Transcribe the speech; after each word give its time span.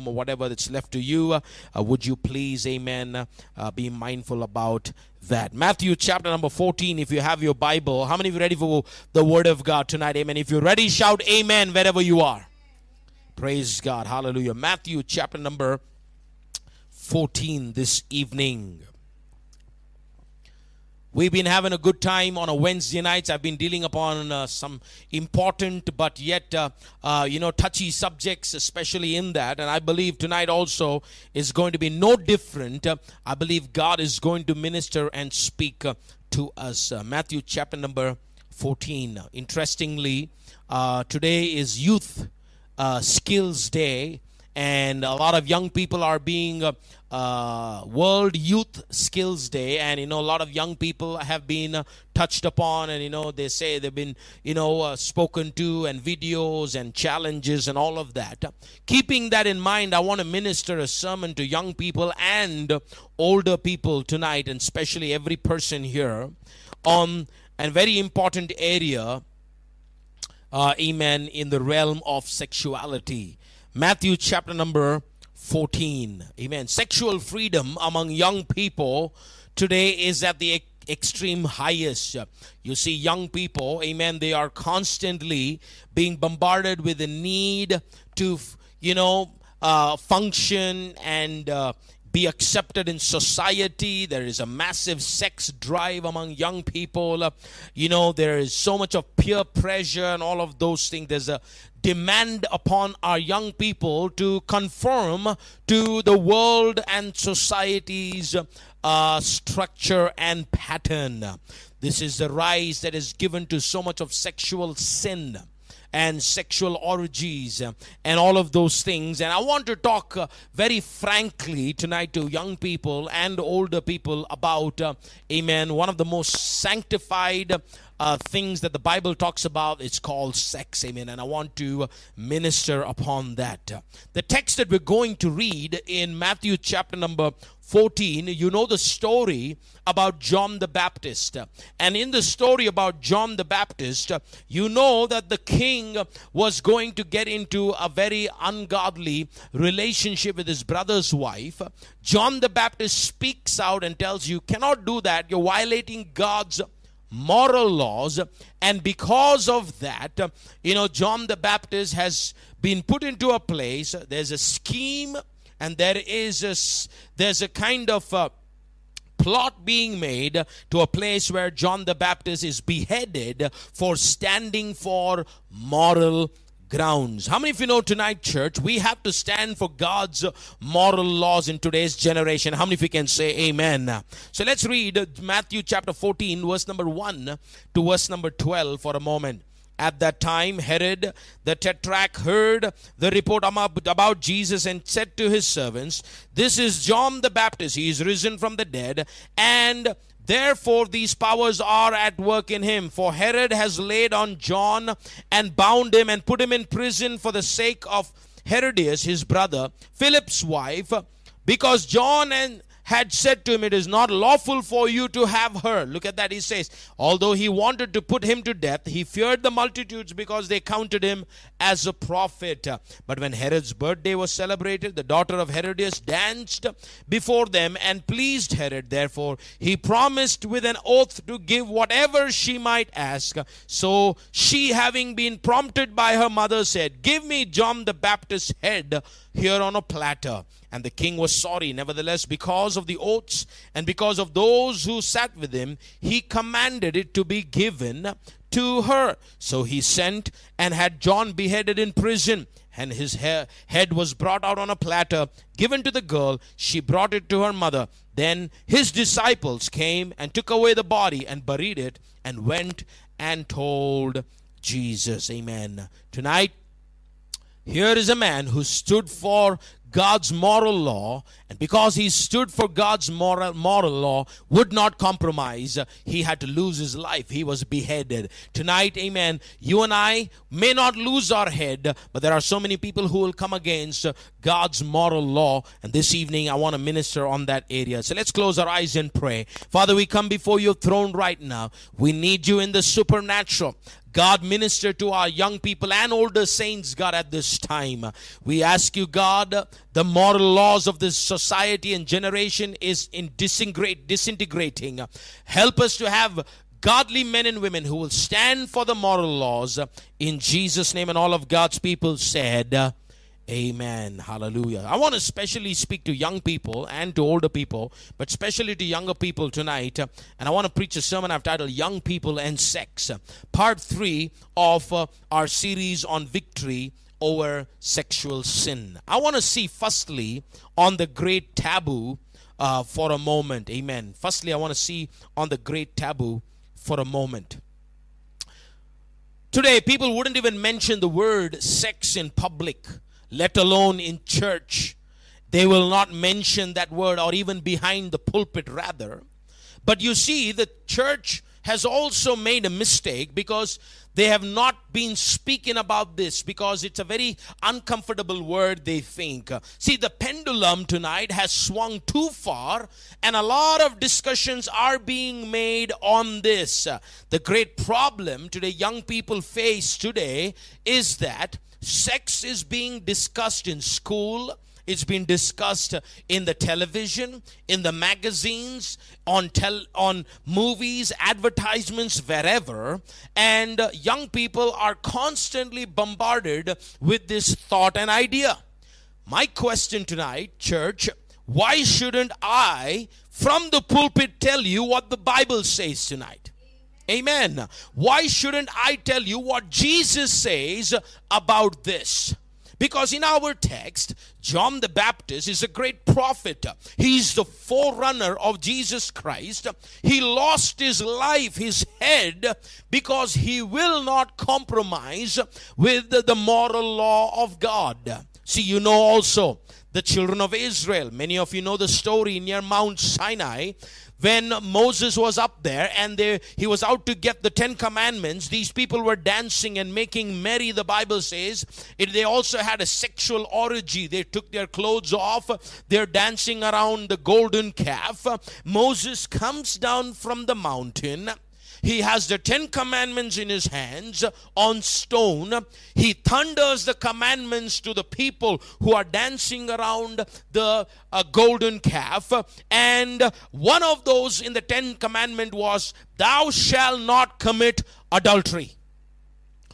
room 0.00 0.08
or 0.08 0.14
whatever 0.14 0.48
that's 0.48 0.70
left 0.70 0.92
to 0.92 1.00
you, 1.00 1.32
uh, 1.34 1.82
would 1.82 2.04
you 2.04 2.16
please, 2.16 2.66
amen, 2.66 3.26
uh, 3.56 3.70
be 3.70 3.90
mindful 3.90 4.42
about 4.42 4.92
that. 5.28 5.52
Matthew 5.52 5.94
chapter 5.96 6.30
number 6.30 6.48
14, 6.48 6.98
if 6.98 7.12
you 7.12 7.20
have 7.20 7.42
your 7.42 7.54
Bible. 7.54 8.06
How 8.06 8.16
many 8.16 8.30
of 8.30 8.34
you 8.34 8.40
ready 8.40 8.54
for 8.54 8.84
the 9.12 9.24
Word 9.24 9.46
of 9.46 9.62
God 9.62 9.88
tonight? 9.88 10.16
Amen. 10.16 10.36
If 10.36 10.50
you're 10.50 10.62
ready, 10.62 10.88
shout 10.88 11.22
amen 11.28 11.72
wherever 11.72 12.00
you 12.00 12.20
are. 12.20 12.46
Praise 13.36 13.80
God. 13.80 14.06
Hallelujah. 14.06 14.54
Matthew 14.54 15.02
chapter 15.02 15.38
number 15.38 15.80
14 16.90 17.72
this 17.72 18.02
evening. 18.10 18.82
We've 21.12 21.32
been 21.32 21.46
having 21.46 21.72
a 21.72 21.78
good 21.78 22.00
time 22.00 22.38
on 22.38 22.48
a 22.48 22.54
Wednesday 22.54 23.00
nights. 23.00 23.30
I've 23.30 23.42
been 23.42 23.56
dealing 23.56 23.82
upon 23.82 24.30
uh, 24.30 24.46
some 24.46 24.80
important 25.10 25.96
but 25.96 26.20
yet, 26.20 26.54
uh, 26.54 26.70
uh, 27.02 27.26
you 27.28 27.40
know, 27.40 27.50
touchy 27.50 27.90
subjects, 27.90 28.54
especially 28.54 29.16
in 29.16 29.32
that. 29.32 29.58
And 29.58 29.68
I 29.68 29.80
believe 29.80 30.18
tonight 30.18 30.48
also 30.48 31.02
is 31.34 31.50
going 31.50 31.72
to 31.72 31.80
be 31.80 31.90
no 31.90 32.14
different. 32.14 32.86
I 33.26 33.34
believe 33.34 33.72
God 33.72 33.98
is 33.98 34.20
going 34.20 34.44
to 34.44 34.54
minister 34.54 35.10
and 35.12 35.32
speak 35.32 35.84
uh, 35.84 35.94
to 36.30 36.52
us. 36.56 36.92
Uh, 36.92 37.02
Matthew 37.02 37.42
chapter 37.42 37.76
number 37.76 38.16
14. 38.52 39.18
Interestingly, 39.32 40.30
uh, 40.68 41.02
today 41.08 41.46
is 41.46 41.84
Youth 41.84 42.28
Skills 43.00 43.68
Day 43.68 44.20
and 44.54 45.04
a 45.04 45.14
lot 45.14 45.34
of 45.34 45.48
young 45.48 45.70
people 45.70 46.02
are 46.04 46.18
being 46.18 46.62
uh, 47.10 47.82
World 47.86 48.36
Youth 48.36 48.82
Skills 48.90 49.48
Day, 49.48 49.78
and 49.78 49.98
you 49.98 50.06
know 50.06 50.20
a 50.20 50.22
lot 50.22 50.40
of 50.40 50.52
young 50.52 50.76
people 50.76 51.18
have 51.18 51.46
been 51.46 51.74
uh, 51.74 51.82
touched 52.14 52.44
upon, 52.44 52.90
and 52.90 53.02
you 53.02 53.10
know 53.10 53.30
they 53.30 53.48
say 53.48 53.78
they've 53.78 53.94
been 53.94 54.16
you 54.44 54.54
know 54.54 54.80
uh, 54.80 54.96
spoken 54.96 55.52
to, 55.52 55.86
and 55.86 56.00
videos 56.00 56.78
and 56.78 56.94
challenges 56.94 57.68
and 57.68 57.76
all 57.76 57.98
of 57.98 58.14
that. 58.14 58.44
Keeping 58.86 59.30
that 59.30 59.46
in 59.46 59.58
mind, 59.58 59.94
I 59.94 60.00
want 60.00 60.20
to 60.20 60.26
minister 60.26 60.78
a 60.78 60.86
sermon 60.86 61.34
to 61.34 61.44
young 61.44 61.74
people 61.74 62.12
and 62.18 62.80
older 63.18 63.56
people 63.56 64.02
tonight, 64.02 64.48
and 64.48 64.60
especially 64.60 65.12
every 65.12 65.36
person 65.36 65.84
here 65.84 66.30
on 66.84 67.26
a 67.58 67.70
very 67.70 67.98
important 67.98 68.52
area. 68.58 69.22
Uh, 70.52 70.74
amen. 70.80 71.28
In 71.28 71.50
the 71.50 71.60
realm 71.60 72.02
of 72.04 72.28
sexuality 72.28 73.38
Matthew 73.72 74.16
chapter 74.16 74.52
number 74.52 75.00
14. 75.50 76.26
Amen. 76.38 76.68
Sexual 76.68 77.18
freedom 77.18 77.76
among 77.80 78.12
young 78.12 78.44
people 78.44 79.16
today 79.56 79.90
is 79.90 80.22
at 80.22 80.38
the 80.38 80.62
extreme 80.88 81.42
highest. 81.42 82.16
You 82.62 82.76
see, 82.76 82.94
young 82.94 83.28
people, 83.28 83.80
amen, 83.82 84.20
they 84.20 84.32
are 84.32 84.48
constantly 84.48 85.60
being 85.92 86.18
bombarded 86.18 86.82
with 86.82 86.98
the 86.98 87.08
need 87.08 87.82
to, 88.14 88.38
you 88.78 88.94
know, 88.94 89.32
uh, 89.60 89.96
function 89.96 90.94
and 91.02 91.50
uh, 91.50 91.72
be 92.12 92.26
accepted 92.26 92.88
in 92.88 92.98
society. 92.98 94.06
There 94.06 94.22
is 94.22 94.40
a 94.40 94.46
massive 94.46 95.02
sex 95.02 95.52
drive 95.52 96.04
among 96.04 96.30
young 96.32 96.62
people. 96.62 97.28
you 97.74 97.88
know, 97.88 98.12
there 98.12 98.38
is 98.38 98.54
so 98.54 98.76
much 98.78 98.94
of 98.94 99.16
peer 99.16 99.44
pressure 99.44 100.04
and 100.04 100.22
all 100.22 100.40
of 100.40 100.58
those 100.58 100.88
things. 100.88 101.08
There's 101.08 101.28
a 101.28 101.40
demand 101.82 102.46
upon 102.52 102.94
our 103.02 103.18
young 103.18 103.52
people 103.52 104.10
to 104.10 104.40
conform 104.42 105.36
to 105.66 106.02
the 106.02 106.18
world 106.18 106.80
and 106.88 107.16
society's 107.16 108.36
uh, 108.82 109.20
structure 109.20 110.12
and 110.16 110.50
pattern. 110.50 111.24
This 111.80 112.02
is 112.02 112.18
the 112.18 112.30
rise 112.30 112.80
that 112.82 112.94
is 112.94 113.12
given 113.12 113.46
to 113.46 113.60
so 113.60 113.82
much 113.82 114.00
of 114.00 114.12
sexual 114.12 114.74
sin 114.74 115.38
and 115.92 116.22
sexual 116.22 116.76
orgies 116.76 117.60
and 117.60 118.18
all 118.20 118.36
of 118.36 118.52
those 118.52 118.82
things. 118.82 119.20
And 119.20 119.32
I 119.32 119.40
want 119.40 119.66
to 119.66 119.76
talk 119.76 120.16
uh, 120.16 120.26
very 120.54 120.80
frankly 120.80 121.72
tonight 121.72 122.12
to 122.12 122.28
young 122.28 122.56
people 122.56 123.08
and 123.12 123.40
older 123.40 123.80
people 123.80 124.26
about, 124.30 124.80
uh, 124.80 124.94
amen, 125.30 125.74
one 125.74 125.88
of 125.88 125.96
the 125.96 126.04
most 126.04 126.30
sanctified 126.60 127.60
uh, 128.00 128.16
things 128.16 128.62
that 128.62 128.72
the 128.72 128.78
Bible 128.78 129.14
talks 129.14 129.44
about. 129.44 129.82
It's 129.82 129.98
called 129.98 130.34
sex, 130.34 130.84
amen. 130.84 131.10
And 131.10 131.20
I 131.20 131.24
want 131.24 131.54
to 131.56 131.88
minister 132.16 132.80
upon 132.80 133.34
that. 133.34 133.82
The 134.14 134.22
text 134.22 134.56
that 134.56 134.70
we're 134.70 134.78
going 134.78 135.16
to 135.16 135.30
read 135.30 135.82
in 135.86 136.18
Matthew 136.18 136.56
chapter 136.56 136.96
number 136.96 137.32
14, 137.70 138.26
you 138.26 138.50
know 138.50 138.66
the 138.66 138.76
story 138.76 139.56
about 139.86 140.18
John 140.18 140.58
the 140.58 140.66
Baptist. 140.66 141.36
And 141.78 141.96
in 141.96 142.10
the 142.10 142.20
story 142.20 142.66
about 142.66 143.00
John 143.00 143.36
the 143.36 143.44
Baptist, 143.44 144.10
you 144.48 144.68
know 144.68 145.06
that 145.06 145.28
the 145.28 145.38
king 145.38 145.96
was 146.32 146.60
going 146.60 146.94
to 146.94 147.04
get 147.04 147.28
into 147.28 147.70
a 147.70 147.88
very 147.88 148.28
ungodly 148.40 149.28
relationship 149.52 150.36
with 150.36 150.48
his 150.48 150.64
brother's 150.64 151.14
wife. 151.14 151.62
John 152.02 152.40
the 152.40 152.48
Baptist 152.48 153.04
speaks 153.04 153.60
out 153.60 153.84
and 153.84 153.96
tells 153.96 154.26
you, 154.26 154.40
cannot 154.40 154.84
do 154.84 155.00
that. 155.02 155.30
You're 155.30 155.44
violating 155.44 156.10
God's 156.12 156.60
moral 157.12 157.68
laws 157.68 158.20
and 158.62 158.84
because 158.84 159.48
of 159.48 159.80
that 159.80 160.12
you 160.62 160.74
know 160.74 160.86
john 160.86 161.26
the 161.26 161.36
baptist 161.36 161.92
has 161.92 162.34
been 162.60 162.84
put 162.84 163.02
into 163.02 163.30
a 163.30 163.40
place 163.40 163.96
there's 164.08 164.30
a 164.30 164.38
scheme 164.38 165.16
and 165.60 165.76
there 165.76 166.00
is 166.06 166.42
a 166.42 166.54
there's 167.16 167.42
a 167.42 167.48
kind 167.48 167.90
of 167.90 168.12
a 168.12 168.30
plot 169.18 169.64
being 169.64 170.00
made 170.00 170.42
to 170.70 170.80
a 170.80 170.86
place 170.86 171.30
where 171.30 171.50
john 171.50 171.84
the 171.84 171.94
baptist 171.94 172.42
is 172.42 172.62
beheaded 172.62 173.50
for 173.52 173.94
standing 173.94 174.72
for 174.72 175.26
moral 175.50 176.32
grounds. 176.70 177.26
How 177.26 177.38
many 177.38 177.50
of 177.50 177.60
you 177.60 177.66
know 177.66 177.80
tonight, 177.80 178.22
church, 178.22 178.58
we 178.60 178.78
have 178.78 179.02
to 179.02 179.12
stand 179.12 179.58
for 179.58 179.68
God's 179.68 180.24
moral 180.60 181.04
laws 181.04 181.48
in 181.48 181.58
today's 181.58 181.96
generation? 181.96 182.54
How 182.54 182.64
many 182.64 182.74
of 182.74 182.82
you 182.82 182.88
can 182.88 183.08
say 183.08 183.36
amen? 183.48 184.02
So 184.32 184.44
let's 184.44 184.64
read 184.64 185.20
Matthew 185.20 185.62
chapter 185.62 185.92
14, 185.92 186.46
verse 186.48 186.68
number 186.68 186.88
1 186.88 187.38
to 187.74 187.84
verse 187.84 188.08
number 188.08 188.30
12 188.30 188.80
for 188.80 188.96
a 188.96 189.00
moment. 189.00 189.42
At 189.80 189.98
that 190.00 190.20
time, 190.20 190.58
Herod 190.58 191.14
the 191.44 191.56
Tetrarch 191.56 192.18
heard 192.18 192.74
the 192.98 193.10
report 193.10 193.44
about 193.46 194.20
Jesus 194.20 194.66
and 194.66 194.82
said 194.84 195.16
to 195.16 195.30
his 195.30 195.46
servants, 195.46 196.02
This 196.34 196.58
is 196.58 196.84
John 196.84 197.22
the 197.22 197.30
Baptist. 197.30 197.76
He 197.76 197.88
is 197.88 198.04
risen 198.04 198.36
from 198.36 198.56
the 198.56 198.66
dead, 198.66 199.08
and 199.38 199.96
Therefore, 200.26 200.86
these 200.86 201.14
powers 201.14 201.60
are 201.60 201.92
at 201.92 202.16
work 202.18 202.52
in 202.52 202.62
him. 202.62 202.88
For 202.88 203.14
Herod 203.14 203.52
has 203.52 203.80
laid 203.80 204.14
on 204.14 204.38
John 204.38 204.94
and 205.32 205.56
bound 205.56 205.92
him 205.92 206.08
and 206.08 206.24
put 206.24 206.40
him 206.40 206.52
in 206.52 206.66
prison 206.66 207.18
for 207.18 207.32
the 207.32 207.42
sake 207.42 207.82
of 207.88 208.12
Herodias, 208.44 209.02
his 209.02 209.24
brother, 209.24 209.72
Philip's 209.92 210.44
wife, 210.44 210.92
because 211.44 211.84
John 211.84 212.30
and 212.30 212.62
had 212.90 213.12
said 213.12 213.44
to 213.44 213.52
him, 213.52 213.62
It 213.62 213.72
is 213.72 213.86
not 213.86 214.10
lawful 214.10 214.62
for 214.62 214.88
you 214.88 215.06
to 215.08 215.26
have 215.26 215.62
her. 215.62 215.86
Look 215.86 216.04
at 216.04 216.16
that, 216.16 216.32
he 216.32 216.40
says. 216.40 216.70
Although 216.98 217.34
he 217.34 217.48
wanted 217.48 217.94
to 217.94 218.02
put 218.02 218.24
him 218.24 218.42
to 218.42 218.52
death, 218.52 218.84
he 218.86 219.04
feared 219.04 219.44
the 219.44 219.50
multitudes 219.50 220.12
because 220.12 220.48
they 220.48 220.58
counted 220.58 221.04
him 221.04 221.24
as 221.60 221.86
a 221.86 221.92
prophet. 221.92 222.66
But 223.06 223.20
when 223.20 223.32
Herod's 223.32 223.72
birthday 223.72 224.16
was 224.16 224.32
celebrated, 224.32 224.96
the 224.96 225.04
daughter 225.04 225.36
of 225.36 225.50
Herodias 225.50 226.00
danced 226.00 226.66
before 227.08 227.46
them 227.46 227.76
and 227.80 228.04
pleased 228.08 228.54
Herod. 228.54 228.90
Therefore, 228.90 229.38
he 229.60 229.76
promised 229.76 230.44
with 230.44 230.64
an 230.64 230.76
oath 230.84 231.24
to 231.28 231.38
give 231.38 231.68
whatever 231.68 232.32
she 232.32 232.58
might 232.58 232.90
ask. 232.92 233.36
So 233.68 234.16
she, 234.32 234.70
having 234.70 235.14
been 235.14 235.38
prompted 235.38 235.94
by 235.94 236.14
her 236.16 236.28
mother, 236.28 236.64
said, 236.64 237.02
Give 237.02 237.24
me 237.24 237.44
John 237.44 237.84
the 237.84 237.94
Baptist's 237.94 238.52
head 238.60 239.00
here 239.32 239.62
on 239.62 239.76
a 239.76 239.82
platter. 239.82 240.44
And 240.72 240.84
the 240.84 240.90
king 240.90 241.16
was 241.16 241.34
sorry. 241.34 241.72
Nevertheless, 241.72 242.26
because 242.26 242.76
of 242.76 242.86
the 242.86 242.96
oaths 242.98 243.46
and 243.74 243.84
because 243.86 244.18
of 244.18 244.34
those 244.34 244.84
who 244.84 245.00
sat 245.00 245.36
with 245.36 245.52
him, 245.52 245.78
he 246.00 246.20
commanded 246.20 246.96
it 246.96 247.12
to 247.14 247.24
be 247.24 247.42
given 247.42 248.14
to 248.52 248.82
her. 248.82 249.16
So 249.38 249.64
he 249.64 249.80
sent 249.80 250.30
and 250.58 250.74
had 250.74 251.00
John 251.00 251.32
beheaded 251.32 251.78
in 251.78 251.92
prison. 251.92 252.46
And 252.76 252.92
his 252.92 253.14
head 253.14 253.92
was 253.92 254.14
brought 254.14 254.44
out 254.44 254.58
on 254.58 254.70
a 254.70 254.76
platter, 254.76 255.26
given 255.56 255.82
to 255.82 255.90
the 255.90 256.00
girl. 256.00 256.40
She 256.56 256.80
brought 256.80 257.12
it 257.12 257.28
to 257.28 257.42
her 257.42 257.52
mother. 257.52 257.88
Then 258.14 258.50
his 258.64 258.92
disciples 258.92 259.68
came 259.68 260.14
and 260.16 260.32
took 260.32 260.50
away 260.50 260.74
the 260.74 260.84
body 260.84 261.26
and 261.26 261.44
buried 261.44 261.78
it 261.78 261.98
and 262.24 262.46
went 262.46 262.84
and 263.18 263.48
told 263.48 264.24
Jesus. 264.62 265.30
Amen. 265.30 265.88
Tonight, 266.12 266.52
here 267.64 267.92
is 267.92 268.08
a 268.08 268.14
man 268.14 268.46
who 268.46 268.64
stood 268.64 269.10
for 269.10 269.58
God's 269.90 270.32
moral 270.32 270.78
law, 270.78 271.24
and 271.48 271.58
because 271.58 271.96
he 271.96 272.08
stood 272.10 272.52
for 272.52 272.68
God's 272.68 273.10
moral, 273.10 273.54
moral 273.54 273.90
law, 273.90 274.26
would 274.48 274.72
not 274.72 274.98
compromise, 274.98 275.78
he 276.04 276.22
had 276.22 276.40
to 276.40 276.46
lose 276.46 276.78
his 276.78 276.96
life. 276.96 277.30
He 277.30 277.42
was 277.42 277.64
beheaded. 277.64 278.30
Tonight, 278.52 278.96
amen, 278.96 279.40
you 279.58 279.82
and 279.82 279.92
I 279.92 280.30
may 280.50 280.72
not 280.72 280.96
lose 280.96 281.32
our 281.32 281.50
head, 281.50 281.96
but 282.12 282.22
there 282.22 282.32
are 282.32 282.40
so 282.40 282.60
many 282.60 282.76
people 282.76 283.08
who 283.08 283.18
will 283.18 283.32
come 283.32 283.52
against 283.52 284.06
God's 284.40 284.82
moral 284.84 285.26
law. 285.26 285.64
And 285.82 285.92
this 285.92 286.14
evening, 286.14 286.48
I 286.48 286.54
want 286.54 286.74
to 286.74 286.78
minister 286.78 287.26
on 287.26 287.46
that 287.46 287.64
area. 287.68 288.02
So 288.02 288.14
let's 288.14 288.30
close 288.32 288.58
our 288.58 288.68
eyes 288.68 288.96
and 288.96 289.12
pray. 289.12 289.46
Father, 289.70 289.94
we 289.94 290.06
come 290.06 290.28
before 290.28 290.60
your 290.60 290.74
throne 290.74 291.12
right 291.12 291.40
now. 291.40 291.70
We 291.98 292.12
need 292.12 292.46
you 292.46 292.60
in 292.60 292.72
the 292.72 292.82
supernatural. 292.82 293.76
God, 294.12 294.42
minister 294.42 294.92
to 294.94 295.10
our 295.10 295.28
young 295.28 295.58
people 295.58 295.92
and 295.92 296.12
older 296.12 296.46
saints, 296.46 296.94
God, 296.94 297.14
at 297.14 297.30
this 297.30 297.58
time. 297.58 298.06
We 298.44 298.62
ask 298.62 298.96
you, 298.96 299.06
God, 299.06 299.68
the 299.92 300.04
moral 300.04 300.52
laws 300.54 300.86
of 300.86 300.98
this 300.98 301.16
society 301.16 301.94
and 301.94 302.06
generation 302.06 302.76
is 302.80 303.08
in 303.12 303.30
disintegrating. 303.36 305.00
Help 305.44 305.80
us 305.80 305.96
to 305.98 306.10
have 306.10 306.44
godly 306.80 307.24
men 307.24 307.46
and 307.46 307.58
women 307.58 307.84
who 307.84 307.96
will 307.96 308.10
stand 308.10 308.70
for 308.70 308.84
the 308.84 308.94
moral 308.94 309.38
laws 309.38 309.78
in 310.18 310.38
Jesus' 310.38 310.94
name. 310.94 311.08
And 311.08 311.18
all 311.18 311.34
of 311.34 311.48
God's 311.48 311.78
people 311.78 312.16
said, 312.16 312.94
Amen. 313.50 314.18
Hallelujah. 314.20 314.84
I 314.86 314.96
want 314.96 315.14
to 315.14 315.18
especially 315.18 315.74
speak 315.74 316.04
to 316.04 316.14
young 316.14 316.40
people 316.40 316.86
and 316.86 317.16
to 317.16 317.22
older 317.22 317.48
people, 317.48 317.92
but 318.16 318.28
especially 318.28 318.76
to 318.76 318.84
younger 318.84 319.12
people 319.12 319.50
tonight. 319.50 319.98
And 319.98 320.08
I 320.38 320.50
want 320.50 320.66
to 320.66 320.72
preach 320.72 320.94
a 320.94 321.02
sermon 321.02 321.32
I've 321.32 321.42
titled 321.42 321.70
Young 321.70 322.00
People 322.00 322.38
and 322.38 322.60
Sex, 322.60 323.10
part 323.50 323.80
three 323.80 324.30
of 324.56 324.92
uh, 324.92 325.06
our 325.32 325.48
series 325.48 326.04
on 326.04 326.26
victory 326.26 326.92
over 327.20 327.66
sexual 327.80 328.44
sin. 328.44 329.00
I 329.08 329.16
want 329.16 329.34
to 329.34 329.42
see, 329.42 329.66
firstly, 329.66 330.44
on 330.78 330.96
the 330.96 331.08
great 331.08 331.56
taboo 331.56 332.20
uh, 332.60 332.84
for 332.84 333.10
a 333.10 333.18
moment. 333.18 333.68
Amen. 333.68 334.14
Firstly, 334.16 334.52
I 334.52 334.56
want 334.56 334.70
to 334.70 334.78
see 334.78 335.08
on 335.36 335.48
the 335.48 335.58
great 335.58 335.96
taboo 335.96 336.40
for 336.76 337.00
a 337.00 337.04
moment. 337.04 337.60
Today, 339.50 339.80
people 339.80 340.16
wouldn't 340.16 340.36
even 340.36 340.62
mention 340.62 341.00
the 341.00 341.08
word 341.08 341.60
sex 341.60 342.14
in 342.16 342.30
public 342.30 342.86
let 343.30 343.56
alone 343.56 344.00
in 344.00 344.20
church. 344.24 344.96
They 345.50 345.66
will 345.66 345.88
not 345.88 346.12
mention 346.12 346.74
that 346.74 346.92
word 346.92 347.18
or 347.18 347.34
even 347.34 347.60
behind 347.60 348.12
the 348.12 348.18
pulpit, 348.18 348.68
rather. 348.68 349.22
But 349.84 350.00
you 350.00 350.14
see, 350.14 350.52
the 350.52 350.68
church 350.86 351.42
has 351.62 351.84
also 351.84 352.36
made 352.36 352.64
a 352.64 352.70
mistake 352.70 353.34
because 353.34 353.78
they 354.14 354.26
have 354.26 354.42
not 354.42 354.92
been 354.92 355.14
speaking 355.14 355.76
about 355.76 356.16
this 356.16 356.42
because 356.42 356.82
it's 356.84 356.98
a 356.98 357.04
very 357.04 357.36
uncomfortable 357.62 358.42
word, 358.42 358.84
they 358.84 359.00
think. 359.00 359.50
See, 359.78 359.96
the 359.96 360.10
pendulum 360.10 360.84
tonight 360.84 361.32
has 361.32 361.52
swung 361.52 362.00
too 362.06 362.30
far, 362.30 362.88
and 363.22 363.36
a 363.36 363.42
lot 363.42 363.80
of 363.80 364.00
discussions 364.00 364.68
are 364.68 364.98
being 364.98 365.50
made 365.50 365.92
on 366.00 366.40
this. 366.42 366.88
The 367.30 367.38
great 367.38 367.76
problem 367.76 368.48
today, 368.48 368.70
young 368.70 369.02
people 369.02 369.40
face 369.42 369.96
today, 369.96 370.54
is 370.84 371.18
that 371.18 371.58
Sex 371.80 372.44
is 372.44 372.64
being 372.64 373.00
discussed 373.00 373.66
in 373.66 373.80
school. 373.80 374.54
It's 374.86 375.04
been 375.04 375.24
discussed 375.24 375.94
in 376.28 376.46
the 376.46 376.54
television, 376.54 377.42
in 377.68 377.82
the 377.82 377.92
magazines, 377.92 378.98
on 379.26 379.50
tel- 379.50 379.86
on 379.94 380.26
movies, 380.44 381.12
advertisements, 381.20 382.18
wherever. 382.26 383.00
And 383.36 383.80
young 383.92 384.28
people 384.28 384.72
are 384.72 384.94
constantly 384.94 385.84
bombarded 385.84 386.76
with 387.00 387.28
this 387.28 387.54
thought 387.54 387.96
and 387.96 388.10
idea. 388.10 388.58
My 389.26 389.46
question 389.46 390.04
tonight, 390.04 390.58
church, 390.58 391.08
why 391.46 391.82
shouldn't 391.82 392.32
I, 392.42 393.08
from 393.28 393.70
the 393.70 393.80
pulpit, 393.80 394.40
tell 394.40 394.62
you 394.62 394.82
what 394.82 395.10
the 395.10 395.16
Bible 395.16 395.62
says 395.62 396.06
tonight? 396.06 396.39
Amen. 397.10 397.66
Why 397.94 398.28
shouldn't 398.28 398.70
I 398.74 398.94
tell 398.94 399.22
you 399.22 399.38
what 399.38 399.68
Jesus 399.68 400.32
says 400.32 400.94
about 401.30 401.84
this? 401.84 402.36
Because 402.78 403.12
in 403.12 403.22
our 403.22 403.52
text, 403.52 404.14
John 404.40 404.80
the 404.80 404.88
Baptist 404.88 405.48
is 405.48 405.62
a 405.62 405.68
great 405.68 406.06
prophet. 406.06 406.64
He's 406.96 407.34
the 407.34 407.44
forerunner 407.44 408.36
of 408.36 408.60
Jesus 408.60 409.10
Christ. 409.10 409.66
He 410.02 410.22
lost 410.22 410.80
his 410.80 411.02
life, 411.02 411.56
his 411.56 411.84
head, 412.00 412.56
because 412.90 413.34
he 413.34 413.60
will 413.60 414.02
not 414.02 414.38
compromise 414.38 415.38
with 415.76 416.08
the 416.10 416.34
moral 416.34 416.96
law 416.96 417.44
of 417.44 417.60
God. 417.60 418.24
See, 418.44 418.62
you 418.62 418.80
know 418.80 418.92
also 418.92 419.60
the 419.92 420.02
children 420.02 420.40
of 420.40 420.54
Israel. 420.54 421.10
Many 421.12 421.38
of 421.38 421.54
you 421.54 421.62
know 421.62 421.76
the 421.76 421.88
story 421.88 422.40
near 422.40 422.62
Mount 422.62 423.00
Sinai 423.00 423.72
when 424.20 424.52
Moses 424.62 425.16
was 425.16 425.38
up 425.38 425.62
there 425.62 425.90
and 425.96 426.18
they, 426.18 426.40
he 426.56 426.66
was 426.66 426.82
out 426.82 427.06
to 427.06 427.14
get 427.14 427.42
the 427.42 427.50
Ten 427.50 427.74
Commandments, 427.74 428.48
these 428.48 428.70
people 428.70 429.02
were 429.02 429.16
dancing 429.16 429.78
and 429.78 429.94
making 429.94 430.42
merry, 430.42 430.72
the 430.72 430.84
Bible 430.84 431.22
says. 431.22 431.64
It, 431.98 432.12
they 432.12 432.24
also 432.24 432.58
had 432.58 432.80
a 432.80 432.86
sexual 432.86 433.48
orgy. 433.50 434.06
They 434.06 434.24
took 434.24 434.52
their 434.52 434.66
clothes 434.66 435.12
off, 435.12 435.50
they're 435.88 436.06
dancing 436.06 436.62
around 436.62 437.08
the 437.08 437.16
golden 437.16 437.72
calf. 437.72 438.26
Moses 438.64 439.26
comes 439.26 439.78
down 439.78 440.12
from 440.12 440.46
the 440.46 440.54
mountain 440.54 441.30
he 441.82 442.00
has 442.00 442.28
the 442.28 442.38
Ten 442.38 442.68
Commandments 442.68 443.38
in 443.38 443.48
his 443.48 443.66
hands 443.66 444.24
on 444.54 444.82
stone. 444.82 445.66
He 445.94 446.12
thunders 446.12 446.84
the 446.84 446.94
commandments 446.94 447.80
to 447.80 447.94
the 447.94 448.04
people 448.04 448.60
who 448.80 448.92
are 448.92 449.04
dancing 449.04 449.70
around 449.70 450.24
the 450.52 450.86
uh, 451.12 451.22
golden 451.30 451.80
calf. 451.80 452.32
And 452.70 453.30
one 453.50 453.82
of 453.82 454.04
those 454.04 454.40
in 454.40 454.52
the 454.52 454.60
Ten 454.60 454.94
Commandment 454.94 455.54
was, 455.54 455.94
Thou 456.16 456.50
shalt 456.50 457.00
not 457.00 457.38
commit 457.38 457.82
adultery 458.12 458.76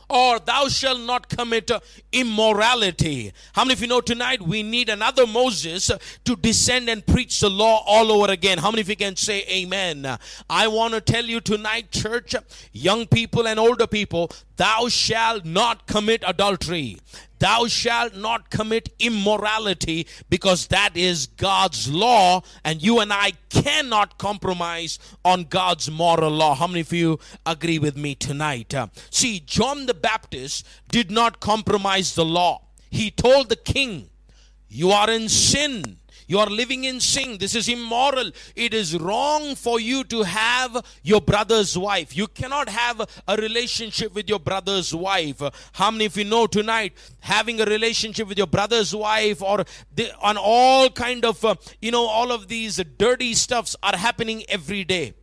or 0.09 0.39
thou 0.39 0.69
shalt 0.69 1.01
not 1.01 1.29
commit 1.29 1.71
immorality. 2.13 3.33
How 3.53 3.65
many 3.65 3.75
of 3.75 3.81
you 3.81 3.89
know 3.89 4.01
tonight 4.01 4.41
we 4.41 4.63
need 4.63 4.89
another 4.89 5.27
Moses 5.27 5.91
to 6.25 6.37
descend 6.37 6.89
and 6.89 7.05
preach 7.05 7.41
the 7.41 7.51
law 7.51 7.83
all 7.87 8.13
over 8.13 8.33
again? 8.33 8.59
How 8.59 8.71
many 8.71 8.83
of 8.83 8.89
you 8.89 8.97
can 8.97 9.17
say 9.17 9.45
amen? 9.49 10.19
I 10.49 10.69
want 10.69 10.95
to 10.95 11.01
tell 11.01 11.25
you 11.25 11.41
tonight, 11.41 11.91
church, 11.91 12.35
young 12.73 13.07
people 13.07 13.49
and 13.49 13.59
older 13.59 13.87
people, 13.87 14.31
thou 14.57 14.89
shalt 14.89 15.45
not 15.45 15.87
commit 15.87 16.23
adultery 16.27 16.99
thou 17.39 17.67
shalt 17.67 18.15
not 18.15 18.51
commit 18.51 18.89
immorality 18.99 20.07
because 20.31 20.69
that 20.69 20.97
is 20.97 21.27
God's 21.27 21.91
law 21.91 22.43
and 22.65 22.83
you 22.83 23.01
and 23.01 23.13
I 23.13 23.33
cannot 23.49 24.19
compromise 24.19 24.99
on 25.25 25.45
God's 25.45 25.91
moral 25.91 26.31
law. 26.31 26.55
How 26.55 26.67
many 26.67 26.81
of 26.81 26.93
you 26.93 27.19
agree 27.45 27.79
with 27.79 27.97
me 27.97 28.15
tonight? 28.15 28.75
Uh, 28.75 28.89
see, 29.11 29.41
John 29.41 29.87
the 29.87 29.95
Baptist 29.95 30.67
did 30.89 31.11
not 31.11 31.41
compromise 31.41 32.15
the 32.15 32.25
law. 32.25 32.63
He 32.91 33.11
told 33.11 33.49
the 33.49 33.57
king, 33.57 34.11
You 34.69 34.91
are 34.91 35.11
in 35.11 35.29
sin 35.29 35.99
you 36.27 36.39
are 36.39 36.47
living 36.49 36.85
in 36.85 37.01
sin. 37.01 37.39
This 37.39 37.55
is 37.55 37.69
immoral. 37.69 38.31
It 38.55 38.75
is 38.75 38.99
wrong 38.99 39.55
for 39.55 39.81
you 39.81 40.05
to 40.05 40.23
have 40.23 40.85
your 41.03 41.21
brother's 41.21 41.77
wife. 41.77 42.17
You 42.17 42.27
cannot 42.27 42.69
have 42.69 43.01
a 43.29 43.37
relationship 43.37 44.15
with 44.15 44.29
your 44.29 44.41
brother's 44.41 44.95
wife. 44.95 45.43
How 45.73 45.91
many 45.91 46.07
of 46.07 46.17
you 46.17 46.25
know 46.25 46.47
tonight 46.47 46.95
having 47.21 47.61
a 47.61 47.65
relationship 47.65 48.29
with 48.29 48.39
your 48.39 48.47
brother's 48.47 48.95
wife 48.95 49.43
or 49.43 49.65
the, 49.95 50.13
on 50.21 50.37
all 50.37 50.91
kind 50.91 51.25
of 51.25 51.45
uh, 51.45 51.55
you 51.81 51.91
know 51.91 52.07
all 52.07 52.33
of 52.33 52.49
these 52.49 52.83
dirty 52.99 53.35
stuffs 53.35 53.77
are 53.83 53.97
happening 53.97 54.45
every 54.49 54.85
day 54.85 55.15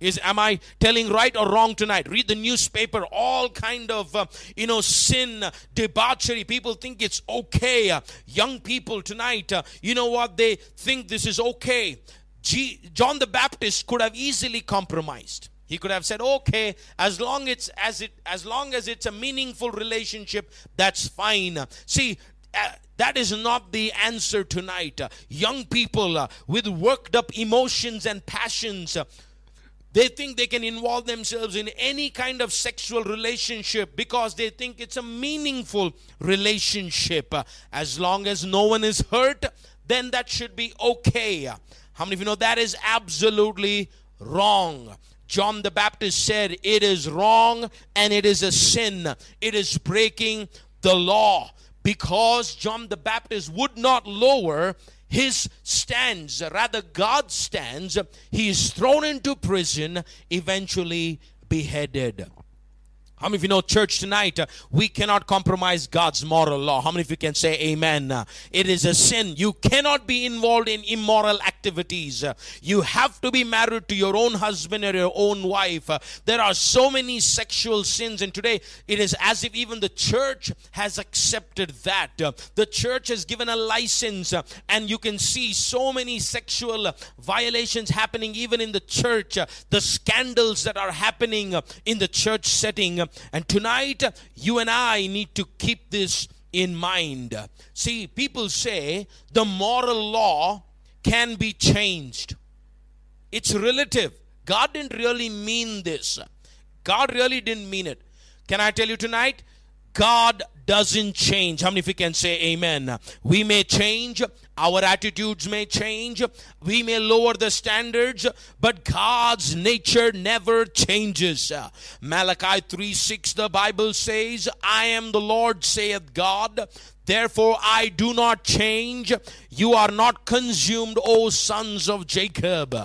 is 0.00 0.18
am 0.22 0.38
i 0.38 0.58
telling 0.78 1.08
right 1.08 1.36
or 1.36 1.48
wrong 1.50 1.74
tonight? 1.74 2.08
Read 2.08 2.28
the 2.28 2.34
newspaper. 2.34 3.04
All 3.10 3.48
kind 3.48 3.90
of 3.90 4.14
uh, 4.14 4.26
you 4.56 4.66
know 4.66 4.80
sin 4.80 5.44
debauchery. 5.74 6.44
People 6.44 6.74
think 6.74 7.02
it's 7.02 7.22
okay. 7.28 7.90
Uh, 7.90 8.00
young 8.26 8.60
people 8.60 9.02
tonight 9.02 9.52
uh, 9.52 9.62
you 9.82 9.94
know 9.94 10.06
what? 10.06 10.36
They 10.36 10.56
think 10.56 11.08
this 11.08 11.26
is 11.26 11.40
okay. 11.40 12.00
G- 12.40 12.80
john 12.94 13.18
the 13.18 13.26
baptist 13.26 13.86
could 13.86 14.00
have 14.00 14.14
easily 14.14 14.60
compromised. 14.60 15.48
He 15.66 15.76
could 15.76 15.90
have 15.90 16.06
said 16.06 16.20
okay 16.20 16.76
as 16.98 17.20
long 17.20 17.48
it's 17.48 17.68
as 17.76 18.00
it 18.00 18.12
as 18.24 18.46
long 18.46 18.74
as 18.74 18.88
it's 18.88 19.06
a 19.06 19.12
meaningful 19.12 19.70
relationship 19.70 20.52
that's 20.76 21.08
fine. 21.08 21.58
See 21.86 22.18
uh, 22.54 22.70
that 22.96 23.16
is 23.16 23.32
not 23.32 23.72
the 23.72 23.92
answer 23.92 24.44
tonight. 24.44 25.00
Uh, 25.00 25.08
young 25.28 25.64
people 25.64 26.18
uh, 26.18 26.28
with 26.46 26.66
worked 26.66 27.14
up 27.14 27.36
emotions 27.38 28.06
and 28.06 28.24
passions 28.26 28.96
uh, 28.96 29.04
they 29.98 30.06
think 30.06 30.36
they 30.36 30.46
can 30.46 30.62
involve 30.62 31.06
themselves 31.06 31.56
in 31.56 31.66
any 31.76 32.08
kind 32.08 32.40
of 32.40 32.52
sexual 32.52 33.02
relationship 33.02 33.96
because 33.96 34.36
they 34.36 34.48
think 34.48 34.78
it's 34.78 34.96
a 34.96 35.02
meaningful 35.02 35.92
relationship. 36.20 37.34
As 37.72 37.98
long 37.98 38.28
as 38.28 38.44
no 38.44 38.66
one 38.66 38.84
is 38.84 39.02
hurt, 39.10 39.44
then 39.88 40.12
that 40.12 40.28
should 40.28 40.54
be 40.54 40.72
okay. 40.80 41.50
How 41.94 42.04
many 42.04 42.14
of 42.14 42.20
you 42.20 42.26
know 42.26 42.36
that 42.36 42.58
is 42.58 42.76
absolutely 42.84 43.90
wrong? 44.20 44.94
John 45.26 45.62
the 45.62 45.72
Baptist 45.72 46.24
said 46.24 46.52
it 46.62 46.84
is 46.84 47.10
wrong 47.10 47.68
and 47.96 48.12
it 48.12 48.24
is 48.24 48.44
a 48.44 48.52
sin. 48.52 49.16
It 49.40 49.56
is 49.56 49.78
breaking 49.78 50.48
the 50.82 50.94
law 50.94 51.50
because 51.82 52.54
John 52.54 52.86
the 52.86 52.96
Baptist 52.96 53.52
would 53.52 53.76
not 53.76 54.06
lower 54.06 54.76
his 55.08 55.48
stands, 55.62 56.42
rather, 56.52 56.82
God 56.82 57.30
stands. 57.30 57.98
He 58.30 58.48
is 58.48 58.70
thrown 58.72 59.04
into 59.04 59.34
prison, 59.34 60.04
eventually 60.30 61.20
beheaded. 61.48 62.26
How 63.20 63.26
many 63.26 63.36
of 63.38 63.42
you 63.42 63.48
know, 63.48 63.60
church 63.60 63.98
tonight, 63.98 64.38
uh, 64.38 64.46
we 64.70 64.86
cannot 64.86 65.26
compromise 65.26 65.88
God's 65.88 66.24
moral 66.24 66.60
law? 66.60 66.80
How 66.80 66.92
many 66.92 67.02
of 67.02 67.10
you 67.10 67.16
can 67.16 67.34
say 67.34 67.58
amen? 67.60 68.12
Uh, 68.12 68.24
it 68.52 68.68
is 68.68 68.84
a 68.84 68.94
sin. 68.94 69.34
You 69.36 69.54
cannot 69.54 70.06
be 70.06 70.24
involved 70.24 70.68
in 70.68 70.84
immoral 70.84 71.42
activities. 71.42 72.22
Uh, 72.22 72.34
you 72.62 72.82
have 72.82 73.20
to 73.22 73.32
be 73.32 73.42
married 73.42 73.88
to 73.88 73.96
your 73.96 74.16
own 74.16 74.34
husband 74.34 74.84
or 74.84 74.94
your 74.94 75.10
own 75.16 75.42
wife. 75.42 75.90
Uh, 75.90 75.98
there 76.26 76.40
are 76.40 76.54
so 76.54 76.92
many 76.92 77.18
sexual 77.18 77.82
sins, 77.82 78.22
and 78.22 78.32
today 78.32 78.60
it 78.86 79.00
is 79.00 79.16
as 79.20 79.42
if 79.42 79.52
even 79.52 79.80
the 79.80 79.88
church 79.88 80.52
has 80.70 80.96
accepted 80.96 81.70
that. 81.82 82.22
Uh, 82.22 82.30
the 82.54 82.66
church 82.66 83.08
has 83.08 83.24
given 83.24 83.48
a 83.48 83.56
license, 83.56 84.32
uh, 84.32 84.42
and 84.68 84.88
you 84.88 84.98
can 84.98 85.18
see 85.18 85.52
so 85.52 85.92
many 85.92 86.20
sexual 86.20 86.92
violations 87.18 87.90
happening 87.90 88.36
even 88.36 88.60
in 88.60 88.70
the 88.70 88.80
church. 88.80 89.36
the 89.70 89.80
scandals 89.80 90.62
that 90.62 90.76
are 90.76 90.92
happening 90.92 91.54
in 91.84 91.98
the 91.98 92.06
church 92.06 92.46
setting 92.46 93.07
and 93.32 93.48
tonight, 93.48 94.02
you 94.34 94.58
and 94.58 94.70
I 94.70 95.06
need 95.06 95.34
to 95.34 95.46
keep 95.58 95.90
this 95.90 96.28
in 96.52 96.74
mind. 96.74 97.36
See, 97.74 98.06
people 98.06 98.48
say 98.48 99.06
the 99.32 99.44
moral 99.44 100.10
law 100.10 100.64
can 101.02 101.34
be 101.36 101.52
changed, 101.52 102.36
it's 103.30 103.54
relative. 103.54 104.12
God 104.44 104.72
didn't 104.72 104.94
really 104.94 105.28
mean 105.28 105.82
this. 105.82 106.18
God 106.82 107.14
really 107.14 107.42
didn't 107.42 107.68
mean 107.68 107.86
it. 107.86 108.00
Can 108.46 108.62
I 108.62 108.70
tell 108.70 108.88
you 108.88 108.96
tonight? 108.96 109.42
God 109.98 110.44
doesn't 110.64 111.14
change. 111.14 111.60
How 111.60 111.70
many 111.70 111.80
of 111.80 111.88
you 111.88 111.94
can 111.94 112.14
say 112.14 112.40
amen? 112.52 113.00
We 113.24 113.42
may 113.42 113.64
change, 113.64 114.22
our 114.56 114.84
attitudes 114.84 115.48
may 115.48 115.66
change, 115.66 116.22
we 116.62 116.84
may 116.84 117.00
lower 117.00 117.34
the 117.34 117.50
standards, 117.50 118.24
but 118.60 118.84
God's 118.84 119.56
nature 119.56 120.12
never 120.12 120.66
changes. 120.66 121.50
Malachi 122.00 122.60
3 122.68 122.94
6, 122.94 123.32
the 123.32 123.48
Bible 123.48 123.92
says, 123.92 124.48
I 124.62 124.84
am 124.84 125.10
the 125.10 125.20
Lord, 125.20 125.64
saith 125.64 126.14
God. 126.14 126.68
Therefore 127.08 127.56
I 127.62 127.88
do 127.88 128.12
not 128.12 128.44
change. 128.44 129.14
You 129.48 129.72
are 129.72 129.90
not 129.90 130.26
consumed, 130.26 130.98
O 131.02 131.30
sons 131.30 131.88
of 131.88 132.06
Jacob. 132.06 132.76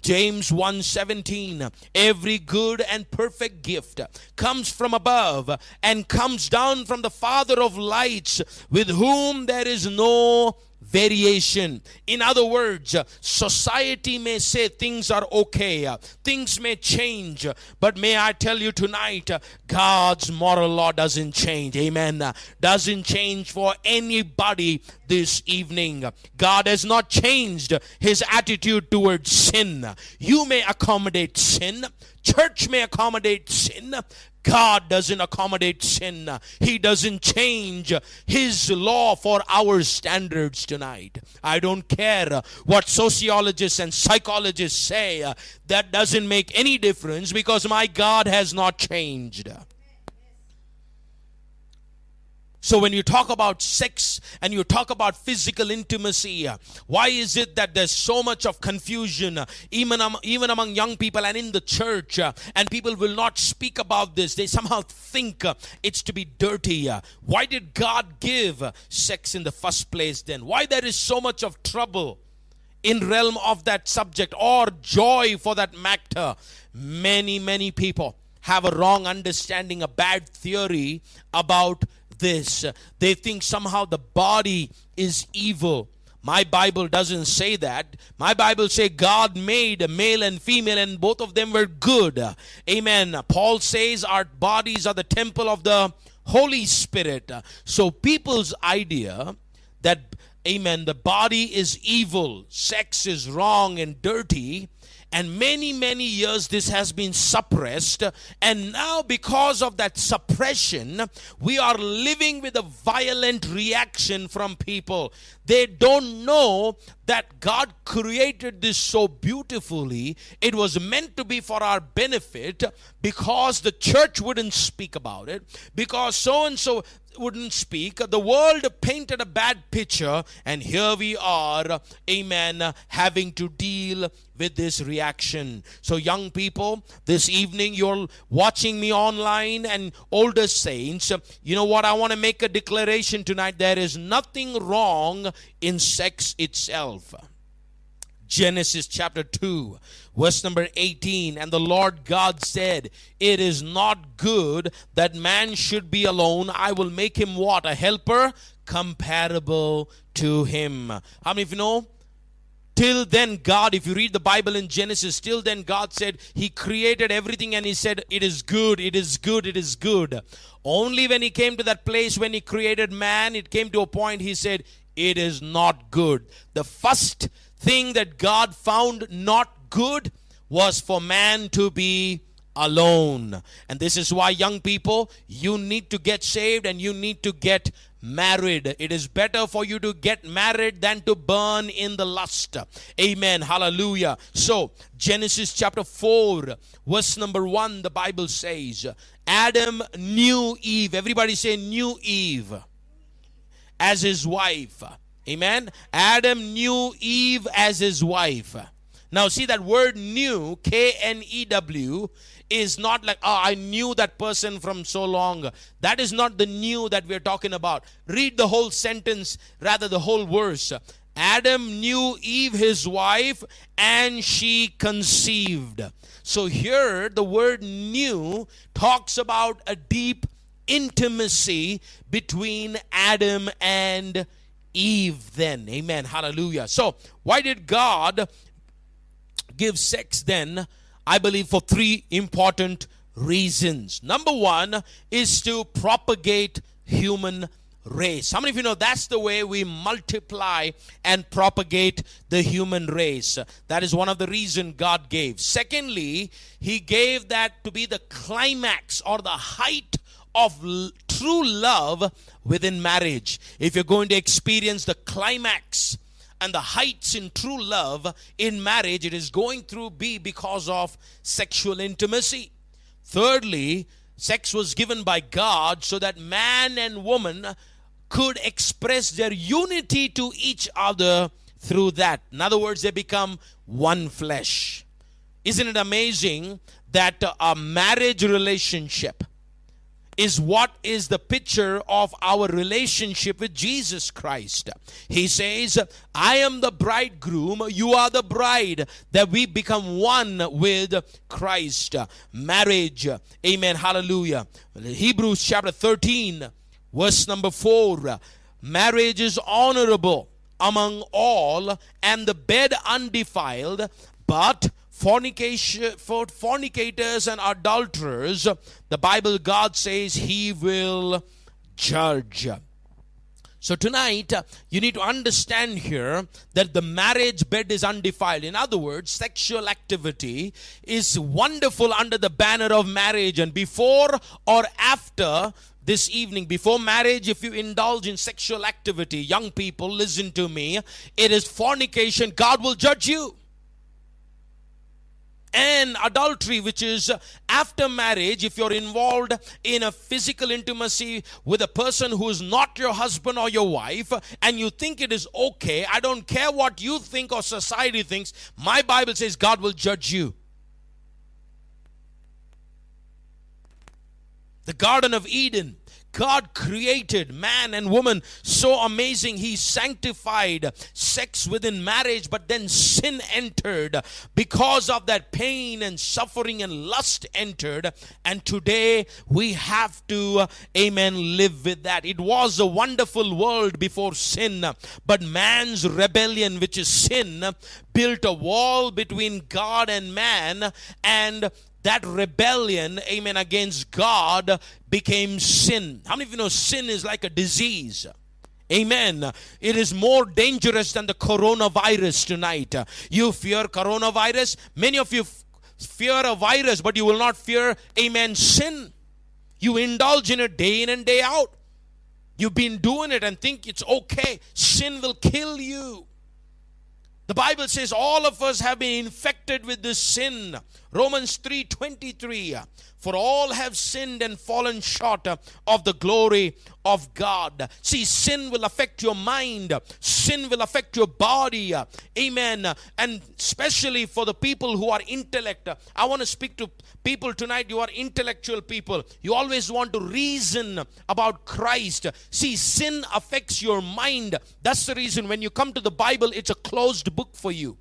James 0.00 0.50
1:17 0.50 1.70
Every 1.94 2.38
good 2.38 2.80
and 2.80 3.10
perfect 3.10 3.60
gift 3.60 4.00
comes 4.36 4.72
from 4.72 4.94
above 4.94 5.50
and 5.82 6.08
comes 6.08 6.48
down 6.48 6.86
from 6.86 7.02
the 7.02 7.10
Father 7.10 7.60
of 7.60 7.76
lights, 7.76 8.40
with 8.70 8.88
whom 8.88 9.44
there 9.44 9.68
is 9.68 9.86
no 9.86 10.56
variation. 10.88 11.82
In 12.06 12.22
other 12.22 12.44
words, 12.44 12.94
uh, 12.94 13.04
society 13.20 14.18
may 14.18 14.38
say 14.38 14.68
things 14.68 15.10
are 15.10 15.26
okay, 15.30 15.86
uh, 15.86 15.98
things 16.24 16.58
may 16.60 16.76
change, 16.76 17.46
uh, 17.46 17.54
but 17.78 17.96
may 17.96 18.18
I 18.18 18.32
tell 18.32 18.58
you 18.58 18.72
tonight, 18.72 19.30
God's 19.66 20.32
moral 20.32 20.70
law 20.70 20.92
doesn't 20.92 21.32
change. 21.32 21.76
Amen. 21.76 22.22
Doesn't 22.60 23.04
change 23.04 23.52
for 23.52 23.74
anybody 23.84 24.82
this 25.06 25.42
evening. 25.46 26.04
God 26.36 26.66
has 26.66 26.84
not 26.84 27.08
changed 27.10 27.72
his 27.98 28.24
attitude 28.30 28.90
towards 28.90 29.30
sin. 29.30 29.86
You 30.18 30.46
may 30.46 30.62
accommodate 30.62 31.36
sin, 31.36 31.84
church 32.22 32.68
may 32.68 32.82
accommodate 32.82 33.50
sin, 33.50 33.94
God 34.42 34.88
doesn't 34.88 35.20
accommodate 35.20 35.82
sin. 35.82 36.30
He 36.60 36.78
doesn't 36.78 37.22
change 37.22 37.92
His 38.26 38.70
law 38.70 39.16
for 39.16 39.42
our 39.48 39.82
standards 39.82 40.64
tonight. 40.66 41.18
I 41.42 41.60
don't 41.60 41.88
care 41.88 42.42
what 42.64 42.88
sociologists 42.88 43.78
and 43.78 43.92
psychologists 43.92 44.78
say. 44.78 45.32
That 45.66 45.92
doesn't 45.92 46.26
make 46.26 46.56
any 46.58 46.78
difference 46.78 47.32
because 47.32 47.68
my 47.68 47.86
God 47.86 48.26
has 48.26 48.54
not 48.54 48.78
changed. 48.78 49.48
So, 52.68 52.78
when 52.78 52.92
you 52.92 53.02
talk 53.02 53.30
about 53.30 53.62
sex 53.62 54.20
and 54.42 54.52
you 54.52 54.62
talk 54.62 54.90
about 54.90 55.16
physical 55.16 55.70
intimacy, 55.70 56.46
why 56.86 57.08
is 57.08 57.34
it 57.34 57.56
that 57.56 57.72
there's 57.72 57.90
so 57.90 58.22
much 58.22 58.44
of 58.44 58.60
confusion, 58.60 59.38
uh, 59.38 59.46
even, 59.70 60.02
even 60.22 60.50
among 60.50 60.74
young 60.74 60.98
people 60.98 61.24
and 61.24 61.34
in 61.34 61.52
the 61.52 61.62
church, 61.62 62.18
uh, 62.18 62.34
and 62.54 62.70
people 62.70 62.94
will 62.94 63.14
not 63.14 63.38
speak 63.38 63.78
about 63.78 64.16
this? 64.16 64.34
They 64.34 64.46
somehow 64.46 64.82
think 64.82 65.46
uh, 65.46 65.54
it's 65.82 66.02
to 66.02 66.12
be 66.12 66.26
dirty. 66.26 66.90
Why 67.22 67.46
did 67.46 67.72
God 67.72 68.20
give 68.20 68.62
sex 68.90 69.34
in 69.34 69.44
the 69.44 69.52
first 69.52 69.90
place 69.90 70.20
then? 70.20 70.44
Why 70.44 70.66
there 70.66 70.84
is 70.84 70.94
so 70.94 71.22
much 71.22 71.42
of 71.42 71.62
trouble? 71.62 72.18
in 72.84 73.08
realm 73.08 73.36
of 73.44 73.64
that 73.64 73.88
subject 73.88 74.32
or 74.38 74.66
joy 74.80 75.36
for 75.36 75.56
that 75.56 75.76
matter 75.76 76.36
many 76.72 77.36
many 77.36 77.72
people 77.72 78.14
have 78.42 78.64
a 78.64 78.70
wrong 78.70 79.04
understanding 79.04 79.82
a 79.82 79.88
bad 79.88 80.28
theory 80.28 81.02
about 81.34 81.82
this. 82.18 82.64
They 82.98 83.14
think 83.14 83.42
somehow 83.42 83.84
the 83.84 83.98
body 83.98 84.70
is 84.96 85.26
evil. 85.32 85.88
My 86.22 86.44
Bible 86.44 86.88
doesn't 86.88 87.26
say 87.26 87.56
that. 87.56 87.96
My 88.18 88.34
Bible 88.34 88.68
say 88.68 88.88
God 88.88 89.36
made 89.36 89.88
male 89.88 90.22
and 90.22 90.42
female 90.42 90.78
and 90.78 91.00
both 91.00 91.20
of 91.20 91.34
them 91.34 91.52
were 91.52 91.66
good. 91.66 92.22
Amen. 92.68 93.16
Paul 93.28 93.60
says 93.60 94.04
our 94.04 94.24
bodies 94.24 94.86
are 94.86 94.94
the 94.94 95.04
temple 95.04 95.48
of 95.48 95.64
the 95.64 95.92
Holy 96.24 96.66
Spirit. 96.66 97.30
So 97.64 97.90
people's 97.90 98.52
idea 98.62 99.36
that 99.82 100.16
amen 100.46 100.84
the 100.84 100.94
body 100.94 101.54
is 101.54 101.78
evil, 101.82 102.44
sex 102.48 103.06
is 103.06 103.30
wrong 103.30 103.78
and 103.78 104.00
dirty 104.02 104.68
and 105.12 105.38
many, 105.38 105.72
many 105.72 106.04
years 106.04 106.48
this 106.48 106.68
has 106.68 106.92
been 106.92 107.12
suppressed. 107.12 108.02
And 108.42 108.72
now, 108.72 109.02
because 109.02 109.62
of 109.62 109.76
that 109.78 109.96
suppression, 109.96 111.02
we 111.40 111.58
are 111.58 111.76
living 111.76 112.40
with 112.40 112.56
a 112.56 112.62
violent 112.62 113.48
reaction 113.48 114.28
from 114.28 114.56
people. 114.56 115.12
They 115.46 115.66
don't 115.66 116.24
know 116.24 116.76
that 117.06 117.40
God 117.40 117.72
created 117.84 118.60
this 118.60 118.76
so 118.76 119.08
beautifully. 119.08 120.16
It 120.42 120.54
was 120.54 120.78
meant 120.78 121.16
to 121.16 121.24
be 121.24 121.40
for 121.40 121.62
our 121.62 121.80
benefit 121.80 122.62
because 123.00 123.60
the 123.60 123.72
church 123.72 124.20
wouldn't 124.20 124.52
speak 124.52 124.94
about 124.94 125.30
it, 125.30 125.42
because 125.74 126.16
so 126.16 126.44
and 126.44 126.58
so 126.58 126.84
wouldn't 127.18 127.52
speak. 127.52 127.96
The 127.96 128.18
world 128.18 128.66
painted 128.80 129.20
a 129.20 129.26
bad 129.26 129.70
picture, 129.70 130.22
and 130.44 130.62
here 130.62 130.94
we 130.96 131.16
are, 131.16 131.80
amen, 132.08 132.74
having 132.88 133.32
to 133.32 133.48
deal 133.48 134.10
with 134.38 134.56
this 134.56 134.80
reaction. 134.80 135.64
So, 135.82 135.96
young 135.96 136.30
people, 136.30 136.84
this 137.04 137.28
evening 137.28 137.74
you're 137.74 138.06
watching 138.30 138.80
me 138.80 138.92
online, 138.92 139.66
and 139.66 139.92
older 140.10 140.46
saints, 140.46 141.12
you 141.42 141.54
know 141.54 141.64
what? 141.64 141.84
I 141.84 141.92
want 141.92 142.12
to 142.12 142.18
make 142.18 142.42
a 142.42 142.48
declaration 142.48 143.24
tonight. 143.24 143.58
There 143.58 143.78
is 143.78 143.96
nothing 143.96 144.54
wrong 144.64 145.32
in 145.60 145.78
sex 145.78 146.34
itself. 146.38 147.14
Genesis 148.28 148.86
chapter 148.86 149.22
2, 149.22 149.78
verse 150.16 150.44
number 150.44 150.68
18. 150.76 151.38
And 151.38 151.50
the 151.50 151.58
Lord 151.58 152.04
God 152.04 152.44
said, 152.44 152.90
It 153.18 153.40
is 153.40 153.62
not 153.62 154.16
good 154.16 154.72
that 154.94 155.14
man 155.14 155.54
should 155.54 155.90
be 155.90 156.04
alone. 156.04 156.50
I 156.54 156.72
will 156.72 156.90
make 156.90 157.16
him 157.16 157.34
what? 157.34 157.66
A 157.66 157.74
helper 157.74 158.32
comparable 158.66 159.90
to 160.14 160.44
him. 160.44 160.90
How 160.90 161.02
many 161.32 161.42
of 161.42 161.50
you 161.52 161.58
know? 161.58 161.86
Till 162.78 163.04
then, 163.04 163.40
God, 163.42 163.74
if 163.74 163.88
you 163.88 163.94
read 163.94 164.12
the 164.12 164.20
Bible 164.20 164.54
in 164.54 164.68
Genesis, 164.68 165.18
till 165.18 165.42
then, 165.42 165.62
God 165.62 165.92
said 165.92 166.18
He 166.32 166.48
created 166.48 167.10
everything 167.10 167.56
and 167.56 167.66
He 167.66 167.74
said, 167.74 168.04
It 168.08 168.22
is 168.22 168.42
good, 168.42 168.78
it 168.78 168.94
is 168.94 169.16
good, 169.16 169.48
it 169.48 169.56
is 169.56 169.74
good. 169.74 170.20
Only 170.64 171.08
when 171.08 171.20
He 171.20 171.30
came 171.30 171.56
to 171.56 171.64
that 171.64 171.84
place 171.84 172.16
when 172.16 172.32
He 172.32 172.40
created 172.40 172.92
man, 172.92 173.34
it 173.34 173.50
came 173.50 173.68
to 173.70 173.80
a 173.80 173.86
point 173.88 174.20
He 174.20 174.32
said, 174.36 174.62
It 174.94 175.18
is 175.18 175.42
not 175.42 175.90
good. 175.90 176.26
The 176.54 176.62
first 176.62 177.28
thing 177.58 177.92
that 177.94 178.18
God 178.18 178.54
found 178.54 179.06
not 179.10 179.70
good 179.70 180.12
was 180.48 180.80
for 180.80 181.00
man 181.00 181.48
to 181.50 181.70
be 181.70 182.22
alone. 182.56 183.42
And 183.68 183.78
this 183.78 183.96
is 183.96 184.12
why, 184.12 184.30
young 184.30 184.60
people, 184.60 185.10
you 185.26 185.58
need 185.58 185.90
to 185.90 185.98
get 185.98 186.24
saved 186.24 186.66
and 186.66 186.80
you 186.80 186.92
need 186.92 187.22
to 187.22 187.32
get 187.32 187.70
married. 188.02 188.74
It 188.78 188.92
is 188.92 189.08
better 189.08 189.46
for 189.46 189.64
you 189.64 189.78
to 189.80 189.92
get 189.92 190.24
married 190.24 190.80
than 190.80 191.00
to 191.02 191.14
burn 191.14 191.68
in 191.68 191.96
the 191.96 192.06
lust. 192.06 192.56
Amen. 193.00 193.42
Hallelujah. 193.42 194.16
So, 194.32 194.72
Genesis 194.96 195.52
chapter 195.52 195.84
4, 195.84 196.56
verse 196.86 197.16
number 197.16 197.46
1, 197.46 197.82
the 197.82 197.90
Bible 197.90 198.28
says, 198.28 198.86
Adam 199.26 199.82
knew 199.98 200.56
Eve. 200.60 200.94
Everybody 200.94 201.34
say, 201.34 201.56
knew 201.56 201.98
Eve 202.02 202.54
as 203.78 204.02
his 204.02 204.26
wife. 204.26 204.82
Amen. 205.28 205.70
Adam 205.92 206.54
knew 206.54 206.94
Eve 207.00 207.46
as 207.54 207.80
his 207.80 208.02
wife. 208.02 208.56
Now, 209.12 209.28
see 209.28 209.46
that 209.46 209.60
word 209.60 209.96
knew, 209.96 210.58
K 210.62 210.92
N 211.02 211.22
E 211.28 211.44
W, 211.46 212.08
is 212.50 212.78
not 212.78 213.04
like, 213.04 213.18
oh, 213.22 213.40
I 213.42 213.54
knew 213.54 213.94
that 213.94 214.18
person 214.18 214.58
from 214.58 214.84
so 214.84 215.04
long. 215.04 215.50
That 215.80 216.00
is 216.00 216.12
not 216.12 216.38
the 216.38 216.46
new 216.46 216.88
that 216.88 217.06
we're 217.06 217.20
talking 217.20 217.52
about. 217.52 217.84
Read 218.06 218.36
the 218.36 218.48
whole 218.48 218.70
sentence, 218.70 219.36
rather, 219.60 219.88
the 219.88 220.00
whole 220.00 220.24
verse. 220.24 220.72
Adam 221.16 221.80
knew 221.80 222.16
Eve, 222.22 222.52
his 222.52 222.86
wife, 222.86 223.42
and 223.76 224.24
she 224.24 224.68
conceived. 224.78 225.82
So 226.22 226.46
here 226.46 227.08
the 227.08 227.24
word 227.24 227.62
knew 227.62 228.46
talks 228.72 229.18
about 229.18 229.60
a 229.66 229.74
deep 229.74 230.26
intimacy 230.66 231.80
between 232.10 232.76
Adam 232.92 233.48
and 233.60 234.26
Eve, 234.74 235.34
then. 235.34 235.68
Amen. 235.68 236.04
Hallelujah. 236.04 236.68
So, 236.68 236.96
why 237.22 237.40
did 237.40 237.66
God 237.66 238.28
give 239.56 239.78
sex 239.78 240.22
then? 240.22 240.66
I 241.06 241.18
believe 241.18 241.48
for 241.48 241.60
three 241.60 242.04
important 242.10 242.86
reasons. 243.14 244.02
Number 244.02 244.32
one 244.32 244.82
is 245.10 245.40
to 245.42 245.64
propagate 245.64 246.60
human 246.84 247.48
race. 247.84 248.30
How 248.30 248.40
many 248.40 248.50
of 248.50 248.56
you 248.56 248.62
know 248.62 248.74
that's 248.74 249.06
the 249.06 249.18
way 249.18 249.42
we 249.42 249.64
multiply 249.64 250.70
and 251.04 251.28
propagate 251.30 252.02
the 252.28 252.42
human 252.42 252.86
race? 252.86 253.38
That 253.68 253.82
is 253.82 253.94
one 253.94 254.08
of 254.08 254.18
the 254.18 254.26
reasons 254.26 254.74
God 254.76 255.08
gave. 255.08 255.40
Secondly, 255.40 256.30
He 256.60 256.78
gave 256.78 257.28
that 257.28 257.64
to 257.64 257.70
be 257.70 257.86
the 257.86 258.00
climax 258.10 259.00
or 259.06 259.18
the 259.18 259.30
height 259.30 259.96
of 260.34 260.62
true 261.18 261.44
love 261.44 262.12
within 262.44 262.80
marriage. 262.80 263.40
If 263.58 263.74
you're 263.74 263.84
going 263.84 264.08
to 264.08 264.14
experience 264.14 264.84
the 264.84 264.94
climax 264.94 265.98
and 266.40 266.54
the 266.54 266.60
heights 266.60 267.14
in 267.14 267.30
true 267.34 267.60
love 267.62 268.14
in 268.38 268.62
marriage, 268.62 269.04
it 269.04 269.14
is 269.14 269.30
going 269.30 269.62
through 269.62 269.90
be 269.90 270.18
because 270.18 270.68
of 270.68 270.96
sexual 271.22 271.80
intimacy. 271.80 272.52
Thirdly, 273.04 273.88
sex 274.16 274.54
was 274.54 274.74
given 274.74 275.02
by 275.02 275.20
God 275.20 275.82
so 275.82 275.98
that 275.98 276.18
man 276.18 276.78
and 276.78 277.04
woman 277.04 277.46
could 278.08 278.38
express 278.44 279.10
their 279.10 279.32
unity 279.32 280.08
to 280.10 280.32
each 280.36 280.68
other 280.76 281.30
through 281.58 281.92
that. 281.92 282.20
In 282.30 282.40
other 282.40 282.58
words, 282.58 282.82
they 282.82 282.90
become 282.90 283.38
one 283.66 284.08
flesh. 284.08 284.84
Isn't 285.44 285.66
it 285.66 285.76
amazing 285.76 286.60
that 286.92 287.22
a 287.40 287.54
marriage 287.54 288.22
relationship 288.22 289.24
is 290.18 290.40
what 290.40 290.72
is 290.82 291.06
the 291.06 291.18
picture 291.18 291.80
of 291.88 292.12
our 292.20 292.48
relationship 292.48 293.38
with 293.40 293.54
Jesus 293.54 294.10
Christ. 294.10 294.68
He 295.08 295.28
says, 295.28 295.78
I 296.12 296.38
am 296.38 296.60
the 296.60 296.72
bridegroom, 296.72 297.62
you 297.70 297.92
are 297.92 298.10
the 298.10 298.24
bride, 298.24 298.88
that 299.12 299.30
we 299.30 299.46
become 299.46 299.98
one 299.98 300.42
with 300.50 300.92
Christ. 301.28 301.94
Marriage, 302.32 303.08
amen, 303.46 303.76
hallelujah. 303.76 304.48
Hebrews 304.76 305.42
chapter 305.42 305.70
13, 305.70 306.48
verse 306.92 307.28
number 307.28 307.52
4 307.52 308.18
marriage 308.60 309.20
is 309.20 309.38
honorable 309.46 310.28
among 310.58 311.04
all, 311.12 311.78
and 312.02 312.26
the 312.26 312.34
bed 312.34 312.74
undefiled, 312.84 313.88
but 314.26 314.70
for 314.98 316.26
fornicators 316.26 317.28
and 317.28 317.40
adulterers 317.44 318.46
the 318.88 318.98
bible 318.98 319.38
god 319.38 319.76
says 319.76 320.14
he 320.14 320.52
will 320.52 321.22
judge. 321.78 322.48
So 323.60 323.74
tonight 323.74 324.32
uh, 324.32 324.42
you 324.68 324.80
need 324.80 324.94
to 324.94 325.00
understand 325.00 325.78
here 325.78 326.26
that 326.54 326.74
the 326.74 326.82
marriage 326.82 327.48
bed 327.48 327.72
is 327.72 327.82
undefiled. 327.82 328.44
In 328.44 328.54
other 328.54 328.78
words 328.78 329.10
sexual 329.10 329.68
activity 329.68 330.52
is 330.82 331.18
wonderful 331.18 331.92
under 331.92 332.18
the 332.18 332.30
banner 332.30 332.72
of 332.72 332.86
marriage 332.86 333.38
and 333.38 333.54
before 333.54 334.10
or 334.46 334.64
after 334.78 335.52
this 335.84 336.10
evening. 336.10 336.44
Before 336.44 336.78
marriage 336.78 337.28
if 337.28 337.42
you 337.42 337.52
indulge 337.52 338.06
in 338.06 338.16
sexual 338.16 338.64
activity 338.64 339.18
young 339.18 339.50
people 339.50 339.90
listen 339.90 340.30
to 340.32 340.48
me 340.48 340.78
it 341.16 341.32
is 341.32 341.46
fornication. 341.46 342.32
God 342.34 342.62
will 342.62 342.74
judge 342.74 343.08
you 343.08 343.34
and 345.58 345.96
adultery, 346.04 346.60
which 346.60 346.82
is 346.82 347.10
after 347.48 347.88
marriage, 347.88 348.44
if 348.44 348.56
you're 348.56 348.72
involved 348.72 349.32
in 349.64 349.82
a 349.82 349.90
physical 349.90 350.52
intimacy 350.52 351.24
with 351.44 351.60
a 351.60 351.66
person 351.66 352.12
who 352.12 352.28
is 352.28 352.40
not 352.40 352.78
your 352.78 352.92
husband 352.92 353.36
or 353.36 353.48
your 353.48 353.68
wife, 353.68 354.12
and 354.40 354.60
you 354.60 354.70
think 354.70 355.00
it 355.00 355.12
is 355.12 355.26
okay, 355.34 355.84
I 355.92 355.98
don't 355.98 356.24
care 356.28 356.52
what 356.52 356.80
you 356.80 357.00
think 357.00 357.32
or 357.32 357.42
society 357.42 358.04
thinks, 358.04 358.32
my 358.56 358.82
Bible 358.82 359.16
says 359.16 359.34
God 359.34 359.60
will 359.60 359.72
judge 359.72 360.12
you. 360.12 360.32
The 364.66 364.74
Garden 364.74 365.12
of 365.12 365.26
Eden 365.26 365.77
God 366.18 366.52
created 366.52 367.32
man 367.32 367.74
and 367.74 367.92
woman 367.92 368.24
so 368.42 368.80
amazing. 368.80 369.36
He 369.36 369.54
sanctified 369.54 370.72
sex 370.92 371.46
within 371.46 371.84
marriage, 371.84 372.28
but 372.28 372.48
then 372.48 372.66
sin 372.68 373.20
entered. 373.32 373.96
Because 374.34 374.90
of 374.90 375.06
that, 375.06 375.30
pain 375.30 375.80
and 375.80 376.00
suffering 376.00 376.60
and 376.60 376.86
lust 376.86 377.24
entered. 377.34 377.92
And 378.24 378.44
today 378.44 379.06
we 379.28 379.52
have 379.52 380.04
to, 380.08 380.48
amen, 380.76 381.36
live 381.36 381.64
with 381.64 381.84
that. 381.84 382.04
It 382.04 382.18
was 382.18 382.58
a 382.58 382.66
wonderful 382.66 383.36
world 383.36 383.78
before 383.78 384.14
sin, 384.14 384.66
but 385.06 385.22
man's 385.22 385.88
rebellion, 385.88 386.58
which 386.58 386.76
is 386.78 386.88
sin, 386.88 387.44
built 387.92 388.24
a 388.24 388.32
wall 388.32 388.90
between 388.90 389.44
God 389.48 389.88
and 389.88 390.12
man, 390.12 390.72
and 391.04 391.52
that 391.88 392.04
rebellion, 392.04 393.00
amen, 393.08 393.38
against 393.38 393.90
God 393.90 394.60
became 394.90 395.40
sin. 395.40 396.02
How 396.04 396.16
many 396.16 396.24
of 396.24 396.32
you 396.32 396.36
know 396.36 396.50
sin 396.50 396.90
is 396.90 397.02
like 397.02 397.24
a 397.24 397.30
disease? 397.30 398.06
Amen. 398.70 399.32
It 399.58 399.74
is 399.74 399.94
more 399.94 400.26
dangerous 400.26 400.92
than 400.92 401.06
the 401.06 401.14
coronavirus 401.14 402.26
tonight. 402.26 402.74
You 403.10 403.32
fear 403.32 403.64
coronavirus. 403.64 404.56
Many 404.76 404.98
of 404.98 405.10
you 405.14 405.24
fear 405.78 406.20
a 406.26 406.34
virus, 406.34 406.82
but 406.82 406.94
you 406.94 407.06
will 407.06 407.16
not 407.18 407.38
fear, 407.38 407.74
amen, 407.98 408.34
sin. 408.34 408.92
You 409.58 409.78
indulge 409.78 410.30
in 410.30 410.40
it 410.40 410.58
day 410.58 410.82
in 410.82 410.90
and 410.90 411.06
day 411.06 411.22
out. 411.22 411.54
You've 412.36 412.54
been 412.54 412.76
doing 412.76 413.12
it 413.12 413.24
and 413.24 413.40
think 413.40 413.66
it's 413.66 413.82
okay. 413.82 414.40
Sin 414.52 415.00
will 415.00 415.14
kill 415.14 415.58
you. 415.58 416.06
The 417.28 417.34
Bible 417.34 417.68
says 417.68 417.92
all 417.92 418.24
of 418.24 418.42
us 418.42 418.58
have 418.60 418.78
been 418.78 419.04
infected 419.04 419.66
with 419.66 419.82
this 419.82 419.98
sin. 419.98 420.58
Romans 420.92 421.36
3:23 421.36 422.58
for 422.98 423.14
all 423.14 423.52
have 423.52 423.76
sinned 423.76 424.22
and 424.22 424.38
fallen 424.38 424.80
short 424.80 425.26
of 425.26 425.84
the 425.84 425.94
glory 425.94 426.56
of 426.84 427.14
God. 427.14 427.70
See, 427.80 428.04
sin 428.04 428.50
will 428.50 428.64
affect 428.64 429.02
your 429.02 429.14
mind, 429.14 429.72
sin 430.00 430.48
will 430.48 430.62
affect 430.62 430.96
your 430.96 431.06
body. 431.06 431.74
Amen. 432.18 432.66
And 432.98 433.20
especially 433.38 434.06
for 434.06 434.24
the 434.24 434.34
people 434.34 434.76
who 434.76 434.90
are 434.90 435.00
intellect. 435.06 435.68
I 435.94 436.04
want 436.06 436.20
to 436.20 436.26
speak 436.26 436.56
to 436.56 436.70
people 437.04 437.32
tonight. 437.34 437.66
You 437.68 437.78
are 437.80 437.88
intellectual 437.94 438.60
people. 438.60 439.04
You 439.22 439.34
always 439.34 439.70
want 439.70 439.92
to 439.92 440.00
reason 440.00 440.80
about 441.08 441.44
Christ. 441.44 442.06
See, 442.30 442.56
sin 442.56 443.04
affects 443.14 443.62
your 443.62 443.80
mind. 443.80 444.36
That's 444.62 444.86
the 444.86 444.94
reason 444.94 445.28
when 445.28 445.40
you 445.40 445.50
come 445.50 445.72
to 445.72 445.80
the 445.80 445.90
Bible, 445.90 446.30
it's 446.34 446.50
a 446.50 446.54
closed 446.54 447.14
book 447.14 447.30
for 447.34 447.52
you. 447.52 447.76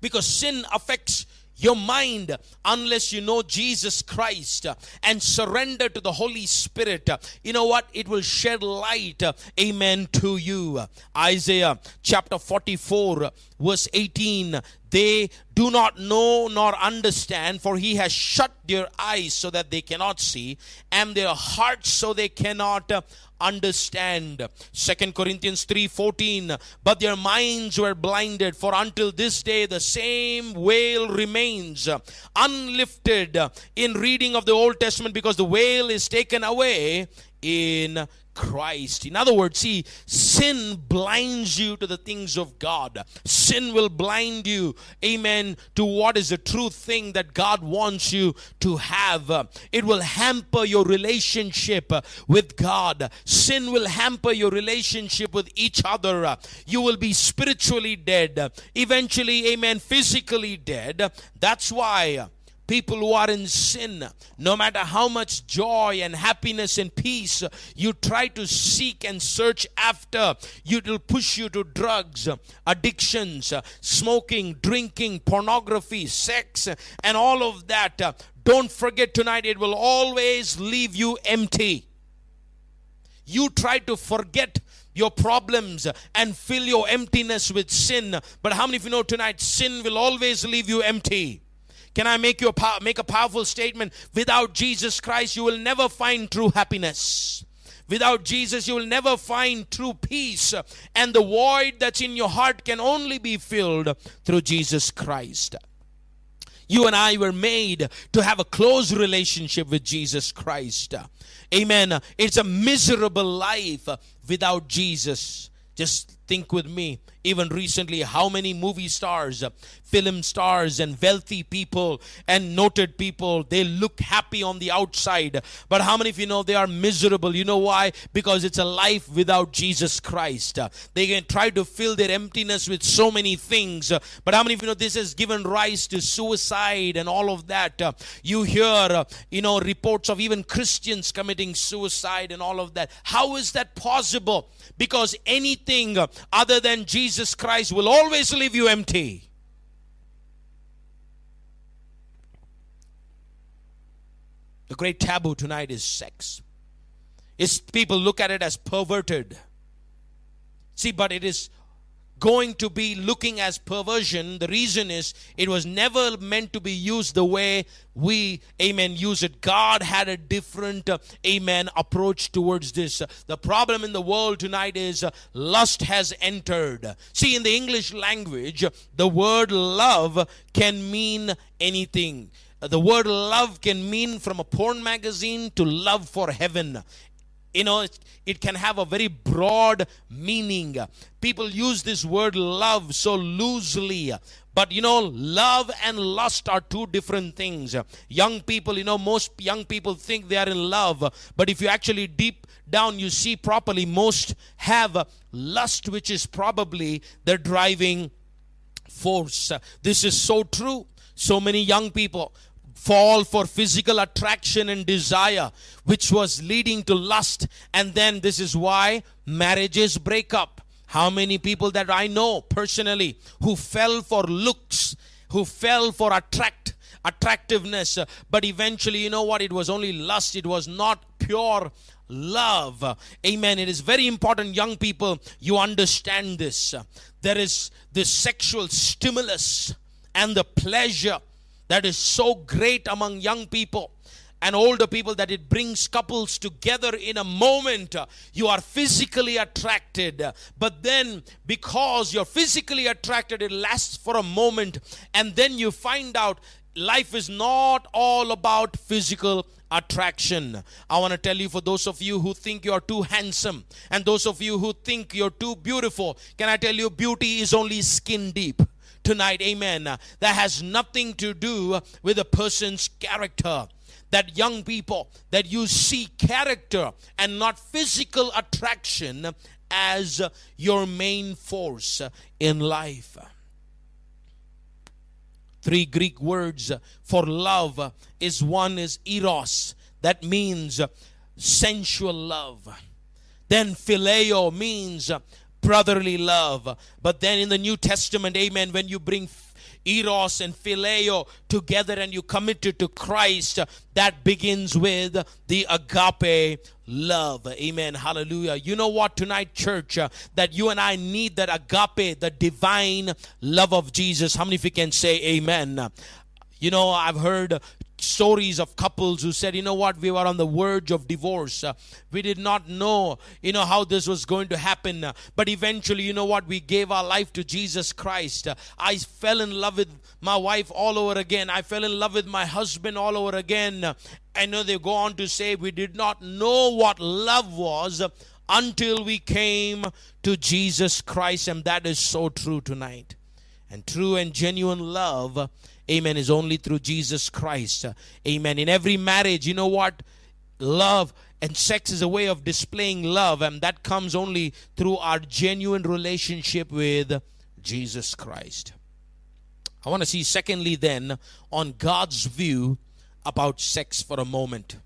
Because 0.00 0.26
sin 0.26 0.64
affects 0.72 1.26
your 1.56 1.76
mind 1.76 2.36
unless 2.64 3.12
you 3.12 3.20
know 3.20 3.42
Jesus 3.42 4.02
Christ 4.02 4.66
and 5.02 5.22
surrender 5.22 5.88
to 5.88 6.00
the 6.00 6.12
Holy 6.12 6.46
Spirit. 6.46 7.08
You 7.42 7.52
know 7.52 7.66
what? 7.66 7.88
It 7.92 8.08
will 8.08 8.20
shed 8.20 8.62
light, 8.62 9.22
amen, 9.58 10.08
to 10.12 10.36
you. 10.36 10.80
Isaiah 11.16 11.78
chapter 12.02 12.38
44, 12.38 13.30
verse 13.58 13.88
18 13.92 14.60
they 14.90 15.30
do 15.54 15.70
not 15.70 15.98
know 15.98 16.48
nor 16.48 16.76
understand, 16.76 17.60
for 17.62 17.76
he 17.76 17.96
has 17.96 18.12
shut 18.12 18.52
their 18.66 18.88
eyes 18.98 19.34
so 19.34 19.50
that 19.50 19.70
they 19.70 19.80
cannot 19.80 20.20
see, 20.20 20.58
and 20.92 21.14
their 21.14 21.34
hearts 21.34 21.90
so 21.90 22.12
they 22.12 22.28
cannot 22.28 22.90
uh, 22.92 23.00
understand. 23.40 24.46
Second 24.72 25.14
Corinthians 25.14 25.64
3:14. 25.64 26.58
But 26.84 27.00
their 27.00 27.16
minds 27.16 27.78
were 27.78 27.94
blinded, 27.94 28.56
for 28.56 28.72
until 28.74 29.12
this 29.12 29.42
day 29.42 29.66
the 29.66 29.80
same 29.80 30.54
veil 30.54 31.08
remains 31.08 31.88
uh, 31.88 31.98
unlifted 32.34 33.36
uh, 33.36 33.48
in 33.74 33.94
reading 33.94 34.36
of 34.36 34.44
the 34.44 34.52
Old 34.52 34.78
Testament, 34.78 35.14
because 35.14 35.36
the 35.36 35.46
veil 35.46 35.90
is 35.90 36.08
taken 36.08 36.44
away 36.44 37.08
in 37.42 38.06
Christ. 38.36 39.06
In 39.06 39.16
other 39.16 39.32
words, 39.32 39.58
see, 39.58 39.84
sin 40.04 40.82
blinds 40.88 41.58
you 41.58 41.76
to 41.78 41.86
the 41.86 41.96
things 41.96 42.36
of 42.36 42.58
God. 42.58 43.02
Sin 43.24 43.72
will 43.72 43.88
blind 43.88 44.46
you, 44.46 44.76
amen, 45.02 45.56
to 45.74 45.84
what 45.84 46.18
is 46.18 46.28
the 46.28 46.36
true 46.36 46.68
thing 46.68 47.12
that 47.12 47.32
God 47.32 47.62
wants 47.62 48.12
you 48.12 48.34
to 48.60 48.76
have. 48.76 49.48
It 49.72 49.84
will 49.84 50.02
hamper 50.02 50.64
your 50.64 50.84
relationship 50.84 51.90
with 52.28 52.56
God. 52.56 53.10
Sin 53.24 53.72
will 53.72 53.88
hamper 53.88 54.32
your 54.32 54.50
relationship 54.50 55.32
with 55.32 55.48
each 55.54 55.80
other. 55.84 56.36
You 56.66 56.82
will 56.82 56.98
be 56.98 57.14
spiritually 57.14 57.96
dead, 57.96 58.52
eventually, 58.74 59.48
amen, 59.52 59.78
physically 59.78 60.58
dead. 60.58 61.10
That's 61.40 61.72
why 61.72 62.28
people 62.66 62.98
who 62.98 63.12
are 63.12 63.30
in 63.30 63.46
sin, 63.46 64.08
no 64.38 64.56
matter 64.56 64.80
how 64.80 65.08
much 65.08 65.46
joy 65.46 66.00
and 66.02 66.14
happiness 66.16 66.78
and 66.78 66.94
peace 66.94 67.42
you 67.74 67.92
try 67.92 68.28
to 68.28 68.46
seek 68.46 69.04
and 69.04 69.22
search 69.22 69.66
after, 69.76 70.34
it 70.64 70.86
will 70.86 70.98
push 70.98 71.38
you 71.38 71.48
to 71.48 71.64
drugs, 71.64 72.28
addictions, 72.66 73.52
smoking, 73.80 74.54
drinking, 74.62 75.20
pornography, 75.20 76.06
sex, 76.06 76.68
and 77.02 77.16
all 77.16 77.42
of 77.42 77.66
that. 77.68 78.24
Don't 78.44 78.70
forget 78.70 79.14
tonight, 79.14 79.46
it 79.46 79.58
will 79.58 79.74
always 79.74 80.60
leave 80.60 80.94
you 80.94 81.18
empty. 81.24 81.88
You 83.24 83.50
try 83.50 83.78
to 83.80 83.96
forget 83.96 84.60
your 84.94 85.10
problems 85.10 85.86
and 86.14 86.36
fill 86.36 86.64
your 86.64 86.88
emptiness 86.88 87.50
with 87.50 87.70
sin. 87.70 88.18
But 88.42 88.52
how 88.54 88.66
many 88.66 88.76
of 88.76 88.84
you 88.84 88.90
know 88.90 89.02
tonight 89.02 89.40
sin 89.40 89.82
will 89.82 89.98
always 89.98 90.44
leave 90.44 90.68
you 90.68 90.80
empty? 90.80 91.42
Can 91.96 92.06
I 92.06 92.18
make 92.18 92.42
you 92.42 92.50
a, 92.50 92.82
make 92.82 92.98
a 92.98 93.04
powerful 93.04 93.46
statement? 93.46 93.90
Without 94.12 94.52
Jesus 94.52 95.00
Christ, 95.00 95.34
you 95.34 95.44
will 95.44 95.56
never 95.56 95.88
find 95.88 96.30
true 96.30 96.50
happiness. 96.50 97.42
Without 97.88 98.22
Jesus, 98.22 98.68
you 98.68 98.74
will 98.74 98.84
never 98.84 99.16
find 99.16 99.70
true 99.70 99.94
peace. 99.94 100.52
And 100.94 101.14
the 101.14 101.22
void 101.22 101.76
that's 101.78 102.02
in 102.02 102.14
your 102.14 102.28
heart 102.28 102.66
can 102.66 102.80
only 102.80 103.16
be 103.16 103.38
filled 103.38 103.96
through 104.26 104.42
Jesus 104.42 104.90
Christ. 104.90 105.56
You 106.68 106.86
and 106.86 106.94
I 106.94 107.16
were 107.16 107.32
made 107.32 107.88
to 108.12 108.22
have 108.22 108.40
a 108.40 108.44
close 108.44 108.92
relationship 108.92 109.70
with 109.70 109.82
Jesus 109.82 110.32
Christ. 110.32 110.94
Amen. 111.54 111.98
It's 112.18 112.36
a 112.36 112.44
miserable 112.44 113.24
life 113.24 113.88
without 114.28 114.68
Jesus. 114.68 115.48
Just 115.74 116.18
think 116.26 116.52
with 116.52 116.66
me 116.66 117.00
even 117.26 117.48
recently 117.48 118.02
how 118.02 118.28
many 118.28 118.54
movie 118.54 118.88
stars 118.88 119.42
uh, 119.42 119.50
film 119.82 120.22
stars 120.22 120.78
and 120.80 120.96
wealthy 121.02 121.42
people 121.42 122.00
and 122.28 122.54
noted 122.54 122.96
people 122.96 123.42
they 123.42 123.64
look 123.64 124.00
happy 124.00 124.42
on 124.42 124.58
the 124.58 124.70
outside. 124.70 125.42
But 125.68 125.80
how 125.80 125.96
many 125.96 126.10
of 126.10 126.18
you 126.18 126.26
know 126.26 126.42
they 126.42 126.54
are 126.54 126.66
miserable? 126.66 127.34
You 127.34 127.44
know 127.44 127.58
why? 127.58 127.92
Because 128.12 128.44
it's 128.44 128.58
a 128.58 128.64
life 128.64 129.08
without 129.08 129.52
jesus 129.52 129.98
christ. 130.00 130.58
Uh, 130.58 130.68
they 130.94 131.06
can 131.06 131.24
try 131.24 131.50
to 131.50 131.64
fill 131.64 131.96
their 131.96 132.10
emptiness 132.10 132.68
with 132.68 132.82
so 132.82 133.10
many 133.10 133.36
things. 133.36 133.90
Uh, 133.90 133.98
but 134.24 134.34
how 134.34 134.42
many 134.42 134.54
of 134.54 134.62
you 134.62 134.68
know 134.68 134.74
this 134.74 134.94
has 134.94 135.14
given 135.14 135.42
rise 135.42 135.86
to 135.88 136.00
suicide 136.00 136.96
and 136.96 137.08
all 137.08 137.30
of 137.30 137.46
that? 137.48 137.80
You 138.22 138.42
hear 138.42 139.04
you 139.30 139.42
know 139.42 139.58
reports 139.60 140.08
of 140.08 140.20
even 140.20 140.44
christians 140.44 141.12
committing 141.12 141.54
suicide 141.54 142.30
and 142.32 142.40
all 142.40 142.60
of 142.60 142.74
that. 142.74 142.90
How 143.04 143.36
is 143.36 143.52
that 143.52 143.74
possible? 143.74 144.48
Because 144.78 145.16
anything 145.26 145.96
other 146.32 146.60
than 146.60 146.84
Jesus 146.84 147.15
Christ 147.34 147.72
will 147.72 147.88
always 147.88 148.32
leave 148.32 148.54
you 148.54 148.68
empty. 148.68 149.28
The 154.68 154.74
great 154.74 155.00
taboo 155.00 155.34
tonight 155.34 155.70
is 155.70 155.84
sex. 155.84 156.42
Is 157.38 157.60
people 157.60 157.98
look 157.98 158.20
at 158.20 158.30
it 158.30 158.42
as 158.42 158.56
perverted. 158.56 159.38
See, 160.74 160.92
but 160.92 161.12
it 161.12 161.24
is 161.24 161.48
going 162.18 162.54
to 162.54 162.70
be 162.70 162.94
looking 162.94 163.40
as 163.40 163.58
perversion. 163.58 164.38
The 164.38 164.48
reason 164.48 164.90
is 164.90 165.14
it 165.36 165.48
was 165.48 165.66
never 165.66 166.16
meant 166.18 166.52
to 166.54 166.60
be 166.60 166.72
used 166.72 167.14
the 167.14 167.24
way 167.24 167.66
we, 167.94 168.40
amen, 168.60 168.92
use 168.96 169.22
it. 169.22 169.40
God 169.40 169.82
had 169.82 170.08
a 170.08 170.16
different, 170.16 170.88
uh, 170.88 170.98
amen, 171.26 171.70
approach 171.76 172.32
towards 172.32 172.72
this. 172.72 173.02
the 173.26 173.38
problem 173.38 173.84
in 173.84 173.92
the 173.92 174.02
world 174.02 174.38
tonight 174.38 174.76
is 174.76 175.02
uh, 175.02 175.10
lust 175.32 175.82
has 175.82 176.12
entered. 176.20 176.96
See, 177.12 177.36
in 177.36 177.42
the 177.42 177.56
English 177.56 177.92
language, 177.92 178.64
the 178.94 179.08
word 179.08 179.50
love 179.50 180.28
can 180.52 180.90
mean 180.90 181.34
anything. 181.60 182.30
The 182.60 182.80
word 182.80 183.06
love 183.06 183.60
can 183.60 183.88
mean 183.90 184.18
from 184.18 184.40
a 184.40 184.44
porn 184.44 184.82
magazine 184.82 185.50
to 185.56 185.64
love 185.64 186.08
for 186.08 186.30
heaven 186.30 186.82
you 187.56 187.64
know 187.64 187.80
it, 187.80 187.98
it, 188.26 188.40
can 188.40 188.54
have 188.54 188.78
a 188.78 188.84
very 188.84 189.08
broad 189.08 189.86
meaning. 190.10 190.76
People 191.20 191.48
use 191.50 191.82
this 191.82 192.04
word 192.04 192.36
love 192.36 192.94
so 192.94 193.14
loosely. 193.14 194.12
But 194.54 194.72
you 194.72 194.80
know 194.80 195.00
love 195.12 195.70
and 195.84 195.98
lust 195.98 196.48
are 196.48 196.60
two 196.60 196.86
different 196.86 197.36
things. 197.36 197.76
Young 198.08 198.40
people 198.40 198.78
you 198.78 198.84
know 198.84 198.98
most 198.98 199.32
young 199.38 199.64
people 199.64 199.94
think 199.94 200.28
they 200.28 200.36
are 200.36 200.48
in 200.48 200.70
love. 200.70 201.32
But 201.36 201.50
if 201.50 201.60
you 201.60 201.68
actually 201.68 202.06
deep 202.06 202.46
down 202.68 202.98
you 202.98 203.10
see 203.10 203.36
properly 203.36 203.84
most 203.86 204.34
have 204.56 205.06
lust 205.32 205.88
which 205.88 206.10
is 206.10 206.26
probably 206.26 207.02
the 207.24 207.36
driving 207.36 208.10
force. 208.88 209.52
This 209.82 210.04
is 210.04 210.20
so 210.20 210.42
true. 210.42 210.86
So 211.14 211.40
many 211.40 211.62
young 211.62 211.90
people 211.90 212.34
fall 212.76 213.24
for 213.24 213.46
physical 213.46 213.98
attraction 213.98 214.68
and 214.68 214.86
desire, 214.86 215.50
which 215.84 216.12
was 216.12 216.42
leading 216.42 216.84
to 216.84 216.94
lust. 216.94 217.48
And 217.74 217.94
then 217.94 218.20
this 218.20 218.38
is 218.38 218.56
why 218.56 219.02
marriages 219.24 219.98
break 219.98 220.32
up. 220.32 220.60
How 220.86 221.10
many 221.10 221.38
people 221.38 221.72
that 221.72 221.90
I 221.90 222.06
know 222.06 222.42
personally 222.42 223.18
who 223.42 223.56
fell 223.56 224.02
for 224.02 224.22
looks, 224.22 224.94
who 225.30 225.44
fell 225.44 225.90
for 225.90 226.12
attract 226.12 226.74
attractiveness, 227.04 227.98
but 228.30 228.44
eventually, 228.44 228.98
you 228.98 229.10
know 229.10 229.22
what? 229.22 229.40
It 229.40 229.52
was 229.52 229.70
only 229.70 229.92
lust, 229.92 230.36
it 230.36 230.46
was 230.46 230.68
not 230.68 231.04
pure 231.18 231.72
love. 232.08 232.98
Amen. 233.24 233.58
It 233.58 233.68
is 233.68 233.80
very 233.80 234.06
important, 234.06 234.54
young 234.54 234.76
people, 234.76 235.18
you 235.40 235.56
understand 235.56 236.38
this. 236.38 236.74
There 237.22 237.38
is 237.38 237.70
this 237.92 238.10
sexual 238.10 238.68
stimulus 238.68 239.74
and 240.14 240.34
the 240.34 240.44
pleasure 240.44 241.18
that 241.68 241.84
is 241.84 241.96
so 241.96 242.34
great 242.34 242.86
among 242.88 243.20
young 243.20 243.46
people 243.46 243.92
and 244.42 244.54
older 244.54 244.86
people 244.86 245.14
that 245.14 245.30
it 245.30 245.48
brings 245.48 245.88
couples 245.88 246.38
together 246.38 246.94
in 246.94 247.16
a 247.16 247.24
moment. 247.24 247.96
You 248.32 248.48
are 248.48 248.60
physically 248.60 249.38
attracted, 249.38 250.22
but 250.58 250.82
then 250.82 251.22
because 251.46 252.12
you're 252.12 252.24
physically 252.24 252.86
attracted, 252.86 253.42
it 253.42 253.50
lasts 253.50 253.96
for 253.96 254.16
a 254.16 254.22
moment, 254.22 254.78
and 255.14 255.34
then 255.34 255.58
you 255.58 255.70
find 255.70 256.16
out 256.16 256.40
life 256.74 257.14
is 257.14 257.28
not 257.28 257.88
all 257.94 258.30
about 258.30 258.76
physical 258.76 259.46
attraction. 259.70 260.62
I 260.88 260.98
want 260.98 261.12
to 261.12 261.18
tell 261.18 261.36
you 261.36 261.48
for 261.48 261.60
those 261.60 261.86
of 261.86 262.00
you 262.00 262.20
who 262.20 262.34
think 262.34 262.64
you're 262.64 262.80
too 262.80 263.02
handsome 263.02 263.64
and 263.90 264.04
those 264.04 264.26
of 264.26 264.40
you 264.40 264.58
who 264.58 264.72
think 264.72 265.14
you're 265.14 265.30
too 265.30 265.56
beautiful, 265.56 266.18
can 266.36 266.48
I 266.48 266.56
tell 266.56 266.74
you 266.74 266.90
beauty 266.90 267.40
is 267.40 267.54
only 267.54 267.82
skin 267.82 268.30
deep? 268.30 268.62
Tonight, 269.06 269.40
amen, 269.40 269.86
uh, 269.86 269.96
that 270.18 270.34
has 270.34 270.64
nothing 270.64 271.14
to 271.14 271.32
do 271.32 271.80
with 272.02 272.18
a 272.18 272.24
person's 272.24 272.88
character. 272.98 273.68
That 274.10 274.36
young 274.36 274.64
people, 274.64 275.10
that 275.30 275.46
you 275.46 275.68
see 275.68 276.06
character 276.18 276.90
and 277.16 277.38
not 277.38 277.56
physical 277.56 278.32
attraction 278.36 279.28
as 279.70 280.20
your 280.56 280.86
main 280.86 281.36
force 281.36 282.02
in 282.40 282.58
life. 282.58 283.16
Three 285.62 285.86
Greek 285.86 286.20
words 286.20 286.72
for 287.02 287.24
love 287.24 287.92
is 288.18 288.42
one 288.42 288.76
is 288.76 288.98
eros, 289.04 289.76
that 290.02 290.24
means 290.24 290.80
sensual 291.36 292.12
love. 292.12 292.68
Then 293.48 293.74
phileo 293.76 294.52
means 294.52 295.12
brotherly 295.66 296.16
love. 296.16 296.78
But 297.02 297.20
then 297.20 297.40
in 297.40 297.48
the 297.48 297.58
New 297.58 297.76
Testament, 297.76 298.36
amen, 298.36 298.70
when 298.70 298.86
you 298.86 299.00
bring 299.00 299.28
eros 299.84 300.40
and 300.40 300.54
phileo 300.54 301.26
together 301.48 301.94
and 301.94 302.12
you 302.12 302.22
commit 302.22 302.64
it 302.66 302.78
to 302.78 302.88
Christ, 302.88 303.58
that 303.94 304.22
begins 304.22 304.76
with 304.78 305.16
the 305.48 305.66
agape 305.68 306.60
love. 306.86 307.46
Amen. 307.46 307.94
Hallelujah. 307.94 308.54
You 308.54 308.76
know 308.76 308.88
what, 308.88 309.16
tonight, 309.16 309.54
church, 309.54 309.98
uh, 309.98 310.08
that 310.36 310.52
you 310.52 310.70
and 310.70 310.78
I 310.78 310.96
need 310.96 311.36
that 311.36 311.48
agape, 311.52 312.20
the 312.20 312.30
divine 312.30 313.12
love 313.40 313.72
of 313.72 313.92
Jesus. 313.92 314.36
How 314.36 314.44
many 314.44 314.56
of 314.56 314.64
you 314.64 314.70
can 314.70 314.92
say 314.92 315.20
amen? 315.22 315.90
You 316.58 316.70
know, 316.70 316.90
I've 316.90 317.18
heard 317.18 317.60
stories 317.98 318.60
of 318.60 318.76
couples 318.76 319.22
who 319.22 319.32
said, 319.32 319.54
you 319.54 319.62
know 319.62 319.74
what, 319.74 319.98
we 319.98 320.10
were 320.10 320.26
on 320.26 320.36
the 320.36 320.46
verge 320.46 320.90
of 320.90 321.08
divorce. 321.08 321.64
Uh, 321.64 321.72
we 322.10 322.22
did 322.22 322.38
not 322.38 322.68
know, 322.68 323.18
you 323.42 323.52
know, 323.52 323.64
how 323.64 323.84
this 323.84 324.06
was 324.06 324.24
going 324.24 324.48
to 324.48 324.56
happen. 324.56 325.04
Uh, 325.04 325.12
but 325.34 325.48
eventually, 325.48 326.02
you 326.02 326.12
know 326.12 326.24
what, 326.24 326.46
we 326.46 326.60
gave 326.60 326.90
our 326.90 327.04
life 327.04 327.32
to 327.32 327.44
Jesus 327.44 327.92
Christ. 327.92 328.48
Uh, 328.48 328.54
I 328.78 328.98
fell 328.98 329.40
in 329.40 329.50
love 329.50 329.78
with 329.78 329.88
my 330.20 330.36
wife 330.36 330.70
all 330.74 330.98
over 330.98 331.18
again. 331.18 331.50
I 331.50 331.62
fell 331.62 331.84
in 331.84 331.98
love 331.98 332.14
with 332.14 332.26
my 332.26 332.46
husband 332.46 332.98
all 332.98 333.16
over 333.16 333.36
again. 333.36 333.94
I 334.34 334.46
know 334.46 334.62
they 334.62 334.78
go 334.78 334.90
on 334.90 335.14
to 335.14 335.28
say, 335.28 335.54
we 335.54 335.70
did 335.70 335.96
not 335.96 336.20
know 336.20 336.70
what 336.74 337.00
love 337.00 337.56
was 337.56 338.02
until 338.48 339.04
we 339.04 339.18
came 339.18 339.84
to 340.22 340.36
Jesus 340.36 341.00
Christ. 341.00 341.48
And 341.48 341.64
that 341.64 341.86
is 341.86 341.98
so 341.98 342.28
true 342.28 342.60
tonight. 342.60 343.16
And 343.70 343.86
true 343.86 344.14
and 344.16 344.32
genuine 344.32 344.78
love 344.78 345.50
amen, 345.90 346.16
is 346.16 346.30
only 346.30 346.56
through 346.56 346.80
Jesus 346.80 347.30
Christ. 347.30 347.86
Amen. 348.26 348.58
In 348.58 348.68
every 348.68 348.96
marriage, 348.96 349.46
you 349.46 349.54
know 349.54 349.66
what? 349.66 350.02
Love 350.58 351.12
and 351.42 351.56
sex 351.56 351.90
is 351.90 352.02
a 352.02 352.08
way 352.08 352.26
of 352.26 352.44
displaying 352.44 353.02
love, 353.02 353.42
and 353.42 353.60
that 353.60 353.82
comes 353.82 354.14
only 354.14 354.54
through 354.74 354.96
our 354.96 355.18
genuine 355.18 355.82
relationship 355.82 356.72
with 356.72 357.20
Jesus 357.60 358.14
Christ. 358.14 358.72
I 359.84 359.90
want 359.90 360.02
to 360.02 360.06
see, 360.06 360.22
secondly, 360.22 360.76
then, 360.76 361.18
on 361.52 361.74
God's 361.78 362.24
view 362.26 362.78
about 363.24 363.60
sex 363.60 364.02
for 364.02 364.18
a 364.18 364.24
moment. 364.24 364.78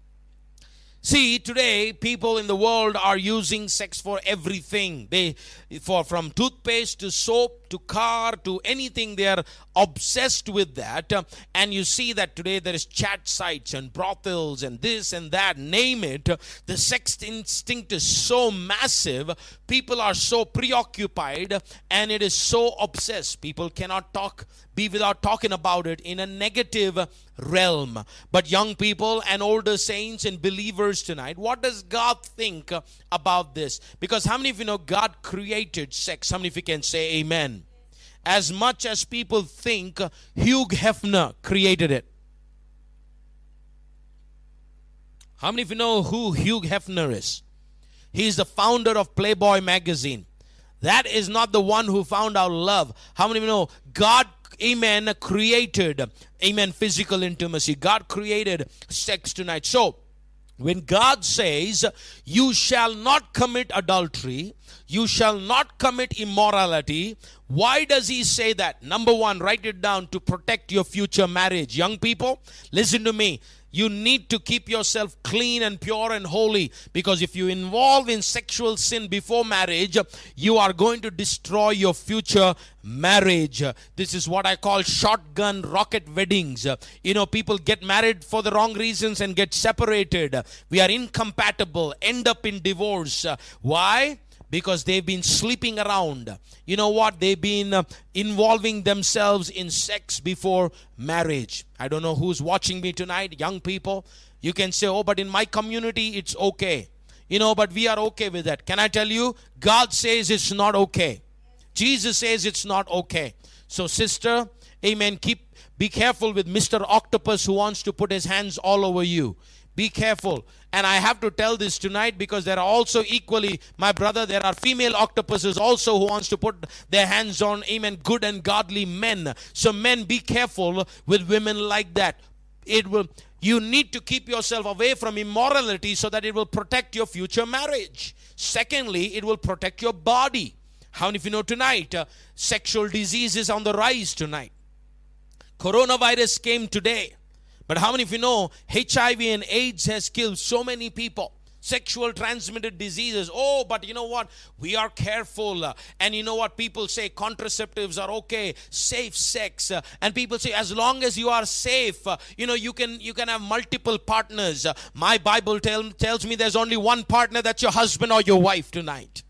See, 1.03 1.39
today 1.39 1.95
people 1.95 2.37
in 2.37 2.47
the 2.47 2.55
world 2.55 2.95
are 2.95 3.17
using 3.17 3.69
sex 3.69 3.99
for 3.99 4.21
everything. 4.27 5.09
They 5.11 5.35
for 5.81 6.05
from 6.05 6.31
toothpaste 6.31 7.01
to 7.01 7.11
soap 7.11 7.71
to 7.71 7.79
car 7.79 8.37
to 8.45 8.61
anything 8.65 9.17
they 9.17 9.29
are 9.29 9.43
obsessed 9.75 10.51
with 10.51 10.75
that. 10.75 11.11
And 11.55 11.73
you 11.73 11.85
see 11.85 12.13
that 12.13 12.37
today 12.37 12.59
there 12.59 12.75
is 12.75 12.85
chat 12.85 13.21
sites 13.25 13.73
and 13.73 13.91
brothels 13.91 14.63
and 14.63 14.83
this 14.83 15.15
and 15.15 15.31
that, 15.31 15.57
name 15.57 16.05
it. 16.05 16.29
The 16.67 16.77
sex 16.77 17.17
instinct 17.23 17.93
is 17.93 18.03
so 18.03 18.51
massive. 18.51 19.31
People 19.67 20.03
are 20.03 20.15
so 20.15 20.45
preoccupied 20.45 21.63
and 21.91 22.11
it 22.11 22.23
is 22.23 22.35
so 22.35 22.75
obsessed. 22.79 23.41
People 23.41 23.71
cannot 23.71 24.13
talk 24.13 24.47
be 24.75 24.89
without 24.89 25.21
talking 25.21 25.53
about 25.53 25.87
it 25.87 26.01
in 26.01 26.21
a 26.21 26.27
negative 26.27 26.97
realm. 27.43 28.05
But 28.31 28.51
young 28.51 28.75
people 28.75 29.23
and 29.29 29.43
older 29.43 29.77
saints 29.77 30.25
and 30.25 30.41
believers 30.41 31.03
tonight, 31.03 31.39
what 31.39 31.63
does 31.63 31.83
God 31.83 32.25
think 32.25 32.73
about 33.11 33.55
this? 33.55 33.81
Because 34.01 34.25
how 34.25 34.37
many 34.37 34.51
of 34.51 34.59
you 34.59 34.65
know 34.65 34.79
God 34.79 35.17
created 35.23 35.95
sex? 35.95 36.31
How 36.31 36.39
many 36.39 36.49
of 36.49 36.57
you 36.57 36.63
can 36.63 36.83
say 36.83 37.17
amen? 37.17 37.65
As 38.25 38.53
much 38.53 38.85
as 38.85 39.05
people 39.05 39.43
think 39.43 40.01
Hugh 40.35 40.67
Hefner 40.67 41.35
created 41.43 41.91
it. 41.91 42.05
How 45.39 45.51
many 45.51 45.63
of 45.63 45.71
you 45.71 45.77
know 45.77 46.03
who 46.03 46.33
Hugh 46.33 46.61
Hefner 46.61 47.11
is? 47.13 47.43
He's 48.13 48.37
the 48.37 48.45
founder 48.45 48.99
of 48.99 49.15
Playboy 49.15 49.63
magazine. 49.63 50.27
That 50.81 51.07
is 51.07 51.29
not 51.29 51.53
the 51.53 51.61
one 51.61 51.87
who 51.87 52.05
found 52.05 52.37
out 52.37 52.51
love. 52.51 52.93
How 53.15 53.29
many 53.29 53.39
of 53.39 53.45
you 53.45 53.49
know 53.49 53.69
God 53.93 54.27
amen, 54.63 55.13
created, 55.21 56.11
amen, 56.45 56.73
physical 56.73 57.23
intimacy. 57.23 57.75
God 57.75 58.09
created 58.09 58.69
sex 58.89 59.33
tonight. 59.33 59.67
So, 59.67 59.97
when 60.61 60.81
God 60.81 61.25
says, 61.25 61.87
You 62.25 62.53
shall 62.53 62.95
not 62.95 63.33
commit 63.33 63.71
adultery, 63.75 64.55
you 64.87 65.07
shall 65.07 65.39
not 65.39 65.79
commit 65.79 66.21
immorality, 66.21 67.17
why 67.47 67.85
does 67.85 68.09
He 68.09 68.25
say 68.25 68.53
that? 68.55 68.83
Number 68.83 69.15
one, 69.15 69.39
write 69.39 69.65
it 69.65 69.81
down 69.81 70.09
to 70.09 70.21
protect 70.21 70.71
your 70.71 70.85
future 70.85 71.27
marriage. 71.27 71.77
Young 71.77 71.99
people, 71.99 72.41
listen 72.73 73.05
to 73.05 73.13
me. 73.13 73.41
You 73.71 73.89
need 73.89 74.29
to 74.31 74.39
keep 74.39 74.69
yourself 74.69 75.17
clean 75.23 75.63
and 75.63 75.81
pure 75.81 76.13
and 76.13 76.27
holy 76.27 76.73
because 76.93 77.23
if 77.23 77.37
you 77.37 77.49
involve 77.49 78.09
in 78.09 78.23
sexual 78.23 78.77
sin 78.77 79.09
before 79.09 79.45
marriage, 79.45 79.97
you 80.37 80.57
are 80.57 80.73
going 80.73 81.01
to 81.01 81.11
destroy 81.11 81.71
your 81.71 81.95
future 81.95 82.55
marriage. 82.83 83.63
This 83.97 84.15
is 84.15 84.29
what 84.29 84.47
I 84.47 84.57
call 84.57 84.83
shotgun 84.83 85.63
rocket 85.63 86.09
weddings. 86.15 86.67
You 87.03 87.15
know, 87.15 87.27
people 87.27 87.59
get 87.59 87.83
married 87.83 88.25
for 88.25 88.43
the 88.43 88.51
wrong 88.51 88.75
reasons 88.75 89.21
and 89.21 89.37
get 89.37 89.55
separated. 89.55 90.43
We 90.69 90.81
are 90.81 90.91
incompatible, 90.91 91.95
end 92.03 92.27
up 92.27 92.47
in 92.47 92.61
divorce. 92.63 93.27
Why? 93.63 94.19
Because 94.51 94.85
they've 94.85 95.07
been 95.07 95.23
sleeping 95.23 95.79
around. 95.79 96.37
You 96.67 96.77
know 96.77 96.89
what? 96.89 97.21
They've 97.21 97.41
been 97.41 97.73
uh, 97.73 97.85
involving 98.15 98.83
themselves 98.83 99.49
in 99.49 99.71
sex 99.71 100.21
before 100.21 100.73
marriage. 100.97 101.65
I 101.79 101.89
don't 101.89 102.03
know 102.03 102.15
who's 102.15 102.43
watching 102.43 102.81
me 102.81 102.93
tonight, 102.93 103.39
young 103.39 103.61
people. 103.61 104.05
You 104.41 104.53
can 104.53 104.73
say, 104.73 104.87
oh, 104.87 105.03
but 105.03 105.19
in 105.19 105.29
my 105.29 105.45
community, 105.45 106.17
it's 106.17 106.37
okay. 106.37 106.89
You 107.29 107.39
know, 107.39 107.55
but 107.55 107.73
we 107.73 107.87
are 107.87 107.99
okay 107.99 108.29
with 108.29 108.47
that. 108.47 108.67
Can 108.67 108.79
I 108.79 108.89
tell 108.89 109.07
you? 109.07 109.37
God 109.61 109.93
says 109.93 110.31
it's 110.31 110.53
not 110.53 110.75
okay. 110.75 111.23
Jesus 111.75 112.19
says 112.19 112.45
it's 112.45 112.65
not 112.65 112.91
okay. 112.91 113.35
So, 113.69 113.87
sister, 113.87 114.49
amen, 114.85 115.19
keep 115.19 115.47
be 115.79 115.89
careful 115.89 116.35
with 116.35 116.47
Mr. 116.47 116.85
Octopus 116.87 117.47
who 117.47 117.55
wants 117.55 117.83
to 117.85 117.93
put 117.95 118.13
his 118.13 118.27
hands 118.27 118.59
all 118.59 118.85
over 118.85 119.03
you. 119.03 119.37
Be 119.77 119.89
careful. 119.89 120.47
And 120.73 120.87
I 120.87 120.97
have 120.97 121.21
to 121.21 121.31
tell 121.31 121.57
this 121.57 121.79
tonight 121.79 122.19
because 122.19 122.45
there 122.45 122.59
are 122.59 122.65
also 122.65 123.03
equally, 123.07 123.61
my 123.77 123.93
brother, 123.93 124.27
there 124.27 124.45
are 124.45 124.55
female 124.55 124.95
octopuses 124.95 125.59
also 125.59 125.99
who 125.99 126.07
wants 126.07 126.29
to 126.29 126.37
put 126.37 126.67
their 126.91 127.07
hands 127.07 127.43
on, 127.43 127.65
amen, 127.65 127.99
good 128.03 128.25
and 128.25 128.43
godly 128.43 128.85
men. 128.85 129.35
So 129.53 129.73
men, 129.73 130.05
be 130.05 130.19
careful 130.19 130.87
with 131.07 131.29
women 131.29 131.59
like 131.59 131.95
that. 131.95 132.21
It 132.67 132.87
will, 132.87 133.09
you 133.41 133.59
need 133.59 133.93
to 133.93 134.01
keep 134.01 134.29
yourself 134.29 134.67
away 134.67 134.95
from 134.95 135.19
immorality 135.19 135.95
so 135.95 136.09
that 136.11 136.25
it 136.25 136.35
will 136.35 136.47
protect 136.47 136.95
your 136.95 137.07
future 137.07 137.47
marriage. 137.47 138.15
Secondly, 138.37 139.17
it 139.17 139.25
will 139.25 139.37
protect 139.37 139.83
your 139.83 139.93
body. 139.93 140.55
How 140.93 141.07
many 141.07 141.17
of 141.17 141.25
you 141.25 141.31
know 141.31 141.43
tonight? 141.43 141.95
Uh, 141.95 142.05
sexual 142.35 142.89
disease 142.89 143.37
is 143.37 143.51
on 143.51 143.65
the 143.65 143.73
rise 143.73 144.15
tonight. 144.15 144.53
Coronavirus 145.59 146.43
came 146.43 146.69
today. 146.69 147.15
But 147.71 147.79
how 147.79 147.93
many 147.93 148.03
of 148.03 148.11
you 148.11 148.19
know 148.19 148.51
HIV 148.69 149.21
and 149.21 149.45
AIDS 149.49 149.87
has 149.87 150.09
killed 150.09 150.39
so 150.39 150.65
many 150.65 150.91
people? 150.91 151.33
sexual 151.61 152.13
transmitted 152.13 152.79
diseases. 152.79 153.31
Oh, 153.33 153.65
but 153.69 153.87
you 153.87 153.95
know 153.95 154.07
what? 154.07 154.29
We 154.59 154.75
are 154.75 154.89
careful. 154.89 155.73
And 156.01 156.15
you 156.15 156.25
know 156.25 156.35
what? 156.35 156.57
People 156.57 156.89
say 156.89 157.11
contraceptives 157.11 158.03
are 158.03 158.11
okay, 158.11 158.55
safe 158.71 159.15
sex. 159.15 159.71
And 160.01 160.15
people 160.15 160.41
say 160.41 160.53
as 160.53 160.75
long 160.75 161.05
as 161.05 161.17
you 161.17 161.29
are 161.29 161.47
safe, 161.47 162.05
you 162.37 162.49
know, 162.49 162.55
you 162.55 162.73
can 162.73 162.99
you 162.99 163.15
can 163.15 163.29
have 163.29 163.41
multiple 163.41 163.99
partners. 163.99 164.67
My 164.93 165.19
Bible 165.19 165.61
tell, 165.61 165.91
tells 165.93 166.27
me 166.27 166.35
there's 166.35 166.57
only 166.57 166.77
one 166.77 167.05
partner 167.05 167.41
that's 167.41 167.63
your 167.63 167.71
husband 167.71 168.11
or 168.11 168.23
your 168.23 168.43
wife 168.43 168.73
tonight. 168.73 169.23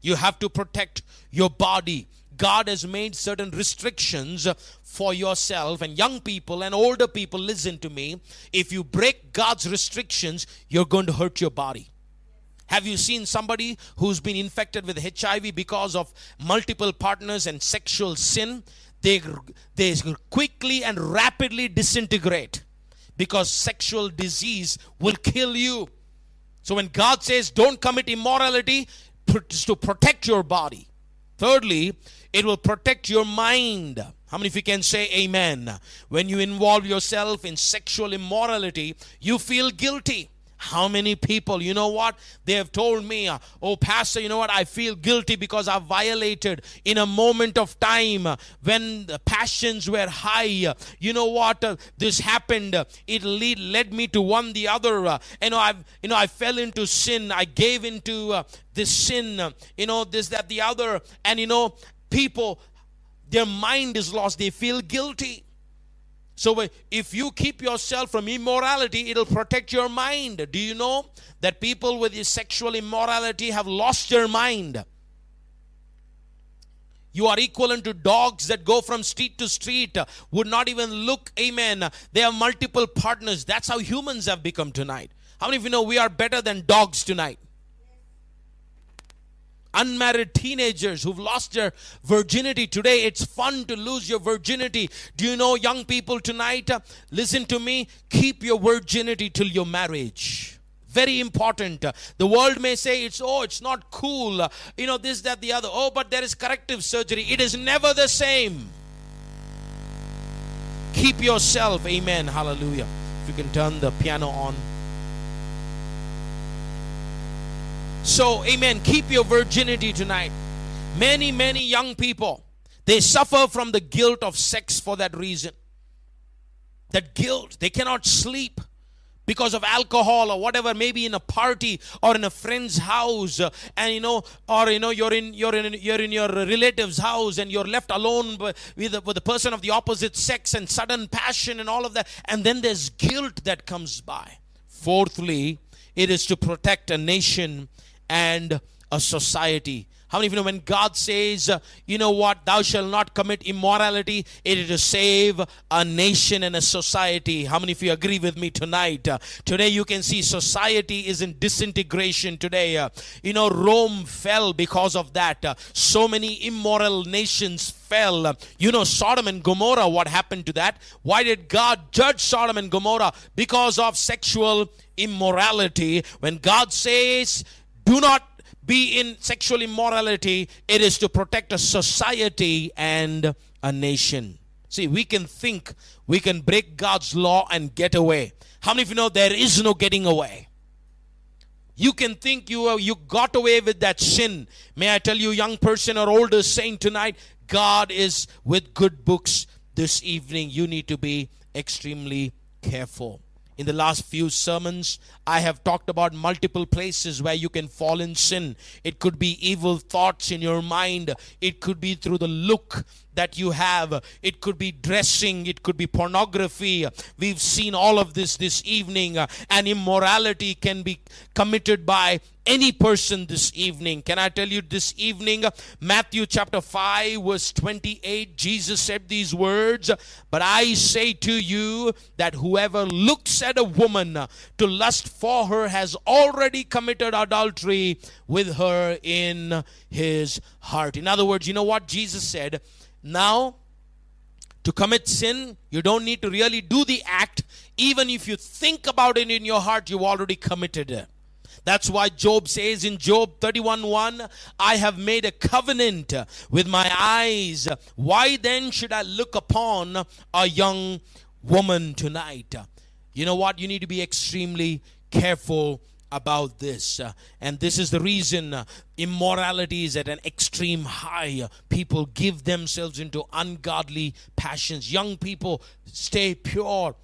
You 0.00 0.14
have 0.14 0.38
to 0.38 0.48
protect 0.48 1.02
your 1.30 1.50
body. 1.50 2.08
God 2.36 2.68
has 2.68 2.86
made 2.86 3.14
certain 3.14 3.50
restrictions 3.50 4.48
for 4.82 5.14
yourself. 5.14 5.82
And 5.82 5.96
young 5.98 6.20
people 6.20 6.62
and 6.62 6.74
older 6.74 7.06
people, 7.06 7.40
listen 7.40 7.78
to 7.78 7.90
me. 7.90 8.20
If 8.52 8.72
you 8.72 8.84
break 8.84 9.32
God's 9.32 9.68
restrictions, 9.68 10.46
you're 10.68 10.86
going 10.86 11.06
to 11.06 11.12
hurt 11.12 11.40
your 11.40 11.50
body. 11.50 11.90
Have 12.66 12.86
you 12.86 12.96
seen 12.96 13.26
somebody 13.26 13.78
who's 13.98 14.20
been 14.20 14.36
infected 14.36 14.86
with 14.86 14.98
HIV 14.98 15.54
because 15.54 15.94
of 15.94 16.12
multiple 16.42 16.92
partners 16.92 17.46
and 17.46 17.62
sexual 17.62 18.16
sin? 18.16 18.64
They, 19.02 19.20
they 19.74 19.94
quickly 20.30 20.82
and 20.82 20.98
rapidly 20.98 21.68
disintegrate 21.68 22.64
because 23.16 23.50
sexual 23.50 24.08
disease 24.08 24.78
will 24.98 25.14
kill 25.14 25.54
you. 25.54 25.88
So 26.62 26.74
when 26.74 26.88
God 26.88 27.22
says 27.22 27.50
don't 27.50 27.80
commit 27.80 28.08
immorality, 28.08 28.88
it's 29.28 29.64
to 29.66 29.76
protect 29.76 30.26
your 30.26 30.42
body. 30.42 30.88
Thirdly, 31.36 31.96
it 32.34 32.44
will 32.44 32.56
protect 32.56 33.08
your 33.08 33.24
mind. 33.24 34.04
How 34.26 34.38
many 34.38 34.48
of 34.48 34.56
you 34.56 34.62
can 34.62 34.82
say 34.82 35.08
amen? 35.14 35.78
When 36.08 36.28
you 36.28 36.40
involve 36.40 36.84
yourself 36.84 37.44
in 37.44 37.56
sexual 37.56 38.12
immorality, 38.12 38.96
you 39.20 39.38
feel 39.38 39.70
guilty. 39.70 40.30
How 40.56 40.88
many 40.88 41.14
people, 41.14 41.60
you 41.60 41.74
know 41.74 41.88
what? 41.88 42.16
They 42.46 42.54
have 42.54 42.72
told 42.72 43.04
me, 43.04 43.30
oh, 43.62 43.76
Pastor, 43.76 44.20
you 44.20 44.30
know 44.30 44.38
what? 44.38 44.50
I 44.50 44.64
feel 44.64 44.94
guilty 44.94 45.36
because 45.36 45.68
I 45.68 45.78
violated 45.78 46.62
in 46.86 46.96
a 46.96 47.04
moment 47.04 47.58
of 47.58 47.78
time 47.78 48.26
when 48.62 49.04
the 49.04 49.20
passions 49.26 49.90
were 49.90 50.06
high. 50.08 50.74
You 50.98 51.12
know 51.12 51.26
what? 51.26 51.62
This 51.98 52.20
happened. 52.20 52.74
It 53.06 53.22
lead, 53.24 53.58
led 53.58 53.92
me 53.92 54.06
to 54.08 54.22
one 54.22 54.54
the 54.54 54.68
other. 54.68 55.18
You 55.42 55.50
know, 55.50 55.58
I, 55.58 55.74
you 56.02 56.08
know, 56.08 56.16
I 56.16 56.26
fell 56.26 56.56
into 56.58 56.86
sin. 56.86 57.30
I 57.30 57.44
gave 57.44 57.84
into 57.84 58.32
uh, 58.32 58.44
this 58.72 58.90
sin. 58.90 59.52
You 59.76 59.86
know, 59.86 60.04
this, 60.04 60.28
that, 60.28 60.48
the 60.48 60.62
other. 60.62 61.02
And 61.26 61.38
you 61.38 61.46
know, 61.46 61.74
people, 62.14 62.60
their 63.28 63.46
mind 63.46 63.96
is 63.96 64.14
lost. 64.14 64.38
They 64.38 64.50
feel 64.50 64.80
guilty. 64.80 65.44
So 66.36 66.66
if 66.90 67.14
you 67.14 67.30
keep 67.30 67.62
yourself 67.62 68.10
from 68.10 68.28
immorality, 68.28 69.10
it'll 69.10 69.24
protect 69.26 69.72
your 69.72 69.88
mind. 69.88 70.46
Do 70.50 70.58
you 70.58 70.74
know 70.74 71.06
that 71.40 71.60
people 71.60 71.98
with 71.98 72.14
sexual 72.26 72.74
immorality 72.74 73.50
have 73.50 73.66
lost 73.66 74.10
their 74.10 74.26
mind? 74.26 74.84
You 77.12 77.26
are 77.28 77.38
equivalent 77.38 77.84
to 77.84 77.94
dogs 77.94 78.48
that 78.48 78.64
go 78.64 78.80
from 78.80 79.04
street 79.04 79.38
to 79.38 79.48
street, 79.48 79.96
would 80.32 80.48
not 80.48 80.68
even 80.68 80.90
look, 80.92 81.30
amen. 81.38 81.88
They 82.12 82.22
have 82.22 82.34
multiple 82.34 82.88
partners. 82.88 83.44
That's 83.44 83.68
how 83.68 83.78
humans 83.78 84.26
have 84.26 84.42
become 84.42 84.72
tonight. 84.72 85.12
How 85.40 85.46
many 85.46 85.58
of 85.58 85.64
you 85.64 85.70
know 85.70 85.82
we 85.82 85.98
are 85.98 86.08
better 86.08 86.42
than 86.42 86.64
dogs 86.66 87.04
tonight? 87.04 87.38
Unmarried 89.74 90.34
teenagers 90.34 91.02
who've 91.02 91.18
lost 91.18 91.52
their 91.52 91.72
virginity. 92.04 92.66
Today. 92.66 93.04
It's 93.04 93.24
fun 93.24 93.64
to 93.66 93.76
lose 93.76 94.08
your 94.08 94.20
virginity. 94.20 94.90
Do 95.16 95.24
you 95.26 95.36
know, 95.36 95.54
young 95.54 95.84
people 95.84 96.20
tonight? 96.20 96.70
Uh, 96.70 96.80
listen 97.10 97.44
to 97.46 97.58
me. 97.58 97.88
Keep 98.10 98.42
your 98.42 98.58
virginity 98.58 99.30
till 99.30 99.46
your 99.46 99.66
marriage. 99.66 100.58
Very 100.88 101.18
important. 101.18 101.84
The 102.18 102.26
world 102.26 102.60
may 102.60 102.76
say 102.76 103.04
it's 103.04 103.20
oh 103.20 103.42
it's 103.42 103.60
not 103.60 103.90
cool. 103.90 104.46
You 104.76 104.86
know 104.86 104.96
this 104.96 105.22
that 105.22 105.40
the 105.40 105.52
other. 105.52 105.68
Oh 105.70 105.90
but 105.92 106.08
there 106.08 106.22
is 106.22 106.36
corrective 106.36 106.84
surgery. 106.84 107.26
It 107.28 107.40
is 107.40 107.56
never 107.56 107.92
the 107.92 108.06
same. 108.06 108.68
Keep 110.92 111.20
yourself. 111.20 111.84
Amen. 111.84 112.28
Hallelujah. 112.28 112.86
If 113.22 113.28
you 113.36 113.42
can 113.42 113.52
turn 113.52 113.80
the 113.80 113.90
piano 113.90 114.28
on 114.28 114.54
So, 118.04 118.44
amen. 118.44 118.80
Keep 118.80 119.10
your 119.10 119.24
virginity 119.24 119.90
tonight. 119.90 120.30
Many, 120.98 121.32
many 121.32 121.64
young 121.64 121.94
people, 121.94 122.44
They 122.84 123.00
suffer 123.00 123.46
from 123.48 123.72
the 123.72 123.80
guilt 123.80 124.22
of 124.22 124.36
sex 124.36 124.78
for 124.78 124.94
that 124.98 125.16
reason. 125.16 125.52
That 126.90 127.14
guilt, 127.14 127.56
they 127.60 127.70
cannot 127.70 128.04
sleep 128.04 128.60
because 129.24 129.54
of 129.54 129.64
alcohol 129.64 130.30
or 130.30 130.38
whatever 130.38 130.74
maybe 130.74 131.06
in 131.06 131.14
a 131.14 131.18
party 131.18 131.80
or 132.02 132.14
in 132.14 132.24
a 132.24 132.30
friend's 132.30 132.76
house 132.76 133.40
uh, 133.40 133.48
and 133.74 133.94
you 133.94 134.00
know 134.00 134.22
or 134.50 134.68
you 134.68 134.78
know 134.78 134.90
you're 134.90 135.14
in 135.14 135.32
you're 135.32 135.54
in 135.54 135.72
you're 135.80 136.00
in 136.00 136.12
your 136.12 136.28
relative's 136.28 136.98
house 136.98 137.38
and 137.38 137.50
you're 137.50 137.64
left 137.64 137.90
alone 137.90 138.36
with 138.36 138.54
with 138.76 139.14
the 139.14 139.22
person 139.22 139.54
of 139.54 139.62
the 139.62 139.70
opposite 139.70 140.14
sex 140.14 140.52
and 140.52 140.68
sudden 140.68 141.08
passion 141.08 141.58
and 141.58 141.70
all 141.70 141.86
of 141.86 141.94
that 141.94 142.06
and 142.26 142.44
then 142.44 142.60
there's 142.60 142.90
guilt 142.90 143.42
that 143.44 143.64
comes 143.64 144.02
by 144.02 144.36
fourthly 144.68 145.58
it 145.96 146.10
is 146.10 146.26
to 146.26 146.36
protect 146.36 146.90
a 146.90 146.98
nation 146.98 147.68
and 148.14 148.60
a 148.92 149.00
society 149.00 149.88
how 150.14 150.18
many 150.18 150.28
of 150.28 150.32
you 150.34 150.36
know 150.36 150.42
when 150.44 150.60
God 150.60 150.96
says, 150.96 151.50
uh, 151.50 151.58
you 151.86 151.98
know 151.98 152.12
what, 152.12 152.46
thou 152.46 152.62
shalt 152.62 152.88
not 152.88 153.14
commit 153.14 153.42
immorality, 153.42 154.24
it 154.44 154.58
is 154.58 154.68
to 154.68 154.78
save 154.78 155.40
a 155.72 155.84
nation 155.84 156.44
and 156.44 156.54
a 156.54 156.60
society? 156.60 157.46
How 157.46 157.58
many 157.58 157.72
of 157.72 157.82
you 157.82 157.90
agree 157.90 158.20
with 158.20 158.36
me 158.36 158.48
tonight? 158.48 159.08
Uh, 159.08 159.18
today 159.44 159.66
you 159.66 159.84
can 159.84 160.04
see 160.04 160.22
society 160.22 161.08
is 161.08 161.20
in 161.20 161.36
disintegration 161.40 162.38
today. 162.38 162.76
Uh, 162.76 162.90
you 163.24 163.32
know, 163.32 163.50
Rome 163.50 164.04
fell 164.04 164.52
because 164.52 164.94
of 164.94 165.14
that. 165.14 165.44
Uh, 165.44 165.56
so 165.72 166.06
many 166.06 166.46
immoral 166.46 167.02
nations 167.02 167.70
fell. 167.70 168.28
Uh, 168.28 168.34
you 168.56 168.70
know, 168.70 168.84
Sodom 168.84 169.26
and 169.26 169.42
Gomorrah, 169.42 169.88
what 169.88 170.06
happened 170.06 170.46
to 170.46 170.52
that? 170.52 170.80
Why 171.02 171.24
did 171.24 171.48
God 171.48 171.90
judge 171.90 172.20
Sodom 172.20 172.56
and 172.56 172.70
Gomorrah? 172.70 173.12
Because 173.34 173.80
of 173.80 173.98
sexual 173.98 174.70
immorality. 174.96 176.04
When 176.20 176.38
God 176.38 176.72
says, 176.72 177.44
do 177.84 178.00
not 178.00 178.42
be 178.64 178.98
in 178.98 179.16
sexual 179.20 179.62
immorality, 179.62 180.48
it 180.66 180.80
is 180.80 180.98
to 180.98 181.08
protect 181.08 181.52
a 181.52 181.58
society 181.58 182.70
and 182.76 183.34
a 183.62 183.72
nation. 183.72 184.38
See, 184.68 184.88
we 184.88 185.04
can 185.04 185.26
think 185.26 185.74
we 186.06 186.20
can 186.20 186.40
break 186.40 186.76
God's 186.76 187.14
law 187.14 187.46
and 187.50 187.74
get 187.74 187.94
away. 187.94 188.32
How 188.60 188.72
many 188.72 188.82
of 188.82 188.88
you 188.88 188.94
know 188.94 189.08
there 189.08 189.32
is 189.32 189.62
no 189.62 189.74
getting 189.74 190.06
away? 190.06 190.48
You 191.76 191.92
can 191.92 192.14
think 192.14 192.50
you 192.50 192.68
uh, 192.68 192.76
you 192.76 192.94
got 192.94 193.34
away 193.36 193.60
with 193.60 193.80
that 193.80 194.00
sin. 194.00 194.48
May 194.76 194.94
I 194.94 194.98
tell 194.98 195.16
you, 195.16 195.30
young 195.30 195.56
person 195.56 195.98
or 195.98 196.08
older 196.08 196.42
saint 196.42 196.80
tonight, 196.80 197.16
God 197.46 197.90
is 197.90 198.26
with 198.44 198.74
good 198.74 199.04
books 199.04 199.46
this 199.74 200.02
evening. 200.02 200.50
You 200.50 200.66
need 200.66 200.88
to 200.88 200.96
be 200.96 201.30
extremely 201.54 202.32
careful. 202.62 203.23
In 203.56 203.66
the 203.66 203.72
last 203.72 204.04
few 204.04 204.30
sermons, 204.30 204.98
I 205.26 205.38
have 205.38 205.62
talked 205.62 205.88
about 205.88 206.12
multiple 206.12 206.66
places 206.66 207.22
where 207.22 207.34
you 207.34 207.48
can 207.48 207.68
fall 207.68 208.00
in 208.00 208.16
sin. 208.16 208.56
It 208.82 208.98
could 208.98 209.16
be 209.16 209.38
evil 209.40 209.78
thoughts 209.78 210.32
in 210.32 210.42
your 210.42 210.60
mind, 210.60 211.14
it 211.40 211.60
could 211.60 211.80
be 211.80 211.94
through 211.94 212.18
the 212.18 212.28
look 212.28 212.84
that 213.14 213.38
you 213.38 213.52
have, 213.52 214.02
it 214.22 214.40
could 214.40 214.58
be 214.58 214.72
dressing, 214.72 215.46
it 215.46 215.62
could 215.62 215.76
be 215.76 215.86
pornography. 215.86 216.84
We've 217.16 217.40
seen 217.40 217.76
all 217.76 218.00
of 218.00 218.14
this 218.14 218.36
this 218.36 218.60
evening, 218.64 219.18
and 219.18 219.68
immorality 219.68 220.56
can 220.56 220.82
be 220.82 220.98
committed 221.34 221.86
by 221.86 222.20
any 222.46 222.72
person 222.72 223.26
this 223.26 223.52
evening. 223.54 224.02
Can 224.02 224.18
I 224.18 224.28
tell 224.28 224.48
you 224.48 224.62
this 224.62 224.94
evening, 224.96 225.44
Matthew 225.80 226.26
chapter 226.26 226.60
5, 226.60 227.22
verse 227.22 227.52
28, 227.52 228.36
Jesus 228.36 228.80
said 228.80 229.08
these 229.08 229.34
words, 229.34 229.90
But 230.30 230.42
I 230.42 230.74
say 230.74 231.12
to 231.12 231.32
you 231.32 231.92
that 232.16 232.34
whoever 232.34 232.84
looks 232.84 233.42
at 233.42 233.58
a 233.58 233.64
woman 233.64 234.18
to 234.58 234.66
lust 234.66 235.08
for 235.08 235.46
her 235.46 235.68
has 235.68 235.96
already 236.06 236.64
committed 236.64 237.14
adultery 237.14 237.98
with 238.26 238.56
her 238.56 238.98
in 239.02 239.64
his 239.88 240.40
heart. 240.60 240.96
In 240.96 241.08
other 241.08 241.24
words, 241.24 241.46
you 241.46 241.54
know 241.54 241.62
what 241.62 241.86
Jesus 241.86 242.26
said? 242.26 242.60
Now, 243.02 243.56
to 244.64 244.72
commit 244.72 245.06
sin, 245.06 245.58
you 245.70 245.82
don't 245.82 246.04
need 246.04 246.22
to 246.22 246.30
really 246.30 246.62
do 246.62 246.84
the 246.84 247.02
act. 247.06 247.44
Even 247.76 248.08
if 248.08 248.26
you 248.26 248.36
think 248.36 248.86
about 248.86 249.18
it 249.18 249.30
in 249.30 249.44
your 249.44 249.60
heart, 249.60 249.90
you've 249.90 250.02
already 250.02 250.36
committed 250.36 250.90
it. 250.90 251.06
That's 251.64 251.88
why 251.88 252.10
Job 252.10 252.48
says 252.48 252.84
in 252.84 252.98
Job 252.98 253.40
31:1, 253.40 254.28
I 254.58 254.76
have 254.76 254.98
made 254.98 255.24
a 255.24 255.32
covenant 255.32 256.12
with 256.50 256.66
my 256.66 256.90
eyes. 256.96 257.68
Why 257.96 258.36
then 258.36 258.70
should 258.70 258.92
I 258.92 259.02
look 259.02 259.34
upon 259.34 260.04
a 260.32 260.46
young 260.46 261.00
woman 261.42 261.94
tonight? 261.94 262.54
You 263.12 263.24
know 263.24 263.36
what? 263.36 263.58
You 263.58 263.68
need 263.68 263.80
to 263.80 263.86
be 263.86 264.02
extremely 264.02 264.82
careful 265.10 265.80
about 266.12 266.58
this. 266.60 267.00
And 267.40 267.58
this 267.58 267.78
is 267.78 267.90
the 267.90 268.00
reason 268.00 268.54
immorality 268.96 269.84
is 269.84 269.96
at 269.96 270.08
an 270.08 270.20
extreme 270.24 270.84
high. 270.84 271.48
people 271.68 272.06
give 272.06 272.44
themselves 272.44 273.00
into 273.00 273.24
ungodly 273.32 274.14
passions. 274.36 274.92
Young 274.92 275.16
people 275.16 275.62
stay 275.86 276.34
pure 276.34 276.94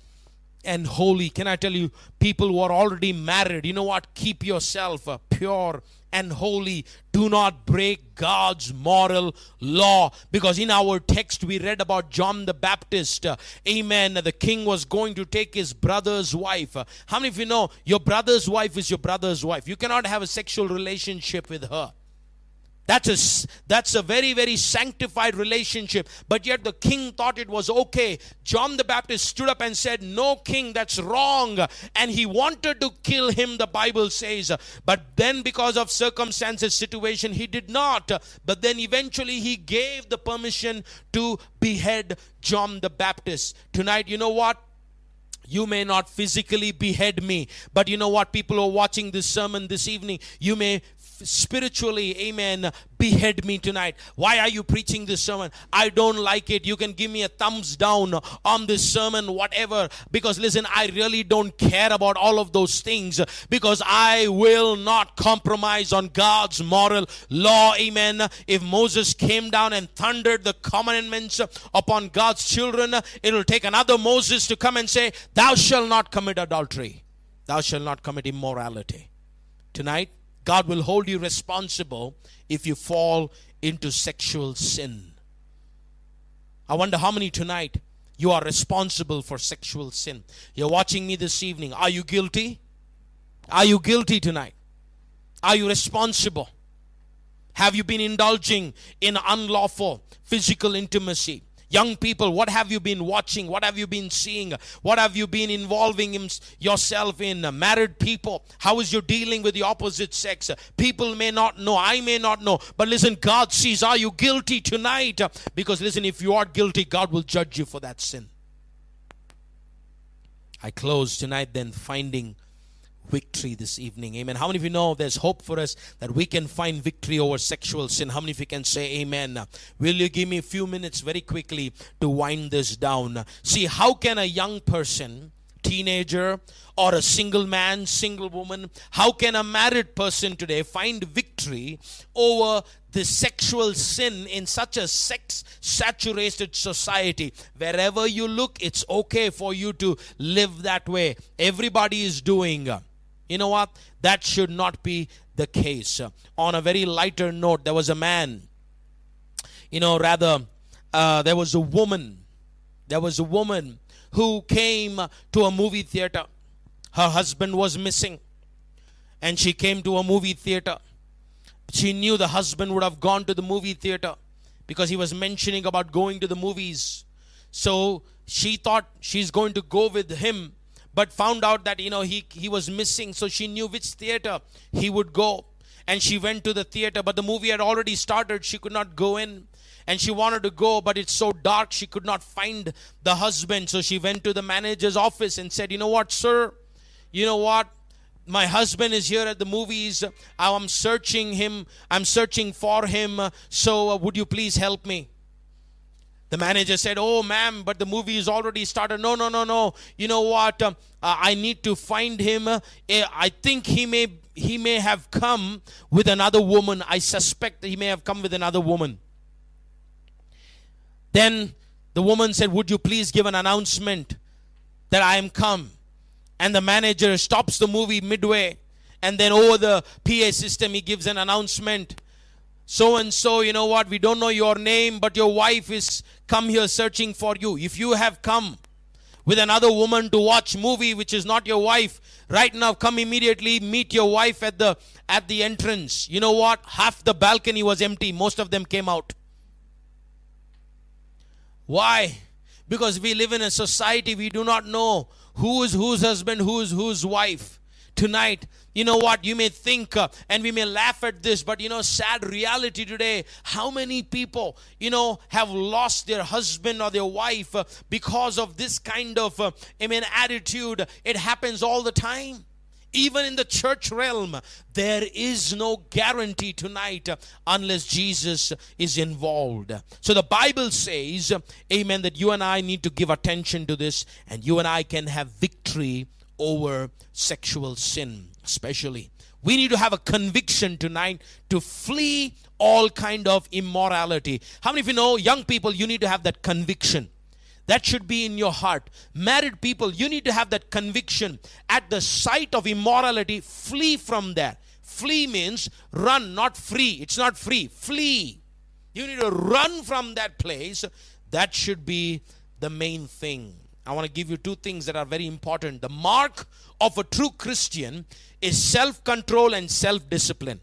and 0.65 0.87
holy. 0.87 1.31
Can 1.31 1.47
I 1.47 1.57
tell 1.57 1.73
you, 1.73 1.91
people 2.19 2.49
who 2.49 2.61
are 2.61 2.73
already 2.73 3.13
married, 3.13 3.67
you 3.67 3.73
know 3.73 3.85
what? 3.85 4.15
Keep 4.15 4.45
yourself 4.45 5.09
pure 5.31 5.83
and 6.13 6.33
holy. 6.33 6.85
Do 7.13 7.29
not 7.29 7.67
break 7.67 8.15
God's 8.15 8.75
moral 8.75 9.35
law. 9.61 10.11
Because 10.31 10.59
in 10.59 10.71
our 10.71 10.99
text, 10.99 11.45
we 11.45 11.59
read 11.59 11.81
about 11.81 12.11
John 12.11 12.47
the 12.47 12.55
Baptist. 12.55 13.27
Amen. 13.69 14.15
The 14.15 14.33
king 14.33 14.65
was 14.65 14.85
going 14.85 15.15
to 15.15 15.25
take 15.25 15.55
his 15.55 15.73
brother's 15.73 16.35
wife. 16.35 16.77
How 17.07 17.19
many 17.19 17.29
of 17.29 17.39
you 17.39 17.47
know 17.47 17.71
your 17.85 18.01
brother's 18.01 18.49
wife 18.49 18.77
is 18.77 18.91
your 18.91 18.99
brother's 18.99 19.45
wife? 19.45 19.69
You 19.69 19.77
cannot 19.77 20.07
have 20.07 20.23
a 20.23 20.27
sexual 20.27 20.69
relationship 20.69 21.49
with 21.49 21.69
her. 21.71 21.93
That's 22.91 23.45
a, 23.45 23.49
that's 23.69 23.95
a 23.95 24.03
very, 24.03 24.33
very 24.33 24.57
sanctified 24.57 25.37
relationship. 25.37 26.09
But 26.29 26.45
yet 26.45 26.65
the 26.65 26.73
king 26.73 27.13
thought 27.13 27.39
it 27.39 27.49
was 27.49 27.71
okay. 27.71 28.19
John 28.43 28.77
the 28.77 28.83
Baptist 28.83 29.27
stood 29.27 29.49
up 29.49 29.63
and 29.63 29.77
said, 29.77 30.03
No, 30.03 30.35
king, 30.35 30.73
that's 30.73 30.99
wrong. 30.99 31.57
And 31.95 32.11
he 32.11 32.27
wanted 32.27 32.81
to 32.81 32.91
kill 33.05 33.31
him, 33.31 33.59
the 33.59 33.69
Bible 33.69 34.11
says. 34.11 34.51
But 34.85 35.03
then, 35.15 35.43
because 35.43 35.77
of 35.77 35.89
circumstances, 35.89 36.75
situation, 36.75 37.33
he 37.33 37.47
did 37.47 37.71
not. 37.71 38.11
But 38.45 38.61
then 38.61 38.81
eventually 38.81 39.39
he 39.39 39.57
gave 39.57 40.09
the 40.09 40.19
permission 40.19 40.83
to 41.13 41.39
behead 41.61 42.19
John 42.41 42.81
the 42.81 42.91
Baptist. 42.91 43.57
Tonight, 43.73 44.09
you 44.09 44.19
know 44.19 44.31
what? 44.31 44.61
You 45.51 45.67
may 45.67 45.83
not 45.83 46.09
physically 46.09 46.71
behead 46.71 47.25
me, 47.25 47.49
but 47.75 47.89
you 47.89 47.97
know 47.97 48.09
what? 48.09 48.33
People 48.33 48.57
who 48.57 48.63
are 48.63 48.71
watching 48.71 49.11
this 49.11 49.27
sermon 49.27 49.67
this 49.67 49.89
evening, 49.89 50.21
you 50.39 50.55
may 50.55 50.81
spiritually, 51.25 52.19
amen, 52.21 52.71
behead 52.99 53.45
me 53.45 53.59
tonight. 53.59 53.97
Why 54.15 54.39
are 54.39 54.49
you 54.49 54.63
preaching 54.63 55.07
this 55.07 55.21
sermon? 55.21 55.51
I 55.73 55.89
don't 55.89 56.19
like 56.19 56.51
it. 56.51 56.67
You 56.67 56.77
can 56.77 56.93
give 56.93 57.11
me 57.11 57.23
a 57.23 57.29
thumbs 57.29 57.77
down 57.77 58.15
on 58.45 58.67
this 58.67 58.89
sermon, 58.93 59.33
whatever. 59.33 59.89
Because 60.11 60.39
listen, 60.39 60.67
I 60.75 60.87
really 60.95 61.23
don't 61.23 61.57
care 61.57 61.93
about 61.93 62.17
all 62.17 62.39
of 62.39 62.53
those 62.53 62.81
things 62.81 63.21
because 63.49 63.83
I 63.85 64.29
will 64.29 64.77
not 64.77 65.17
compromise 65.17 65.93
on 65.93 66.09
God's 66.09 66.63
moral 66.63 67.07
law. 67.29 67.75
Amen. 67.77 68.29
If 68.47 68.63
Moses 68.63 69.15
came 69.15 69.51
down 69.51 69.73
and 69.73 69.91
thundered 69.95 70.45
the 70.45 70.55
commandments 70.55 71.41
upon 71.75 72.09
God's 72.09 72.49
children, 72.49 72.95
it 73.23 73.33
will 73.33 73.45
take 73.45 73.65
another 73.65 73.99
Moses 73.99 74.47
to 74.49 74.57
come 74.57 74.77
and 74.77 74.89
say, 74.89 75.13
Thou 75.35 75.55
shalt 75.55 75.89
not 75.89 76.11
commit 76.11 76.39
adultery, 76.39 77.05
thou 77.47 77.61
shalt 77.61 77.83
not 77.83 78.03
commit 78.03 78.27
immorality. 78.27 79.09
Tonight, 79.73 80.11
God 80.51 80.67
will 80.67 80.83
hold 80.83 81.09
you 81.09 81.21
responsible 81.21 82.17
if 82.49 82.67
you 82.67 82.75
fall 82.75 83.33
into 83.63 83.93
sexual 83.93 84.57
sin. 84.57 85.13
I 86.69 86.75
wonder 86.75 86.99
how 86.99 87.13
many 87.13 87.31
tonight 87.31 87.77
you 88.19 88.33
are 88.33 88.43
responsible 88.43 89.23
for 89.23 89.39
sexual 89.39 89.93
sin. 89.93 90.25
You're 90.57 90.69
watching 90.69 91.07
me 91.07 91.15
this 91.15 91.45
evening. 91.45 91.73
Are 91.73 91.89
you 91.89 92.03
guilty? 92.03 92.59
Are 93.49 93.65
you 93.65 93.79
guilty 93.79 94.19
tonight? 94.19 94.55
Are 95.41 95.55
you 95.55 95.69
responsible? 95.69 96.51
Have 97.53 97.77
you 97.77 97.85
been 97.85 98.01
indulging 98.01 98.75
in 99.01 99.17
unlawful 99.29 100.03
physical 100.25 100.75
intimacy? 100.75 101.45
Young 101.71 101.97
people, 101.97 102.33
what 102.33 102.49
have 102.49 102.71
you 102.73 102.81
been 102.81 103.05
watching? 103.05 103.47
What 103.47 103.65
have 103.65 103.79
you 103.79 103.87
been 103.87 104.11
seeing? 104.11 104.53
What 104.83 104.99
have 104.99 105.17
you 105.17 105.29
been 105.29 105.51
involving 105.51 106.29
yourself 106.59 107.21
in? 107.21 107.47
Married 107.57 108.01
people, 108.01 108.45
how 108.59 108.81
is 108.81 108.93
your 108.93 109.03
dealing 109.03 109.43
with 109.43 109.55
the 109.55 109.63
opposite 109.63 110.13
sex? 110.13 110.51
People 110.77 111.15
may 111.15 111.31
not 111.31 111.61
know, 111.61 111.77
I 111.79 112.01
may 112.01 112.19
not 112.19 112.43
know, 112.43 112.59
but 112.77 112.89
listen, 112.89 113.17
God 113.21 113.53
sees. 113.53 113.85
Are 113.85 113.97
you 113.97 114.11
guilty 114.11 114.61
tonight? 114.61 115.21
Because 115.55 115.81
listen, 115.81 116.05
if 116.05 116.21
you 116.21 116.35
are 116.35 116.45
guilty, 116.45 116.85
God 116.85 117.13
will 117.13 117.23
judge 117.23 117.57
you 117.57 117.65
for 117.65 117.79
that 117.81 118.01
sin. 118.01 118.29
I 120.61 120.73
close 120.73 121.17
tonight 121.17 121.55
then 121.55 121.71
finding 121.71 122.35
victory 123.11 123.55
this 123.55 123.79
evening. 123.79 124.15
Amen. 124.17 124.37
How 124.37 124.47
many 124.47 124.59
of 124.59 124.65
you 124.65 124.71
know 124.71 124.95
there's 124.95 125.17
hope 125.17 125.43
for 125.43 125.59
us 125.59 125.77
that 125.99 126.13
we 126.13 126.27
can 126.27 126.47
find 126.47 126.83
victory 126.83 127.19
over 127.19 127.39
sexual 127.39 127.89
sin? 127.89 128.09
How 128.09 128.21
many 128.21 128.33
of 128.33 128.41
you 128.41 128.47
can 128.47 128.65
say 128.65 129.01
amen? 129.01 129.39
Will 129.79 129.95
you 129.95 130.09
give 130.09 130.29
me 130.29 130.39
a 130.39 130.43
few 130.43 130.67
minutes 130.67 131.01
very 131.01 131.21
quickly 131.21 131.73
to 132.01 132.09
wind 132.09 132.51
this 132.51 132.77
down? 132.77 133.25
See, 133.43 133.67
how 133.67 133.95
can 133.95 134.19
a 134.19 134.25
young 134.25 134.61
person, 134.61 135.33
teenager, 135.63 136.41
or 136.77 136.95
a 136.95 137.03
single 137.03 137.47
man, 137.47 137.85
single 137.85 138.31
woman, 138.31 138.71
how 138.93 139.13
can 139.13 139.35
a 139.35 139.45
married 139.45 139.95
person 139.95 140.37
today 140.37 140.63
find 140.63 141.05
victory 141.05 141.79
over 142.15 142.63
the 142.93 143.05
sexual 143.05 143.75
sin 143.75 144.27
in 144.27 144.47
such 144.47 144.77
a 144.77 144.89
sex 144.89 145.45
saturated 145.61 146.57
society. 146.57 147.33
Wherever 147.57 148.07
you 148.07 148.27
look, 148.27 148.59
it's 148.61 148.85
okay 148.89 149.31
for 149.31 149.55
you 149.55 149.73
to 149.75 149.97
live 150.19 150.63
that 150.63 150.89
way. 150.89 151.17
Everybody 151.39 152.03
is 152.03 152.21
doing. 152.21 152.69
You 153.31 153.39
know 153.39 153.49
what? 153.49 153.71
That 154.03 154.25
should 154.25 154.51
not 154.51 154.83
be 154.83 155.09
the 155.37 155.47
case. 155.47 156.01
On 156.37 156.55
a 156.55 156.61
very 156.61 156.85
lighter 156.85 157.33
note, 157.33 157.65
there 157.65 157.73
was 157.73 157.89
a 157.89 157.95
man, 157.95 158.43
you 159.71 159.81
know, 159.81 159.99
rather, 159.99 160.41
uh, 160.93 161.23
there 161.23 161.37
was 161.37 161.55
a 161.55 161.61
woman. 161.61 162.19
There 162.89 163.01
was 163.01 163.19
a 163.19 163.25
woman 163.25 163.79
who 164.13 164.43
came 164.43 165.01
to 165.33 165.45
a 165.45 165.51
movie 165.51 165.83
theater. 165.83 166.25
Her 166.93 167.09
husband 167.09 167.55
was 167.55 167.79
missing. 167.79 168.21
And 169.23 169.39
she 169.39 169.53
came 169.53 169.83
to 169.83 169.97
a 169.97 170.03
movie 170.03 170.35
theater 170.35 170.79
she 171.73 171.93
knew 171.93 172.17
the 172.17 172.29
husband 172.29 172.75
would 172.75 172.83
have 172.83 173.01
gone 173.01 173.25
to 173.25 173.35
the 173.35 173.43
movie 173.43 173.75
theater 173.75 174.15
because 174.67 174.89
he 174.89 174.97
was 174.97 175.15
mentioning 175.15 175.67
about 175.67 175.93
going 175.93 176.21
to 176.21 176.27
the 176.27 176.37
movies. 176.37 177.05
So 177.51 178.03
she 178.27 178.57
thought 178.57 178.89
she's 179.01 179.31
going 179.31 179.53
to 179.55 179.63
go 179.63 179.89
with 179.89 180.11
him, 180.11 180.53
but 180.95 181.13
found 181.13 181.45
out 181.45 181.65
that 181.65 181.81
you 181.81 181.91
know 181.91 182.03
he 182.03 182.25
he 182.31 182.49
was 182.49 182.71
missing. 182.71 183.13
So 183.13 183.29
she 183.29 183.47
knew 183.47 183.67
which 183.67 183.87
theater 183.87 184.41
he 184.73 184.91
would 184.91 185.13
go, 185.13 185.47
and 185.87 186.03
she 186.03 186.19
went 186.19 186.45
to 186.45 186.53
the 186.53 186.65
theater. 186.65 187.03
But 187.03 187.17
the 187.17 187.23
movie 187.23 187.51
had 187.51 187.61
already 187.61 187.95
started; 187.95 188.45
she 188.45 188.59
could 188.59 188.73
not 188.73 188.97
go 188.97 189.17
in. 189.17 189.47
And 189.87 190.01
she 190.01 190.13
wanted 190.13 190.45
to 190.45 190.51
go, 190.51 190.81
but 190.81 190.97
it's 190.97 191.13
so 191.13 191.33
dark 191.33 191.73
she 191.73 191.87
could 191.87 192.05
not 192.05 192.23
find 192.23 192.73
the 193.03 193.17
husband. 193.17 193.71
So 193.71 193.81
she 193.81 193.99
went 193.99 194.23
to 194.25 194.33
the 194.33 194.43
manager's 194.43 194.97
office 194.97 195.37
and 195.37 195.51
said, 195.51 195.73
You 195.73 195.79
know 195.79 195.89
what, 195.89 196.13
sir? 196.13 196.53
You 197.11 197.27
know 197.27 197.39
what? 197.39 197.69
my 198.27 198.47
husband 198.47 198.95
is 198.95 199.09
here 199.09 199.27
at 199.27 199.39
the 199.39 199.45
movies 199.45 200.05
i'm 200.39 200.69
searching 200.69 201.33
him 201.33 201.67
i'm 201.91 202.05
searching 202.05 202.53
for 202.53 202.87
him 202.87 203.21
so 203.49 203.91
uh, 203.91 203.97
would 203.97 204.17
you 204.17 204.25
please 204.25 204.57
help 204.57 204.87
me 204.87 205.09
the 206.31 206.39
manager 206.39 206.77
said 206.77 206.97
oh 206.99 207.23
ma'am 207.23 207.63
but 207.65 207.79
the 207.79 207.87
movie 207.87 208.17
is 208.17 208.29
already 208.29 208.65
started. 208.65 209.01
No 209.01 209.17
no 209.17 209.29
no 209.29 209.45
no. 209.45 209.75
You 209.99 210.09
know 210.09 210.23
what? 210.23 210.63
Uh, 210.63 210.73
i 211.03 211.35
need 211.35 211.63
to 211.65 211.75
find 211.77 212.19
him. 212.19 212.47
Uh, 212.49 212.61
i 212.89 213.29
think 213.43 213.67
he 213.67 213.85
may 213.85 214.07
he 214.35 214.57
may 214.57 214.79
have 214.79 215.11
come 215.11 215.61
with 215.91 216.07
another 216.07 216.41
woman. 216.41 216.83
I 216.89 216.99
suspect 217.01 217.65
he 217.65 217.77
may 217.77 217.87
have 217.87 218.05
come 218.05 218.23
with 218.23 218.33
another 218.33 218.61
woman. 218.61 218.99
Then 221.13 221.55
the 221.95 222.03
woman 222.03 222.33
said 222.33 222.53
would 222.53 222.71
you 222.71 222.79
please 222.79 223.11
give 223.11 223.27
an 223.27 223.35
announcement 223.35 224.17
that 224.91 225.03
i 225.03 225.17
am 225.17 225.31
come? 225.31 225.73
And 226.39 226.55
the 226.55 226.61
manager 226.61 227.19
stops 227.19 227.59
the 227.59 227.67
movie 227.67 228.01
midway. 228.01 228.57
And 229.03 229.19
then 229.19 229.33
over 229.33 229.59
the 229.59 229.85
PA 230.05 230.31
system 230.31 230.75
he 230.75 230.81
gives 230.81 231.07
an 231.07 231.19
announcement 231.19 232.01
so 232.73 232.95
and 232.99 233.13
so 233.13 233.41
you 233.41 233.53
know 233.53 233.67
what 233.67 233.89
we 233.89 233.99
don't 233.99 234.21
know 234.21 234.29
your 234.29 234.55
name 234.55 235.01
but 235.01 235.17
your 235.17 235.35
wife 235.35 235.73
is 235.73 236.05
come 236.29 236.49
here 236.49 236.69
searching 236.69 237.13
for 237.13 237.35
you. 237.41 237.59
If 237.59 237.77
you 237.77 237.95
have 237.95 238.23
come 238.23 238.59
with 239.25 239.41
another 239.41 239.73
woman 239.73 240.09
to 240.11 240.21
watch 240.21 240.57
movie 240.57 240.95
which 240.95 241.13
is 241.13 241.27
not 241.27 241.49
your 241.49 241.61
wife 241.61 242.01
right 242.29 242.55
now 242.55 242.73
come 242.73 243.01
immediately 243.01 243.59
meet 243.59 243.93
your 243.93 244.09
wife 244.13 244.45
at 244.45 244.61
the 244.61 244.77
at 245.09 245.27
the 245.27 245.43
entrance. 245.43 246.09
You 246.09 246.21
know 246.21 246.31
what 246.31 246.61
half 246.65 247.03
the 247.03 247.13
balcony 247.13 247.65
was 247.65 247.83
empty 247.83 248.13
most 248.13 248.39
of 248.39 248.53
them 248.53 248.65
came 248.65 248.89
out. 248.89 249.15
Why? 251.67 252.19
Because 252.69 253.01
we 253.01 253.15
live 253.15 253.33
in 253.33 253.43
a 253.43 253.51
society 253.51 254.15
we 254.15 254.29
do 254.29 254.45
not 254.45 254.65
know 254.65 255.09
who 255.35 255.65
is 255.65 255.73
whose 255.73 256.03
husband, 256.03 256.41
who 256.41 256.61
is 256.61 256.71
whose 256.71 257.05
wife. 257.05 257.59
Tonight, 257.97 258.47
you 258.75 258.85
know 258.85 258.97
what, 258.97 259.25
you 259.25 259.35
may 259.35 259.49
think, 259.49 259.97
uh, 259.97 260.09
and 260.29 260.43
we 260.43 260.53
may 260.53 260.65
laugh 260.65 261.03
at 261.05 261.23
this, 261.23 261.43
but 261.43 261.61
you 261.61 261.69
know, 261.69 261.83
sad 261.83 262.25
reality 262.25 262.85
today, 262.85 263.25
how 263.43 263.71
many 263.71 264.03
people, 264.03 264.57
you 264.79 264.91
know, 264.91 265.19
have 265.29 265.51
lost 265.51 266.07
their 266.07 266.23
husband 266.23 266.81
or 266.81 266.91
their 266.91 267.05
wife 267.05 267.55
uh, 267.55 267.65
because 267.89 268.39
of 268.39 268.57
this 268.57 268.79
kind 268.79 269.19
of, 269.19 269.39
uh, 269.41 269.51
I 269.81 269.87
mean, 269.87 270.03
attitude. 270.15 270.87
It 271.05 271.17
happens 271.17 271.63
all 271.63 271.83
the 271.83 271.93
time 271.93 272.45
even 272.93 273.25
in 273.25 273.37
the 273.37 273.45
church 273.45 273.91
realm, 273.93 274.37
there 274.75 275.05
is 275.15 275.55
no 275.55 275.77
guarantee 275.91 276.53
tonight 276.53 277.09
unless 277.47 277.87
Jesus 277.87 278.53
is 278.79 278.99
involved. 278.99 279.73
So 280.01 280.15
the 280.15 280.23
Bible 280.23 280.71
says, 280.71 281.33
Amen, 281.73 282.03
that 282.03 282.19
you 282.19 282.33
and 282.33 282.43
I 282.43 282.61
need 282.61 282.83
to 282.83 282.91
give 282.91 283.11
attention 283.11 283.67
to 283.67 283.77
this, 283.77 284.07
and 284.27 284.45
you 284.45 284.59
and 284.59 284.67
I 284.67 284.83
can 284.83 285.07
have 285.07 285.29
victory 285.29 286.09
over 286.39 286.91
sexual 287.13 287.77
sin, 287.77 288.30
especially. 288.51 289.11
We 289.43 289.57
need 289.57 289.71
to 289.71 289.79
have 289.79 289.93
a 289.93 289.99
conviction 289.99 290.77
tonight 290.77 291.23
to 291.49 291.61
flee 291.61 292.35
all 292.59 292.91
kind 292.91 293.27
of 293.27 293.49
immorality. 293.53 294.43
How 294.61 294.73
many 294.73 294.81
of 294.81 294.89
you 294.89 294.93
know, 294.93 295.17
young 295.17 295.45
people, 295.45 295.73
you 295.75 295.87
need 295.87 296.03
to 296.03 296.09
have 296.09 296.25
that 296.25 296.43
conviction? 296.43 297.09
That 297.67 297.87
should 297.87 298.07
be 298.07 298.27
in 298.27 298.37
your 298.37 298.53
heart. 298.53 298.91
Married 299.15 299.61
people, 299.61 299.93
you 299.93 300.09
need 300.09 300.25
to 300.25 300.33
have 300.33 300.51
that 300.51 300.71
conviction. 300.71 301.39
At 301.69 301.89
the 301.89 302.01
sight 302.01 302.55
of 302.55 302.67
immorality, 302.67 303.41
flee 303.41 303.97
from 303.97 304.35
there. 304.35 304.57
Flee 304.83 305.27
means 305.27 305.71
run, 305.93 306.35
not 306.35 306.57
free. 306.57 306.99
It's 307.01 307.17
not 307.17 307.39
free. 307.39 307.69
Flee. 307.69 308.41
You 308.93 309.07
need 309.07 309.21
to 309.21 309.31
run 309.31 309.83
from 309.85 310.15
that 310.17 310.39
place. 310.39 310.85
That 311.31 311.55
should 311.55 311.87
be 311.87 312.23
the 312.59 312.71
main 312.71 313.07
thing. 313.07 313.55
I 313.87 313.93
want 313.93 314.07
to 314.07 314.13
give 314.13 314.31
you 314.31 314.37
two 314.37 314.57
things 314.57 314.87
that 314.87 314.97
are 314.97 315.07
very 315.07 315.27
important. 315.27 315.81
The 315.81 315.89
mark 315.89 316.47
of 316.81 316.99
a 316.99 317.05
true 317.05 317.31
Christian 317.39 318.05
is 318.41 318.63
self 318.63 319.03
control 319.05 319.55
and 319.55 319.71
self 319.71 320.09
discipline. 320.09 320.61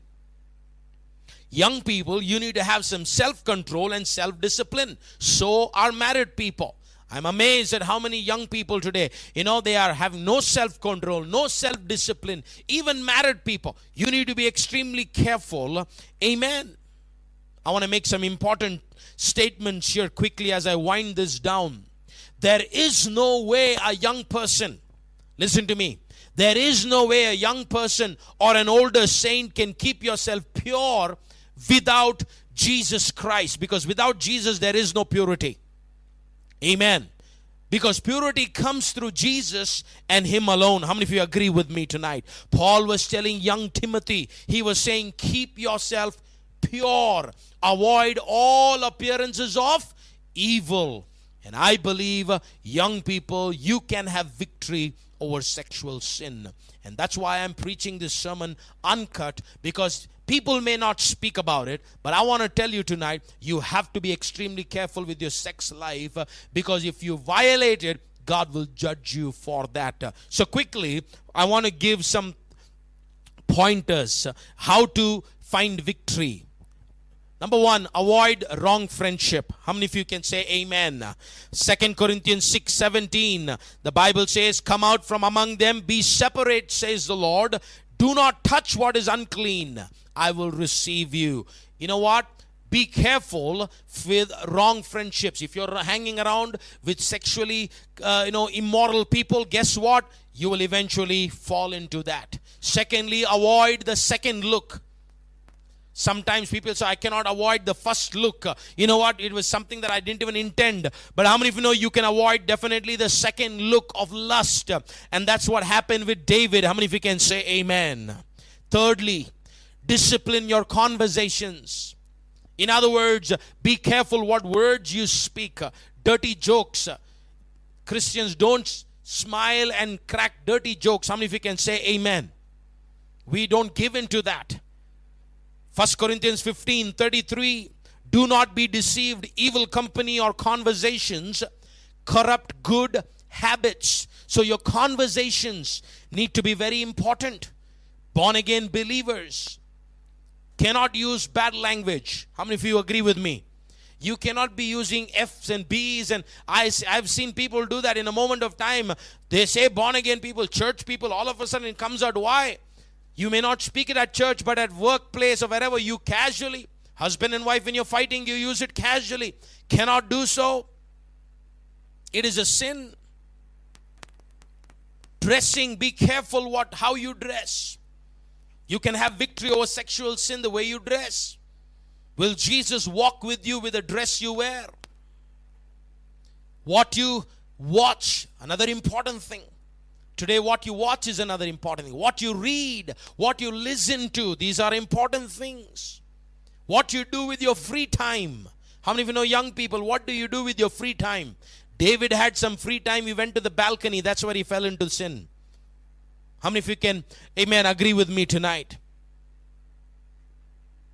Young 1.49 1.81
people, 1.81 2.21
you 2.21 2.39
need 2.39 2.55
to 2.55 2.63
have 2.63 2.83
some 2.83 3.05
self 3.05 3.43
control 3.43 3.93
and 3.93 4.07
self 4.07 4.39
discipline. 4.41 4.97
So 5.19 5.69
are 5.73 5.91
married 5.91 6.35
people. 6.35 6.75
I'm 7.09 7.25
amazed 7.25 7.73
at 7.73 7.83
how 7.83 7.99
many 7.99 8.19
young 8.19 8.47
people 8.47 8.81
today, 8.81 9.11
you 9.33 9.45
know, 9.45 9.61
they 9.61 9.77
are 9.77 9.93
having 9.93 10.25
no 10.25 10.41
self 10.41 10.79
control, 10.81 11.23
no 11.23 11.47
self 11.47 11.87
discipline, 11.87 12.43
even 12.67 13.03
married 13.03 13.45
people. 13.45 13.77
You 13.93 14.07
need 14.07 14.27
to 14.27 14.35
be 14.35 14.45
extremely 14.45 15.05
careful. 15.05 15.87
Amen. 16.21 16.75
I 17.65 17.71
want 17.71 17.83
to 17.83 17.89
make 17.89 18.05
some 18.05 18.23
important 18.23 18.81
statements 19.15 19.93
here 19.93 20.09
quickly 20.09 20.51
as 20.51 20.67
I 20.67 20.75
wind 20.75 21.15
this 21.15 21.39
down. 21.39 21.85
There 22.39 22.61
is 22.71 23.07
no 23.07 23.43
way 23.43 23.77
a 23.83 23.93
young 23.95 24.23
person, 24.25 24.79
listen 25.37 25.65
to 25.67 25.75
me, 25.75 25.99
there 26.37 26.55
is 26.55 26.85
no 26.85 27.07
way 27.07 27.25
a 27.25 27.33
young 27.33 27.65
person 27.65 28.15
or 28.39 28.55
an 28.55 28.69
older 28.69 29.07
saint 29.07 29.55
can 29.55 29.73
keep 29.73 30.03
yourself 30.03 30.43
pure 30.53 31.17
without 31.67 32.23
Jesus 32.53 33.09
Christ 33.09 33.59
because 33.59 33.87
without 33.87 34.19
Jesus 34.19 34.59
there 34.59 34.75
is 34.75 34.93
no 34.93 35.03
purity. 35.03 35.57
Amen. 36.63 37.09
Because 37.71 37.99
purity 37.99 38.45
comes 38.45 38.91
through 38.91 39.11
Jesus 39.11 39.83
and 40.07 40.27
Him 40.27 40.47
alone. 40.47 40.83
How 40.83 40.93
many 40.93 41.05
of 41.05 41.11
you 41.11 41.23
agree 41.23 41.49
with 41.49 41.71
me 41.71 41.87
tonight? 41.87 42.23
Paul 42.51 42.85
was 42.85 43.07
telling 43.07 43.41
young 43.41 43.71
Timothy, 43.71 44.29
he 44.45 44.61
was 44.61 44.79
saying, 44.79 45.15
Keep 45.17 45.57
yourself 45.57 46.17
pure, 46.61 47.31
avoid 47.63 48.19
all 48.23 48.83
appearances 48.83 49.57
of 49.57 49.91
evil. 50.35 51.07
And 51.43 51.55
I 51.55 51.77
believe, 51.77 52.29
uh, 52.29 52.39
young 52.61 53.01
people, 53.01 53.51
you 53.51 53.79
can 53.79 54.05
have 54.05 54.27
victory 54.27 54.93
over 55.19 55.41
sexual 55.41 55.99
sin. 55.99 56.49
And 56.83 56.97
that's 56.97 57.17
why 57.17 57.39
I'm 57.39 57.53
preaching 57.53 57.97
this 57.99 58.13
sermon 58.13 58.57
uncut 58.83 59.41
because 59.61 60.07
People 60.27 60.59
may 60.59 60.75
not 60.75 60.99
speak 60.99 61.37
about 61.37 61.69
it, 61.69 61.81
but 62.03 62.13
I 62.13 62.21
want 62.21 62.43
to 62.43 62.49
tell 62.49 62.69
you 62.69 62.83
tonight 62.83 63.21
you 63.39 63.61
have 63.61 63.93
to 63.93 64.01
be 64.01 64.11
extremely 64.11 64.65
careful 64.65 65.05
with 65.05 65.21
your 65.21 65.29
sex 65.29 65.71
life 65.71 66.17
uh, 66.17 66.25
because 66.51 66.83
if 66.83 67.01
you 67.01 67.15
violate 67.15 67.85
it, 67.85 68.01
God 68.25 68.53
will 68.53 68.67
judge 68.75 69.15
you 69.15 69.31
for 69.31 69.67
that. 69.71 70.03
Uh, 70.03 70.11
so, 70.27 70.43
quickly, 70.43 71.01
I 71.33 71.45
want 71.45 71.65
to 71.65 71.71
give 71.71 72.03
some 72.03 72.35
pointers 73.47 74.25
uh, 74.25 74.33
how 74.57 74.85
to 74.87 75.23
find 75.39 75.79
victory. 75.79 76.46
Number 77.39 77.59
one, 77.59 77.87
avoid 77.93 78.45
wrong 78.57 78.87
friendship. 78.87 79.53
How 79.63 79.73
many 79.73 79.85
of 79.85 79.95
you 79.95 80.05
can 80.05 80.23
say 80.23 80.43
amen? 80.49 81.05
Second 81.51 81.95
Corinthians 81.95 82.45
6 82.45 82.73
17. 82.73 83.55
The 83.83 83.91
Bible 83.91 84.25
says, 84.25 84.59
Come 84.59 84.83
out 84.83 85.05
from 85.05 85.23
among 85.23 85.57
them, 85.57 85.81
be 85.81 86.01
separate, 86.01 86.71
says 86.71 87.05
the 87.05 87.15
Lord. 87.15 87.59
Do 87.97 88.15
not 88.15 88.43
touch 88.43 88.75
what 88.75 88.97
is 88.97 89.07
unclean, 89.07 89.83
I 90.15 90.31
will 90.31 90.51
receive 90.51 91.13
you. 91.13 91.45
You 91.77 91.87
know 91.87 91.99
what? 91.99 92.25
Be 92.69 92.85
careful 92.85 93.69
with 94.07 94.31
wrong 94.47 94.83
friendships. 94.83 95.41
If 95.41 95.55
you're 95.55 95.83
hanging 95.83 96.19
around 96.19 96.57
with 96.83 96.99
sexually, 96.99 97.71
uh, 98.03 98.23
you 98.25 98.31
know, 98.31 98.47
immoral 98.47 99.05
people, 99.05 99.45
guess 99.45 99.77
what? 99.77 100.05
You 100.33 100.49
will 100.49 100.61
eventually 100.61 101.29
fall 101.29 101.71
into 101.71 102.03
that. 102.03 102.39
Secondly, 102.59 103.23
avoid 103.23 103.81
the 103.81 103.95
second 103.95 104.43
look. 104.43 104.81
Sometimes 105.99 106.51
people 106.51 106.75
say, 106.75 106.85
I 106.85 106.93
cannot 106.93 107.25
avoid 107.25 107.65
the 107.65 107.73
first 107.73 108.13
look. 108.13 108.45
You 108.75 108.85
know 108.85 108.99
what? 108.99 109.19
It 109.19 109.33
was 109.33 109.47
something 109.47 109.81
that 109.81 109.89
I 109.89 109.99
didn't 109.99 110.21
even 110.21 110.35
intend. 110.35 110.91
But 111.15 111.25
how 111.25 111.39
many 111.39 111.49
of 111.49 111.55
you 111.55 111.63
know 111.63 111.71
you 111.71 111.89
can 111.89 112.05
avoid 112.05 112.45
definitely 112.45 112.97
the 112.97 113.09
second 113.09 113.59
look 113.59 113.91
of 113.95 114.11
lust? 114.11 114.69
And 115.11 115.27
that's 115.27 115.49
what 115.49 115.63
happened 115.63 116.05
with 116.05 116.23
David. 116.23 116.65
How 116.65 116.75
many 116.75 116.85
of 116.85 116.93
you 116.93 116.99
can 116.99 117.17
say 117.17 117.43
amen? 117.47 118.15
Thirdly, 118.69 119.29
discipline 119.87 120.47
your 120.47 120.65
conversations. 120.65 121.95
In 122.59 122.69
other 122.69 122.91
words, 122.91 123.33
be 123.63 123.75
careful 123.75 124.23
what 124.23 124.45
words 124.45 124.93
you 124.93 125.07
speak. 125.07 125.61
Dirty 126.03 126.35
jokes. 126.35 126.87
Christians 127.87 128.35
don't 128.35 128.83
smile 129.01 129.71
and 129.71 130.05
crack 130.05 130.45
dirty 130.45 130.75
jokes. 130.75 131.07
How 131.07 131.15
many 131.15 131.25
of 131.25 131.33
you 131.33 131.39
can 131.39 131.57
say 131.57 131.83
amen? 131.87 132.31
We 133.25 133.47
don't 133.47 133.73
give 133.73 133.95
into 133.95 134.21
that. 134.21 134.59
1 135.77 135.87
Corinthians 135.99 136.41
15 136.41 136.93
33 136.93 137.69
Do 138.09 138.25
not 138.25 138.55
be 138.55 138.67
deceived, 138.67 139.31
evil 139.35 139.67
company 139.67 140.19
or 140.19 140.33
conversations 140.33 141.43
corrupt 142.03 142.63
good 142.63 143.03
habits. 143.27 144.07
So 144.25 144.41
your 144.41 144.57
conversations 144.57 145.83
need 146.11 146.33
to 146.33 146.41
be 146.41 146.55
very 146.55 146.81
important. 146.81 147.51
Born 148.15 148.35
again 148.35 148.69
believers 148.69 149.59
cannot 150.57 150.95
use 150.95 151.27
bad 151.27 151.53
language. 151.53 152.27
How 152.33 152.43
many 152.43 152.55
of 152.55 152.63
you 152.63 152.79
agree 152.79 153.03
with 153.03 153.17
me? 153.17 153.43
You 153.99 154.17
cannot 154.17 154.55
be 154.55 154.63
using 154.63 155.07
F's 155.13 155.51
and 155.51 155.69
B's, 155.69 156.09
and 156.09 156.23
I, 156.47 156.71
I've 156.87 157.09
seen 157.09 157.33
people 157.33 157.67
do 157.67 157.81
that 157.81 157.97
in 157.97 158.07
a 158.07 158.11
moment 158.11 158.41
of 158.41 158.57
time. 158.57 158.93
They 159.29 159.45
say 159.45 159.67
born 159.67 159.93
again 159.93 160.21
people, 160.21 160.47
church 160.47 160.87
people, 160.87 161.13
all 161.13 161.29
of 161.29 161.39
a 161.39 161.45
sudden 161.45 161.67
it 161.67 161.77
comes 161.77 162.01
out. 162.01 162.17
Why? 162.17 162.57
You 163.17 163.31
may 163.31 163.41
not 163.41 163.63
speak 163.63 163.89
it 163.89 163.97
at 163.97 164.13
church, 164.13 164.45
but 164.45 164.59
at 164.59 164.71
workplace 164.71 165.41
or 165.41 165.47
wherever 165.47 165.79
you 165.79 165.97
casually, 165.97 166.67
husband 166.93 167.33
and 167.33 167.43
wife, 167.43 167.65
when 167.65 167.73
you're 167.73 167.83
fighting, 167.83 168.27
you 168.27 168.35
use 168.35 168.61
it 168.61 168.75
casually. 168.75 169.33
Cannot 169.69 170.07
do 170.07 170.27
so. 170.27 170.67
It 172.13 172.25
is 172.25 172.37
a 172.37 172.45
sin. 172.45 172.93
Dressing, 175.19 175.77
be 175.77 175.91
careful 175.91 176.51
what 176.51 176.75
how 176.75 176.93
you 176.93 177.15
dress. 177.15 177.79
You 178.67 178.77
can 178.77 178.93
have 178.93 179.13
victory 179.13 179.49
over 179.49 179.65
sexual 179.65 180.15
sin 180.17 180.43
the 180.43 180.51
way 180.51 180.61
you 180.63 180.77
dress. 180.77 181.37
Will 182.17 182.35
Jesus 182.35 182.87
walk 182.87 183.23
with 183.23 183.47
you 183.47 183.59
with 183.59 183.73
the 183.73 183.81
dress 183.81 184.21
you 184.21 184.33
wear? 184.33 184.67
What 186.65 186.95
you 186.95 187.25
watch, 187.57 188.27
another 188.41 188.65
important 188.67 189.23
thing. 189.23 189.41
Today, 190.17 190.39
what 190.39 190.65
you 190.65 190.73
watch 190.73 191.07
is 191.07 191.19
another 191.19 191.45
important 191.45 191.87
thing. 191.87 191.97
What 191.97 192.21
you 192.23 192.33
read, 192.33 192.95
what 193.15 193.39
you 193.39 193.51
listen 193.51 194.09
to, 194.09 194.35
these 194.35 194.59
are 194.59 194.73
important 194.73 195.29
things. 195.29 196.01
What 196.65 196.91
you 196.91 197.05
do 197.05 197.27
with 197.27 197.41
your 197.41 197.53
free 197.55 197.85
time. 197.85 198.49
How 198.81 198.93
many 198.93 199.03
of 199.03 199.09
you 199.09 199.13
know 199.13 199.21
young 199.21 199.51
people? 199.51 199.81
What 199.83 200.07
do 200.07 200.13
you 200.13 200.27
do 200.27 200.43
with 200.43 200.59
your 200.59 200.71
free 200.71 200.95
time? 200.95 201.35
David 201.77 202.11
had 202.11 202.35
some 202.35 202.57
free 202.57 202.79
time. 202.79 203.05
He 203.05 203.13
went 203.13 203.35
to 203.35 203.41
the 203.41 203.51
balcony. 203.51 204.01
That's 204.01 204.23
where 204.23 204.33
he 204.33 204.41
fell 204.41 204.65
into 204.65 204.89
sin. 204.89 205.27
How 206.39 206.49
many 206.49 206.59
of 206.59 206.67
you 206.67 206.75
can, 206.75 207.03
amen, 207.37 207.67
agree 207.67 207.93
with 207.93 208.09
me 208.09 208.25
tonight? 208.25 208.77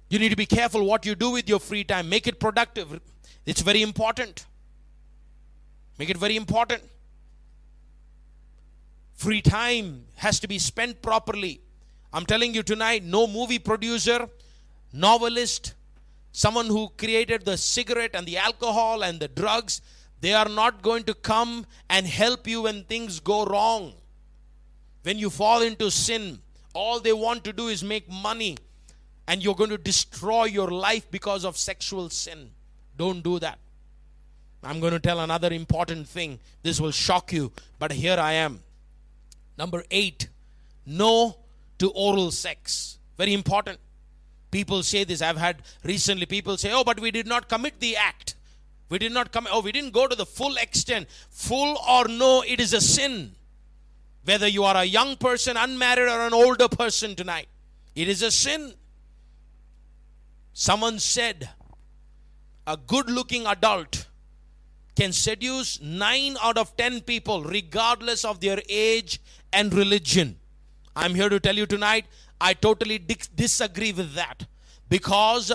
You 0.09 0.19
need 0.19 0.29
to 0.29 0.35
be 0.35 0.45
careful 0.45 0.85
what 0.85 1.05
you 1.05 1.15
do 1.15 1.31
with 1.31 1.47
your 1.47 1.59
free 1.59 1.85
time. 1.85 2.09
Make 2.09 2.27
it 2.27 2.39
productive. 2.39 2.99
It's 3.45 3.61
very 3.61 3.81
important. 3.81 4.45
Make 5.97 6.09
it 6.09 6.17
very 6.17 6.35
important. 6.35 6.83
Free 9.13 9.41
time 9.41 10.05
has 10.15 10.39
to 10.41 10.47
be 10.47 10.59
spent 10.59 11.01
properly. 11.01 11.61
I'm 12.11 12.25
telling 12.25 12.53
you 12.53 12.63
tonight 12.63 13.03
no 13.03 13.27
movie 13.27 13.59
producer, 13.59 14.27
novelist, 14.91 15.73
someone 16.31 16.67
who 16.67 16.89
created 16.97 17.45
the 17.45 17.57
cigarette 17.57 18.11
and 18.13 18.27
the 18.27 18.37
alcohol 18.37 19.03
and 19.03 19.19
the 19.19 19.27
drugs, 19.27 19.81
they 20.19 20.33
are 20.33 20.49
not 20.49 20.81
going 20.81 21.03
to 21.03 21.13
come 21.13 21.65
and 21.89 22.07
help 22.07 22.47
you 22.47 22.63
when 22.63 22.83
things 22.83 23.19
go 23.19 23.45
wrong. 23.45 23.93
When 25.03 25.19
you 25.19 25.29
fall 25.29 25.61
into 25.61 25.91
sin, 25.91 26.39
all 26.73 26.99
they 26.99 27.13
want 27.13 27.43
to 27.43 27.53
do 27.53 27.67
is 27.67 27.83
make 27.83 28.09
money 28.09 28.57
and 29.27 29.43
you're 29.43 29.55
going 29.55 29.69
to 29.69 29.77
destroy 29.77 30.45
your 30.45 30.69
life 30.69 31.09
because 31.11 31.45
of 31.45 31.57
sexual 31.57 32.09
sin. 32.09 32.49
Don't 32.97 33.21
do 33.21 33.39
that. 33.39 33.59
I'm 34.63 34.79
going 34.79 34.93
to 34.93 34.99
tell 34.99 35.19
another 35.19 35.51
important 35.51 36.07
thing. 36.07 36.39
This 36.61 36.79
will 36.79 36.91
shock 36.91 37.33
you, 37.33 37.51
but 37.79 37.91
here 37.91 38.17
I 38.17 38.33
am. 38.33 38.62
Number 39.57 39.83
eight, 39.91 40.29
no 40.85 41.37
to 41.79 41.89
oral 41.91 42.31
sex. 42.31 42.97
Very 43.17 43.33
important. 43.33 43.79
People 44.51 44.83
say 44.83 45.03
this. 45.03 45.21
I've 45.21 45.37
had 45.37 45.57
recently 45.83 46.25
people 46.25 46.57
say, 46.57 46.71
oh, 46.71 46.83
but 46.83 46.99
we 46.99 47.11
did 47.11 47.27
not 47.27 47.49
commit 47.49 47.79
the 47.79 47.95
act. 47.97 48.35
We 48.89 48.99
did 48.99 49.11
not 49.11 49.31
come, 49.31 49.47
oh, 49.51 49.61
we 49.61 49.71
didn't 49.71 49.91
go 49.91 50.07
to 50.07 50.15
the 50.15 50.25
full 50.25 50.57
extent. 50.57 51.07
Full 51.29 51.77
or 51.89 52.07
no, 52.07 52.43
it 52.45 52.59
is 52.59 52.73
a 52.73 52.81
sin. 52.81 53.35
Whether 54.23 54.47
you 54.47 54.63
are 54.63 54.77
a 54.77 54.83
young 54.83 55.17
person, 55.17 55.57
unmarried, 55.57 56.07
or 56.07 56.27
an 56.27 56.33
older 56.33 56.69
person 56.69 57.15
tonight, 57.15 57.47
it 57.95 58.07
is 58.07 58.21
a 58.21 58.31
sin. 58.31 58.73
Someone 60.53 60.99
said 60.99 61.49
a 62.65 62.77
good 62.77 63.09
looking 63.09 63.47
adult 63.47 64.07
can 64.95 65.11
seduce 65.11 65.81
9 65.81 66.37
out 66.41 66.57
of 66.57 66.75
10 66.77 67.01
people, 67.01 67.43
regardless 67.43 68.23
of 68.23 68.39
their 68.39 68.59
age 68.69 69.19
and 69.51 69.73
religion. 69.73 70.37
I'm 70.95 71.15
here 71.15 71.29
to 71.29 71.39
tell 71.39 71.55
you 71.55 71.65
tonight, 71.65 72.05
I 72.39 72.53
totally 72.53 72.99
disagree 72.99 73.91
with 73.91 74.13
that. 74.15 74.45
Because 74.89 75.51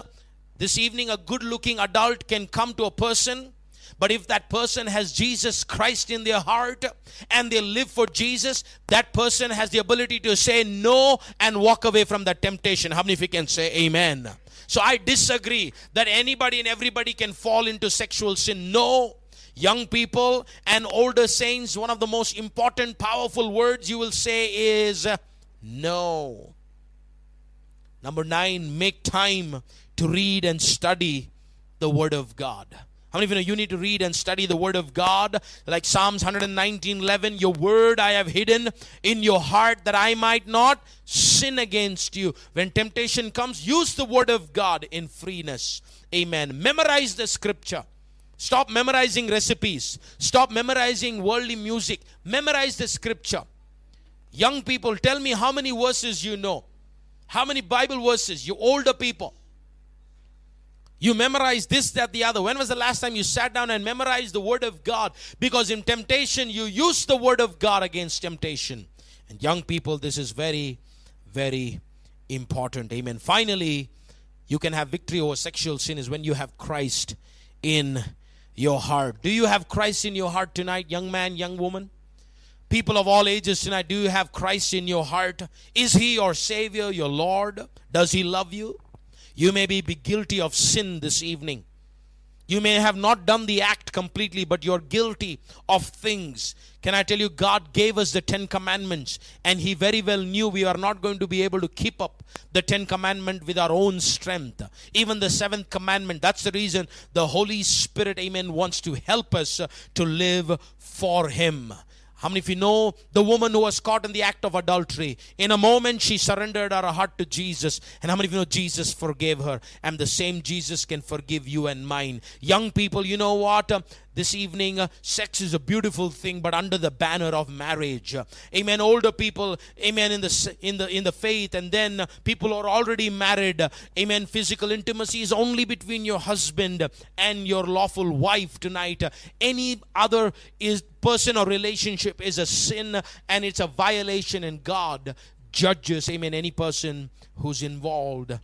this 0.56 0.78
evening, 0.78 1.10
a 1.10 1.16
good 1.16 1.42
looking 1.44 1.78
adult 1.78 2.26
can 2.26 2.46
come 2.46 2.74
to 2.74 2.84
a 2.84 2.90
person 2.90 3.52
but 3.98 4.12
if 4.12 4.28
that 4.28 4.48
person 4.48 4.86
has 4.86 5.12
Jesus 5.12 5.64
Christ 5.64 6.10
in 6.10 6.22
their 6.22 6.40
heart 6.40 6.84
and 7.30 7.50
they 7.50 7.60
live 7.60 7.90
for 7.90 8.06
Jesus, 8.06 8.62
that 8.86 9.12
person 9.12 9.50
has 9.50 9.70
the 9.70 9.78
ability 9.78 10.20
to 10.20 10.36
say 10.36 10.62
no 10.62 11.18
and 11.40 11.60
walk 11.60 11.84
away 11.84 12.04
from 12.04 12.24
that 12.24 12.40
temptation. 12.40 12.92
How 12.92 13.02
many 13.02 13.14
of 13.14 13.22
you 13.22 13.28
can 13.28 13.48
say 13.48 13.74
amen? 13.74 14.30
So 14.68 14.80
I 14.80 14.98
disagree 14.98 15.72
that 15.94 16.06
anybody 16.08 16.60
and 16.60 16.68
everybody 16.68 17.12
can 17.12 17.32
fall 17.32 17.66
into 17.66 17.90
sexual 17.90 18.36
sin. 18.36 18.70
No. 18.70 19.16
Young 19.58 19.86
people 19.86 20.46
and 20.66 20.86
older 20.86 21.26
saints, 21.26 21.76
one 21.76 21.90
of 21.90 21.98
the 21.98 22.06
most 22.06 22.38
important, 22.38 22.96
powerful 22.98 23.52
words 23.52 23.90
you 23.90 23.98
will 23.98 24.12
say 24.12 24.46
is 24.46 25.04
uh, 25.04 25.16
no. 25.62 26.54
Number 28.02 28.22
nine, 28.22 28.78
make 28.78 29.02
time 29.02 29.62
to 29.96 30.08
read 30.08 30.44
and 30.44 30.62
study 30.62 31.30
the 31.80 31.90
Word 31.90 32.14
of 32.14 32.36
God. 32.36 32.66
How 33.10 33.18
many 33.18 33.24
of 33.24 33.30
you 33.30 33.34
know 33.36 33.40
you 33.40 33.56
need 33.56 33.70
to 33.70 33.78
read 33.78 34.02
and 34.02 34.14
study 34.14 34.46
the 34.46 34.56
Word 34.56 34.76
of 34.76 34.94
God? 34.94 35.42
Like 35.66 35.84
Psalms 35.84 36.22
119 36.22 36.98
11, 36.98 37.38
Your 37.38 37.52
Word 37.52 37.98
I 37.98 38.12
have 38.12 38.28
hidden 38.28 38.68
in 39.02 39.24
your 39.24 39.40
heart 39.40 39.84
that 39.84 39.96
I 39.96 40.14
might 40.14 40.46
not 40.46 40.80
sin 41.04 41.58
against 41.58 42.14
you. 42.16 42.34
When 42.52 42.70
temptation 42.70 43.32
comes, 43.32 43.66
use 43.66 43.94
the 43.94 44.04
Word 44.04 44.30
of 44.30 44.52
God 44.52 44.86
in 44.90 45.08
freeness. 45.08 45.82
Amen. 46.14 46.62
Memorize 46.62 47.16
the 47.16 47.26
Scripture. 47.26 47.84
Stop 48.38 48.70
memorizing 48.70 49.26
recipes. 49.26 49.98
Stop 50.18 50.52
memorizing 50.52 51.22
worldly 51.22 51.56
music. 51.56 52.00
Memorize 52.24 52.76
the 52.76 52.86
Scripture. 52.86 53.42
Young 54.30 54.62
people, 54.62 54.96
tell 54.96 55.18
me 55.18 55.32
how 55.32 55.50
many 55.50 55.72
verses 55.72 56.24
you 56.24 56.36
know. 56.36 56.64
How 57.26 57.44
many 57.44 57.60
Bible 57.60 58.02
verses? 58.02 58.46
You 58.46 58.54
older 58.54 58.94
people. 58.94 59.34
You 61.00 61.14
memorize 61.14 61.66
this, 61.66 61.90
that, 61.92 62.12
the 62.12 62.22
other. 62.22 62.40
When 62.40 62.56
was 62.56 62.68
the 62.68 62.76
last 62.76 63.00
time 63.00 63.16
you 63.16 63.24
sat 63.24 63.52
down 63.54 63.70
and 63.70 63.84
memorized 63.84 64.34
the 64.34 64.40
Word 64.40 64.62
of 64.62 64.84
God? 64.84 65.12
Because 65.40 65.70
in 65.70 65.82
temptation, 65.82 66.48
you 66.48 66.64
use 66.64 67.06
the 67.06 67.16
Word 67.16 67.40
of 67.40 67.58
God 67.58 67.82
against 67.82 68.22
temptation. 68.22 68.86
And 69.28 69.42
young 69.42 69.62
people, 69.62 69.98
this 69.98 70.16
is 70.16 70.30
very, 70.30 70.78
very 71.26 71.80
important. 72.28 72.92
Amen. 72.92 73.18
Finally, 73.18 73.90
you 74.46 74.60
can 74.60 74.72
have 74.72 74.88
victory 74.88 75.20
over 75.20 75.34
sexual 75.34 75.78
sin 75.78 75.98
is 75.98 76.08
when 76.08 76.22
you 76.22 76.34
have 76.34 76.56
Christ 76.56 77.16
in 77.62 78.02
your 78.58 78.80
heart. 78.80 79.22
Do 79.22 79.30
you 79.30 79.46
have 79.46 79.68
Christ 79.68 80.04
in 80.04 80.14
your 80.14 80.30
heart 80.30 80.54
tonight, 80.54 80.90
young 80.90 81.10
man, 81.10 81.36
young 81.36 81.56
woman? 81.56 81.90
People 82.68 82.98
of 82.98 83.08
all 83.08 83.28
ages 83.28 83.60
tonight, 83.60 83.88
do 83.88 83.94
you 83.94 84.10
have 84.10 84.32
Christ 84.32 84.74
in 84.74 84.86
your 84.86 85.04
heart? 85.04 85.42
Is 85.74 85.94
He 85.94 86.14
your 86.14 86.34
Savior, 86.34 86.90
your 86.90 87.08
Lord? 87.08 87.60
Does 87.90 88.12
He 88.12 88.22
love 88.22 88.52
you? 88.52 88.78
You 89.34 89.52
may 89.52 89.66
be, 89.66 89.80
guilty 89.80 90.40
of 90.40 90.54
sin 90.54 91.00
this 91.00 91.22
evening. 91.22 91.64
You 92.48 92.62
may 92.62 92.76
have 92.76 92.96
not 92.96 93.26
done 93.26 93.44
the 93.44 93.60
act 93.60 93.92
completely, 93.92 94.46
but 94.46 94.64
you're 94.64 94.78
guilty 94.78 95.38
of 95.68 95.84
things. 95.84 96.54
Can 96.80 96.94
I 96.94 97.02
tell 97.02 97.18
you, 97.18 97.28
God 97.28 97.74
gave 97.74 97.98
us 97.98 98.12
the 98.12 98.22
Ten 98.22 98.46
Commandments, 98.46 99.18
and 99.44 99.60
He 99.60 99.74
very 99.74 100.00
well 100.00 100.22
knew 100.22 100.48
we 100.48 100.64
are 100.64 100.78
not 100.78 101.02
going 101.02 101.18
to 101.18 101.26
be 101.26 101.42
able 101.42 101.60
to 101.60 101.68
keep 101.68 102.00
up 102.00 102.22
the 102.54 102.62
Ten 102.62 102.86
Commandment 102.86 103.46
with 103.46 103.58
our 103.58 103.70
own 103.70 104.00
strength. 104.00 104.62
Even 104.94 105.20
the 105.20 105.28
seventh 105.28 105.68
commandment, 105.68 106.22
that's 106.22 106.42
the 106.42 106.50
reason 106.52 106.88
the 107.12 107.26
Holy 107.26 107.62
Spirit, 107.62 108.18
amen, 108.18 108.54
wants 108.54 108.80
to 108.80 108.94
help 108.94 109.34
us 109.34 109.60
to 109.94 110.04
live 110.06 110.58
for 110.78 111.28
Him. 111.28 111.74
How 112.18 112.28
many 112.28 112.40
of 112.40 112.48
you 112.48 112.56
know 112.56 112.94
the 113.12 113.22
woman 113.22 113.52
who 113.52 113.60
was 113.60 113.78
caught 113.78 114.04
in 114.04 114.12
the 114.12 114.22
act 114.24 114.44
of 114.44 114.56
adultery? 114.56 115.16
In 115.38 115.52
a 115.52 115.56
moment, 115.56 116.02
she 116.02 116.18
surrendered 116.18 116.72
her 116.72 116.82
heart 116.88 117.16
to 117.18 117.24
Jesus. 117.24 117.80
And 118.02 118.10
how 118.10 118.16
many 118.16 118.26
of 118.26 118.32
you 118.32 118.38
know 118.40 118.44
Jesus 118.44 118.92
forgave 118.92 119.38
her? 119.38 119.60
And 119.84 119.98
the 119.98 120.06
same 120.06 120.42
Jesus 120.42 120.84
can 120.84 121.00
forgive 121.00 121.46
you 121.46 121.68
and 121.68 121.86
mine. 121.86 122.20
Young 122.40 122.72
people, 122.72 123.06
you 123.06 123.16
know 123.16 123.34
what? 123.34 123.70
Um, 123.70 123.84
this 124.18 124.34
evening, 124.34 124.80
uh, 124.80 124.88
sex 125.00 125.40
is 125.40 125.54
a 125.54 125.60
beautiful 125.60 126.10
thing, 126.10 126.40
but 126.40 126.52
under 126.52 126.76
the 126.76 126.90
banner 126.90 127.26
of 127.26 127.48
marriage. 127.48 128.16
Amen. 128.52 128.80
Older 128.80 129.12
people, 129.12 129.56
amen, 129.78 130.10
in 130.10 130.20
the 130.20 130.56
in 130.60 130.76
the 130.76 130.88
in 130.88 131.04
the 131.04 131.12
faith, 131.12 131.54
and 131.54 131.70
then 131.70 132.04
people 132.24 132.52
are 132.52 132.68
already 132.68 133.10
married. 133.10 133.62
Amen. 133.96 134.26
Physical 134.26 134.72
intimacy 134.72 135.22
is 135.22 135.32
only 135.32 135.64
between 135.64 136.04
your 136.04 136.18
husband 136.18 136.88
and 137.16 137.46
your 137.46 137.62
lawful 137.62 138.10
wife 138.10 138.58
tonight. 138.58 139.04
Any 139.40 139.80
other 139.94 140.32
is 140.58 140.82
person 141.00 141.36
or 141.36 141.46
relationship 141.46 142.20
is 142.20 142.38
a 142.38 142.46
sin 142.46 143.00
and 143.28 143.44
it's 143.44 143.60
a 143.60 143.68
violation, 143.68 144.42
and 144.42 144.64
God 144.64 145.14
judges, 145.52 146.08
amen, 146.10 146.34
any 146.34 146.50
person 146.50 147.10
who's 147.36 147.62
involved 147.62 148.36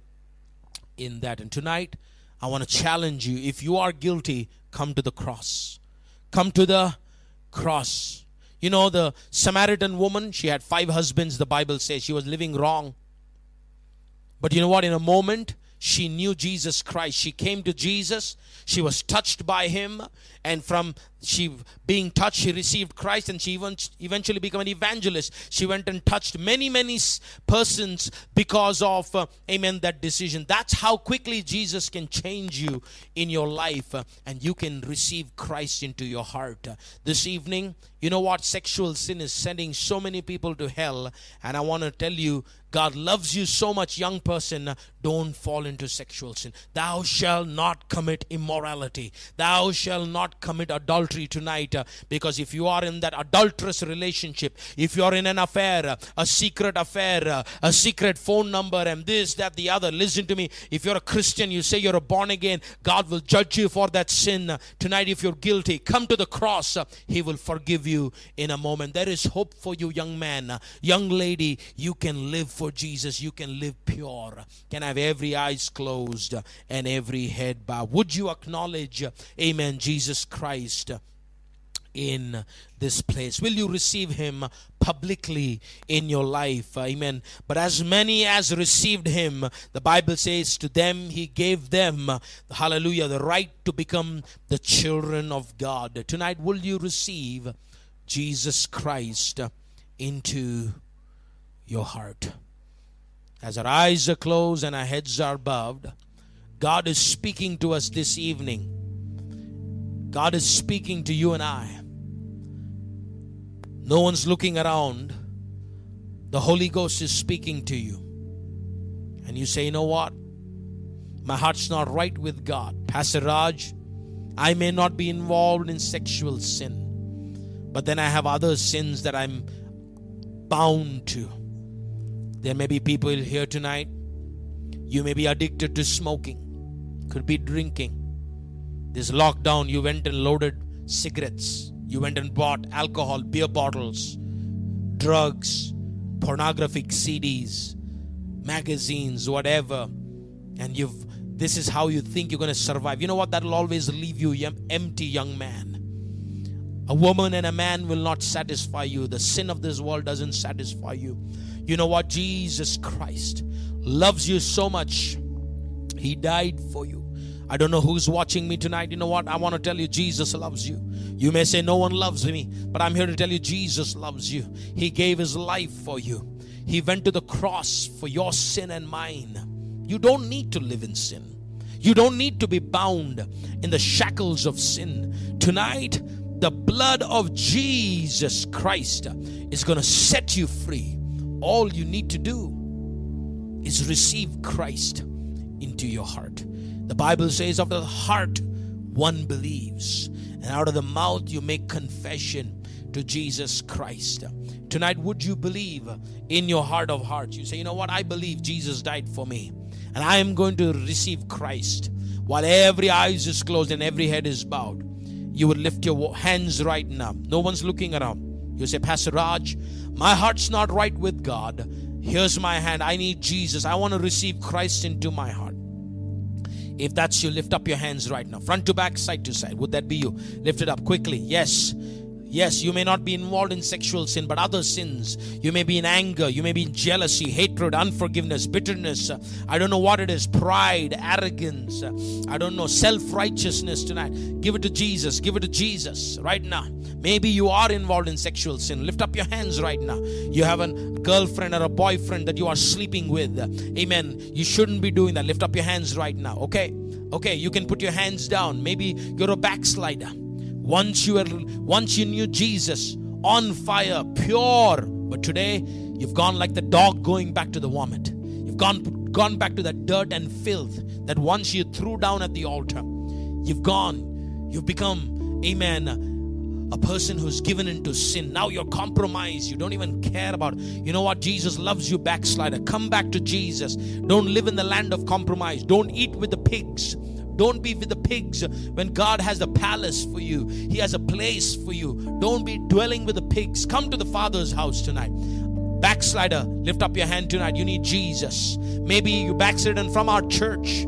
in 0.97 1.18
that. 1.18 1.41
And 1.41 1.51
tonight, 1.51 1.97
I 2.45 2.47
want 2.47 2.62
to 2.62 2.68
challenge 2.68 3.26
you. 3.26 3.38
If 3.38 3.62
you 3.62 3.78
are 3.78 3.90
guilty, 3.90 4.51
come 4.70 4.92
to 4.92 5.01
the 5.01 5.11
cross. 5.11 5.78
Come 6.30 6.53
to 6.53 6.66
the 6.66 6.95
cross. 7.51 8.26
You 8.61 8.68
know, 8.68 8.90
the 8.90 9.14
Samaritan 9.30 9.97
woman, 9.97 10.30
she 10.30 10.49
had 10.49 10.62
five 10.62 10.90
husbands, 10.90 11.38
the 11.38 11.47
Bible 11.47 11.78
says. 11.78 12.03
She 12.03 12.12
was 12.12 12.26
living 12.26 12.55
wrong. 12.55 12.95
But 14.42 14.53
you 14.53 14.61
know 14.61 14.68
what? 14.68 14.84
In 14.84 14.92
a 14.92 14.99
moment, 14.99 15.55
she 15.85 16.09
knew 16.09 16.35
Jesus 16.35 16.80
Christ. 16.80 17.18
She 17.18 17.30
came 17.30 17.62
to 17.64 17.74
Jesus. 17.74 18.39
She 18.64 18.80
was 18.80 19.03
touched 19.03 19.45
by 19.45 19.68
him. 19.68 20.01
And 20.43 20.64
from 20.64 20.95
she 21.22 21.55
being 21.87 22.11
touched, 22.11 22.39
she 22.39 22.53
received 22.53 22.95
Christ 22.95 23.28
and 23.28 23.39
she 23.41 23.53
even 23.53 23.76
eventually 24.01 24.39
became 24.39 24.62
an 24.62 24.68
evangelist. 24.68 25.53
She 25.53 25.66
went 25.66 25.87
and 25.87 26.05
touched 26.07 26.39
many, 26.39 26.70
many 26.70 26.99
persons 27.47 28.11
because 28.35 28.80
of, 28.80 29.14
uh, 29.14 29.26
amen, 29.51 29.80
that 29.80 30.01
decision. 30.01 30.47
That's 30.49 30.72
how 30.72 30.97
quickly 30.97 31.43
Jesus 31.43 31.91
can 31.91 32.09
change 32.09 32.59
you 32.59 32.82
in 33.14 33.28
your 33.28 33.49
life 33.49 33.95
uh, 33.95 34.05
and 34.24 34.43
you 34.43 34.55
can 34.55 34.80
receive 34.82 35.37
Christ 35.37 35.82
into 35.82 36.07
your 36.07 36.24
heart. 36.24 36.66
This 37.05 37.26
evening, 37.26 37.74
you 38.01 38.09
know 38.09 38.20
what? 38.20 38.43
Sexual 38.43 38.95
sin 38.95 39.20
is 39.20 39.32
sending 39.32 39.74
so 39.74 40.01
many 40.01 40.22
people 40.22 40.55
to 40.55 40.68
hell. 40.68 41.11
And 41.43 41.59
I 41.59 41.61
want 41.61 41.82
to 41.82 41.91
tell 41.91 42.12
you, 42.12 42.45
God 42.75 42.97
loves 42.97 43.37
you 43.37 43.47
so 43.47 43.72
much, 43.72 43.99
young 43.99 44.18
person. 44.18 44.75
Don't 45.01 45.37
fall 45.37 45.64
into 45.64 45.87
sexual 45.87 46.35
sin. 46.35 46.53
Thou 46.72 47.05
shalt 47.05 47.47
not 47.47 47.89
commit 47.89 48.25
immorality. 48.31 49.12
Thou 49.37 49.70
shalt 49.70 50.09
not 50.09 50.41
commit 50.41 50.72
adultery 50.72 51.29
tonight 51.29 51.77
uh, 51.77 51.85
because 52.09 52.41
if 52.41 52.53
you 52.53 52.66
are 52.66 52.85
in 52.85 52.99
that 52.99 53.14
adulterous 53.16 53.85
relationship, 53.85 54.59
if 54.77 54.97
you 54.97 55.05
are 55.05 55.14
in 55.14 55.27
an 55.27 55.39
affair, 55.39 55.87
uh, 55.87 55.97
a 56.16 56.27
secret 56.27 56.77
affair, 56.77 57.29
uh, 57.29 57.43
a 57.62 57.72
secret 57.72 58.18
phone 58.18 58.51
number, 58.51 58.79
and 58.79 59.07
this, 59.07 59.35
that, 59.35 59.55
the 59.55 59.70
other, 59.70 59.93
listen 59.93 60.27
to 60.27 60.35
me. 60.35 60.51
If 60.72 60.85
you're 60.85 60.97
a 60.97 61.01
Christian, 61.01 61.53
you 61.53 61.62
say 61.62 61.79
you're 61.79 61.95
a 61.95 62.01
born 62.01 62.33
again, 62.33 62.61
God 62.83 63.09
will 63.09 63.20
judge 63.20 63.57
you 63.57 63.68
for 63.68 63.87
that 63.89 64.11
sin. 64.11 64.59
Tonight, 64.81 65.09
if 65.09 65.22
you're 65.22 65.33
guilty, 65.37 65.79
come 65.79 66.09
to 66.09 66.16
the 66.16 66.27
cross. 66.27 66.77
He 67.07 67.22
will 67.22 67.37
forgive 67.37 67.87
you 67.87 68.12
in 68.37 68.51
a 68.51 68.57
moment. 68.57 68.95
There 68.95 69.09
is 69.09 69.27
hope 69.27 69.55
for 69.55 69.75
you, 69.75 69.91
young 69.91 70.18
man, 70.18 70.59
young 70.81 71.09
lady. 71.09 71.61
You 71.77 71.95
can 71.95 72.33
live 72.33 72.51
for 72.51 72.64
Jesus. 72.71 73.21
You 73.21 73.33
can 73.33 73.59
live 73.59 73.85
pure. 73.85 74.45
Can 74.71 74.83
have 74.83 74.99
every 74.99 75.35
eyes 75.35 75.69
closed 75.69 76.35
and 76.69 76.89
every 76.89 77.27
head 77.27 77.67
bowed. 77.67 77.93
Would 77.93 78.15
you 78.15 78.31
acknowledge, 78.31 79.05
Amen, 79.41 79.79
Jesus 79.79 80.25
Christ? 80.25 80.93
in 81.95 82.45
this 82.79 83.01
place? 83.01 83.41
Will 83.41 83.53
you 83.53 83.69
receive 83.69 84.11
him 84.11 84.45
publicly 84.81 85.61
in 85.89 86.11
your 86.11 86.25
life? 86.25 86.77
Amen. 86.77 87.23
But 87.47 87.57
as 87.57 87.83
many 87.83 88.27
as 88.27 88.55
received 88.55 89.07
him, 89.07 89.49
the 89.73 89.81
Bible 89.81 90.17
says, 90.17 90.59
to 90.59 90.69
them 90.69 91.09
he 91.09 91.27
gave 91.27 91.71
them, 91.71 92.11
hallelujah, 92.51 93.09
the 93.09 93.21
right 93.21 93.51
to 93.65 93.73
become 93.73 94.25
the 94.49 94.59
children 94.59 95.33
of 95.33 95.57
God. 95.57 96.05
Tonight, 96.07 96.41
will 96.41 96.59
you 96.59 96.79
receive 96.79 97.55
Jesus 98.07 98.67
Christ 98.67 99.41
into 99.99 100.73
your 101.67 101.85
heart? 101.85 102.33
As 103.45 103.59
our 103.59 103.66
eyes 103.66 104.09
are 104.09 104.16
closed 104.16 104.64
and 104.64 104.74
our 104.74 104.86
heads 104.86 105.20
are 105.20 105.36
bowed, 105.36 105.92
God 106.61 106.88
is 106.88 106.97
speaking 106.97 107.59
to 107.59 107.72
us 107.72 107.90
this 107.90 108.16
evening. 108.16 110.09
God 110.11 110.34
is 110.34 110.49
speaking 110.49 111.05
to 111.05 111.12
you 111.12 111.34
and 111.34 111.42
I. 111.42 111.68
No 113.82 114.01
one's 114.01 114.26
looking 114.26 114.57
around. 114.57 115.12
The 116.30 116.40
Holy 116.40 116.70
Ghost 116.70 117.03
is 117.03 117.11
speaking 117.11 117.66
to 117.66 117.76
you. 117.76 117.97
And 119.26 119.36
you 119.36 119.45
say, 119.45 119.66
you 119.66 119.72
know 119.72 119.82
what? 119.82 120.14
My 121.22 121.36
heart's 121.36 121.68
not 121.68 121.92
right 121.92 122.16
with 122.16 122.47
God. 122.47 122.88
Pastor 122.88 123.20
Raj, 123.20 123.74
I 124.38 124.55
may 124.55 124.70
not 124.70 124.97
be 124.97 125.11
involved 125.11 125.68
in 125.68 125.78
sexual 125.78 126.40
sin, 126.40 127.68
but 127.72 127.84
then 127.84 127.99
I 127.99 128.09
have 128.09 128.24
other 128.24 128.57
sins 128.57 129.03
that 129.03 129.14
I'm 129.14 129.45
bound 130.49 131.07
to. 131.09 131.43
There 132.45 132.55
may 132.55 132.66
be 132.66 132.78
people 132.78 133.11
here 133.11 133.47
tonight. 133.47 133.88
You 134.97 135.03
may 135.03 135.14
be 135.14 135.26
addicted 135.26 135.74
to 135.76 135.84
smoking, 135.84 136.40
could 137.11 137.26
be 137.26 137.38
drinking. 137.38 138.01
This 138.92 139.11
lockdown, 139.11 139.68
you 139.68 139.82
went 139.82 140.07
and 140.07 140.18
loaded 140.22 140.62
cigarettes 140.86 141.72
you 141.86 142.01
went 142.01 142.18
and 142.18 142.34
bought 142.34 142.66
alcohol, 142.72 143.22
beer 143.22 143.47
bottles, 143.47 144.16
drugs, 144.97 145.72
pornographic 146.20 146.88
CDs, 146.88 147.76
magazines, 148.45 149.28
whatever, 149.28 149.84
and 150.59 150.76
you've 150.76 151.05
this 151.36 151.57
is 151.57 151.68
how 151.68 151.88
you 151.88 152.01
think 152.01 152.30
you're 152.30 152.38
going 152.38 152.49
to 152.49 152.55
survive. 152.55 153.01
You 153.03 153.09
know 153.09 153.16
what? 153.16 153.32
That'll 153.32 153.55
always 153.55 153.88
leave 153.88 154.20
you 154.20 154.34
empty, 154.70 155.05
young 155.05 155.36
man. 155.36 156.84
A 156.88 156.95
woman 156.95 157.34
and 157.34 157.47
a 157.47 157.53
man 157.53 157.88
will 157.88 157.97
not 157.97 158.22
satisfy 158.22 158.84
you. 158.84 159.09
The 159.09 159.18
sin 159.18 159.51
of 159.51 159.61
this 159.61 159.80
world 159.80 160.05
doesn't 160.05 160.32
satisfy 160.32 160.92
you. 160.92 161.18
You 161.67 161.77
know 161.77 161.87
what? 161.87 162.09
Jesus 162.09 162.77
Christ 162.77 163.43
loves 163.81 164.29
you 164.29 164.41
so 164.41 164.69
much. 164.69 165.17
He 165.97 166.15
died 166.15 166.61
for 166.73 166.85
you. 166.85 167.05
I 167.49 167.57
don't 167.57 167.71
know 167.71 167.81
who's 167.81 168.09
watching 168.09 168.49
me 168.49 168.57
tonight. 168.57 168.91
You 168.91 168.97
know 168.97 169.07
what? 169.07 169.29
I 169.29 169.37
want 169.37 169.55
to 169.55 169.59
tell 169.59 169.79
you, 169.79 169.87
Jesus 169.87 170.35
loves 170.35 170.69
you. 170.69 170.81
You 171.17 171.31
may 171.31 171.45
say, 171.45 171.62
No 171.62 171.77
one 171.77 171.93
loves 171.93 172.27
me, 172.27 172.51
but 172.69 172.83
I'm 172.83 172.95
here 172.95 173.07
to 173.07 173.15
tell 173.15 173.31
you, 173.31 173.39
Jesus 173.39 173.95
loves 173.95 174.33
you. 174.33 174.47
He 174.75 174.91
gave 174.91 175.19
his 175.19 175.37
life 175.37 175.71
for 175.71 175.99
you, 175.99 176.39
He 176.67 176.81
went 176.81 177.05
to 177.05 177.11
the 177.11 177.23
cross 177.23 177.89
for 178.01 178.09
your 178.09 178.33
sin 178.33 178.71
and 178.71 178.89
mine. 178.89 179.83
You 179.87 179.99
don't 179.99 180.29
need 180.29 180.53
to 180.53 180.61
live 180.61 180.83
in 180.83 180.95
sin. 180.95 181.31
You 181.79 181.93
don't 181.93 182.17
need 182.17 182.41
to 182.41 182.49
be 182.49 182.59
bound 182.59 183.21
in 183.62 183.69
the 183.69 183.79
shackles 183.79 184.47
of 184.47 184.59
sin. 184.59 185.37
Tonight, 185.39 186.01
the 186.41 186.51
blood 186.51 187.03
of 187.03 187.35
Jesus 187.35 188.47
Christ 188.47 189.07
is 189.51 189.65
going 189.65 189.77
to 189.77 189.85
set 189.85 190.35
you 190.35 190.47
free. 190.47 190.99
All 191.45 191.70
you 191.70 191.84
need 191.84 192.09
to 192.09 192.16
do 192.16 193.61
is 193.62 193.86
receive 193.86 194.40
Christ 194.40 195.01
into 195.61 195.86
your 195.86 196.07
heart. 196.07 196.42
The 196.86 196.95
Bible 196.95 197.28
says, 197.28 197.61
of 197.61 197.68
the 197.68 197.82
heart 197.82 198.40
one 198.40 199.26
believes, 199.26 200.07
and 200.07 200.47
out 200.47 200.68
of 200.68 200.74
the 200.74 200.80
mouth 200.80 201.28
you 201.28 201.42
make 201.42 201.68
confession 201.68 202.64
to 202.95 203.05
Jesus 203.05 203.61
Christ. 203.61 204.24
Tonight, 204.70 204.97
would 204.97 205.22
you 205.22 205.36
believe 205.36 205.86
in 206.30 206.49
your 206.49 206.64
heart 206.64 206.90
of 206.90 207.05
hearts? 207.05 207.36
You 207.36 207.45
say, 207.45 207.59
you 207.59 207.64
know 207.64 207.74
what? 207.74 207.90
I 207.90 208.05
believe 208.05 208.40
Jesus 208.40 208.80
died 208.80 209.07
for 209.07 209.26
me, 209.26 209.53
and 209.95 209.99
I 209.99 210.16
am 210.16 210.34
going 210.34 210.57
to 210.57 210.72
receive 210.72 211.28
Christ. 211.28 211.90
While 212.24 212.47
every 212.47 212.88
eyes 212.88 213.26
is 213.26 213.42
closed 213.42 213.70
and 213.70 213.82
every 213.82 214.09
head 214.09 214.26
is 214.26 214.47
bowed, 214.47 214.82
you 215.36 215.47
would 215.49 215.59
lift 215.59 215.84
your 215.84 216.16
hands 216.16 216.64
right 216.64 216.88
now. 216.88 217.14
No 217.28 217.40
one's 217.40 217.62
looking 217.62 217.95
around. 217.95 218.34
You 218.57 218.66
say, 218.66 218.78
Pastor 218.78 219.11
Raj, 219.11 219.57
my 219.94 220.14
heart's 220.14 220.50
not 220.50 220.70
right 220.70 220.96
with 220.96 221.22
God. 221.22 221.68
Here's 222.02 222.38
my 222.38 222.61
hand. 222.61 222.82
I 222.82 222.96
need 222.96 223.20
Jesus. 223.20 223.64
I 223.64 223.74
want 223.74 223.94
to 223.94 223.98
receive 223.98 224.40
Christ 224.40 224.84
into 224.84 225.11
my 225.11 225.30
heart. 225.30 225.55
If 226.78 226.94
that's 226.94 227.22
you, 227.22 227.30
lift 227.30 227.55
up 227.55 227.68
your 227.68 227.76
hands 227.76 228.11
right 228.11 228.26
now. 228.26 228.40
Front 228.40 228.66
to 228.66 228.74
back, 228.74 228.98
side 228.98 229.24
to 229.26 229.34
side. 229.34 229.55
Would 229.55 229.72
that 229.72 229.88
be 229.88 229.96
you? 229.96 230.11
Lift 230.38 230.61
it 230.61 230.68
up 230.68 230.84
quickly. 230.84 231.18
Yes. 231.18 231.72
Yes, 232.35 232.64
you 232.64 232.72
may 232.72 232.82
not 232.82 233.05
be 233.05 233.14
involved 233.14 233.53
in 233.53 233.62
sexual 233.62 234.09
sin, 234.09 234.26
but 234.26 234.39
other 234.39 234.64
sins. 234.64 235.16
You 235.41 235.53
may 235.53 235.62
be 235.62 235.78
in 235.78 235.85
anger, 235.85 236.28
you 236.28 236.43
may 236.43 236.53
be 236.53 236.64
in 236.64 236.72
jealousy, 236.72 237.30
hatred, 237.30 237.76
unforgiveness, 237.76 238.49
bitterness. 238.49 239.09
I 239.49 239.57
don't 239.57 239.70
know 239.70 239.78
what 239.78 240.01
it 240.01 240.11
is 240.11 240.26
pride, 240.26 240.97
arrogance. 240.99 241.85
I 242.26 242.37
don't 242.37 242.57
know, 242.57 242.66
self 242.66 243.12
righteousness 243.12 243.85
tonight. 243.85 244.41
Give 244.41 244.57
it 244.57 244.62
to 244.62 244.70
Jesus. 244.70 245.20
Give 245.20 245.37
it 245.37 245.43
to 245.43 245.49
Jesus 245.49 246.18
right 246.22 246.43
now. 246.43 246.66
Maybe 246.99 247.28
you 247.28 247.51
are 247.51 247.70
involved 247.70 248.09
in 248.09 248.16
sexual 248.16 248.59
sin. 248.59 248.85
Lift 248.85 249.01
up 249.01 249.14
your 249.14 249.26
hands 249.26 249.62
right 249.62 249.80
now. 249.80 250.03
You 250.03 250.43
have 250.43 250.59
a 250.59 250.72
girlfriend 251.03 251.55
or 251.55 251.62
a 251.62 251.68
boyfriend 251.68 252.26
that 252.26 252.37
you 252.37 252.49
are 252.49 252.57
sleeping 252.57 253.07
with. 253.11 253.39
Amen. 253.78 254.18
You 254.18 254.43
shouldn't 254.43 254.80
be 254.80 254.91
doing 254.91 255.14
that. 255.14 255.24
Lift 255.24 255.45
up 255.45 255.55
your 255.55 255.64
hands 255.64 255.97
right 255.97 256.16
now. 256.16 256.37
Okay. 256.39 256.74
Okay, 257.12 257.37
you 257.37 257.53
can 257.53 257.64
put 257.64 257.80
your 257.80 257.93
hands 257.93 258.26
down. 258.26 258.61
Maybe 258.61 258.87
you're 259.16 259.30
a 259.30 259.37
backslider. 259.37 260.11
Once 260.65 261.07
you 261.07 261.12
were 261.12 261.27
once 261.59 261.99
you 261.99 262.07
knew 262.07 262.27
Jesus 262.27 262.97
on 263.23 263.53
fire, 263.53 264.03
pure, 264.17 264.81
but 264.81 265.23
today 265.23 265.62
you've 265.99 266.15
gone 266.15 266.39
like 266.39 266.55
the 266.55 266.62
dog 266.62 267.03
going 267.03 267.35
back 267.35 267.53
to 267.53 267.61
the 267.61 267.69
vomit. 267.69 268.09
You've 268.09 268.57
gone 268.57 269.12
gone 269.12 269.37
back 269.37 269.57
to 269.57 269.62
that 269.62 269.85
dirt 269.85 270.11
and 270.11 270.33
filth 270.33 270.81
that 271.07 271.19
once 271.19 271.53
you 271.53 271.65
threw 271.65 271.99
down 271.99 272.23
at 272.23 272.33
the 272.33 272.47
altar. 272.47 272.83
You've 273.45 273.62
gone, 273.62 274.49
you've 274.51 274.65
become 274.65 275.43
amen, 275.45 276.71
a 276.73 276.79
person 276.79 277.19
who's 277.19 277.43
given 277.43 277.69
into 277.69 277.93
sin. 277.93 278.33
Now 278.33 278.49
you're 278.49 278.65
compromised. 278.65 279.51
You 279.51 279.59
don't 279.59 279.75
even 279.75 280.01
care 280.01 280.33
about, 280.33 280.57
you 280.57 280.95
know 280.95 281.03
what? 281.03 281.21
Jesus 281.21 281.59
loves 281.59 281.91
you, 281.91 281.99
backslider. 281.99 282.59
Come 282.61 282.89
back 282.89 283.12
to 283.12 283.21
Jesus. 283.21 283.77
Don't 283.77 284.33
live 284.33 284.49
in 284.49 284.57
the 284.57 284.65
land 284.65 284.95
of 284.95 285.05
compromise. 285.05 285.62
Don't 285.62 285.91
eat 285.91 286.12
with 286.12 286.31
the 286.31 286.39
pigs. 286.39 286.97
Don't 287.37 287.62
be 287.62 287.74
with 287.74 287.89
the 287.89 287.97
pigs 287.97 288.47
when 288.47 288.93
God 288.93 289.20
has 289.20 289.41
a 289.41 289.47
palace 289.47 290.05
for 290.05 290.20
you. 290.20 290.47
He 290.49 290.78
has 290.78 290.95
a 290.95 290.99
place 290.99 291.55
for 291.57 291.72
you. 291.72 292.18
Don't 292.20 292.45
be 292.45 292.59
dwelling 292.68 293.05
with 293.07 293.16
the 293.16 293.22
pigs. 293.22 293.66
Come 293.66 293.91
to 293.91 293.97
the 293.97 294.05
Father's 294.05 294.53
house 294.53 294.82
tonight. 294.82 295.11
Backslider, 295.80 296.45
lift 296.64 296.82
up 296.82 296.97
your 296.97 297.07
hand 297.07 297.30
tonight. 297.30 297.57
You 297.57 297.64
need 297.64 297.82
Jesus. 297.82 298.57
Maybe 298.59 299.11
you 299.11 299.35
backslidden 299.35 299.93
from 299.93 300.09
our 300.09 300.22
church, 300.22 300.82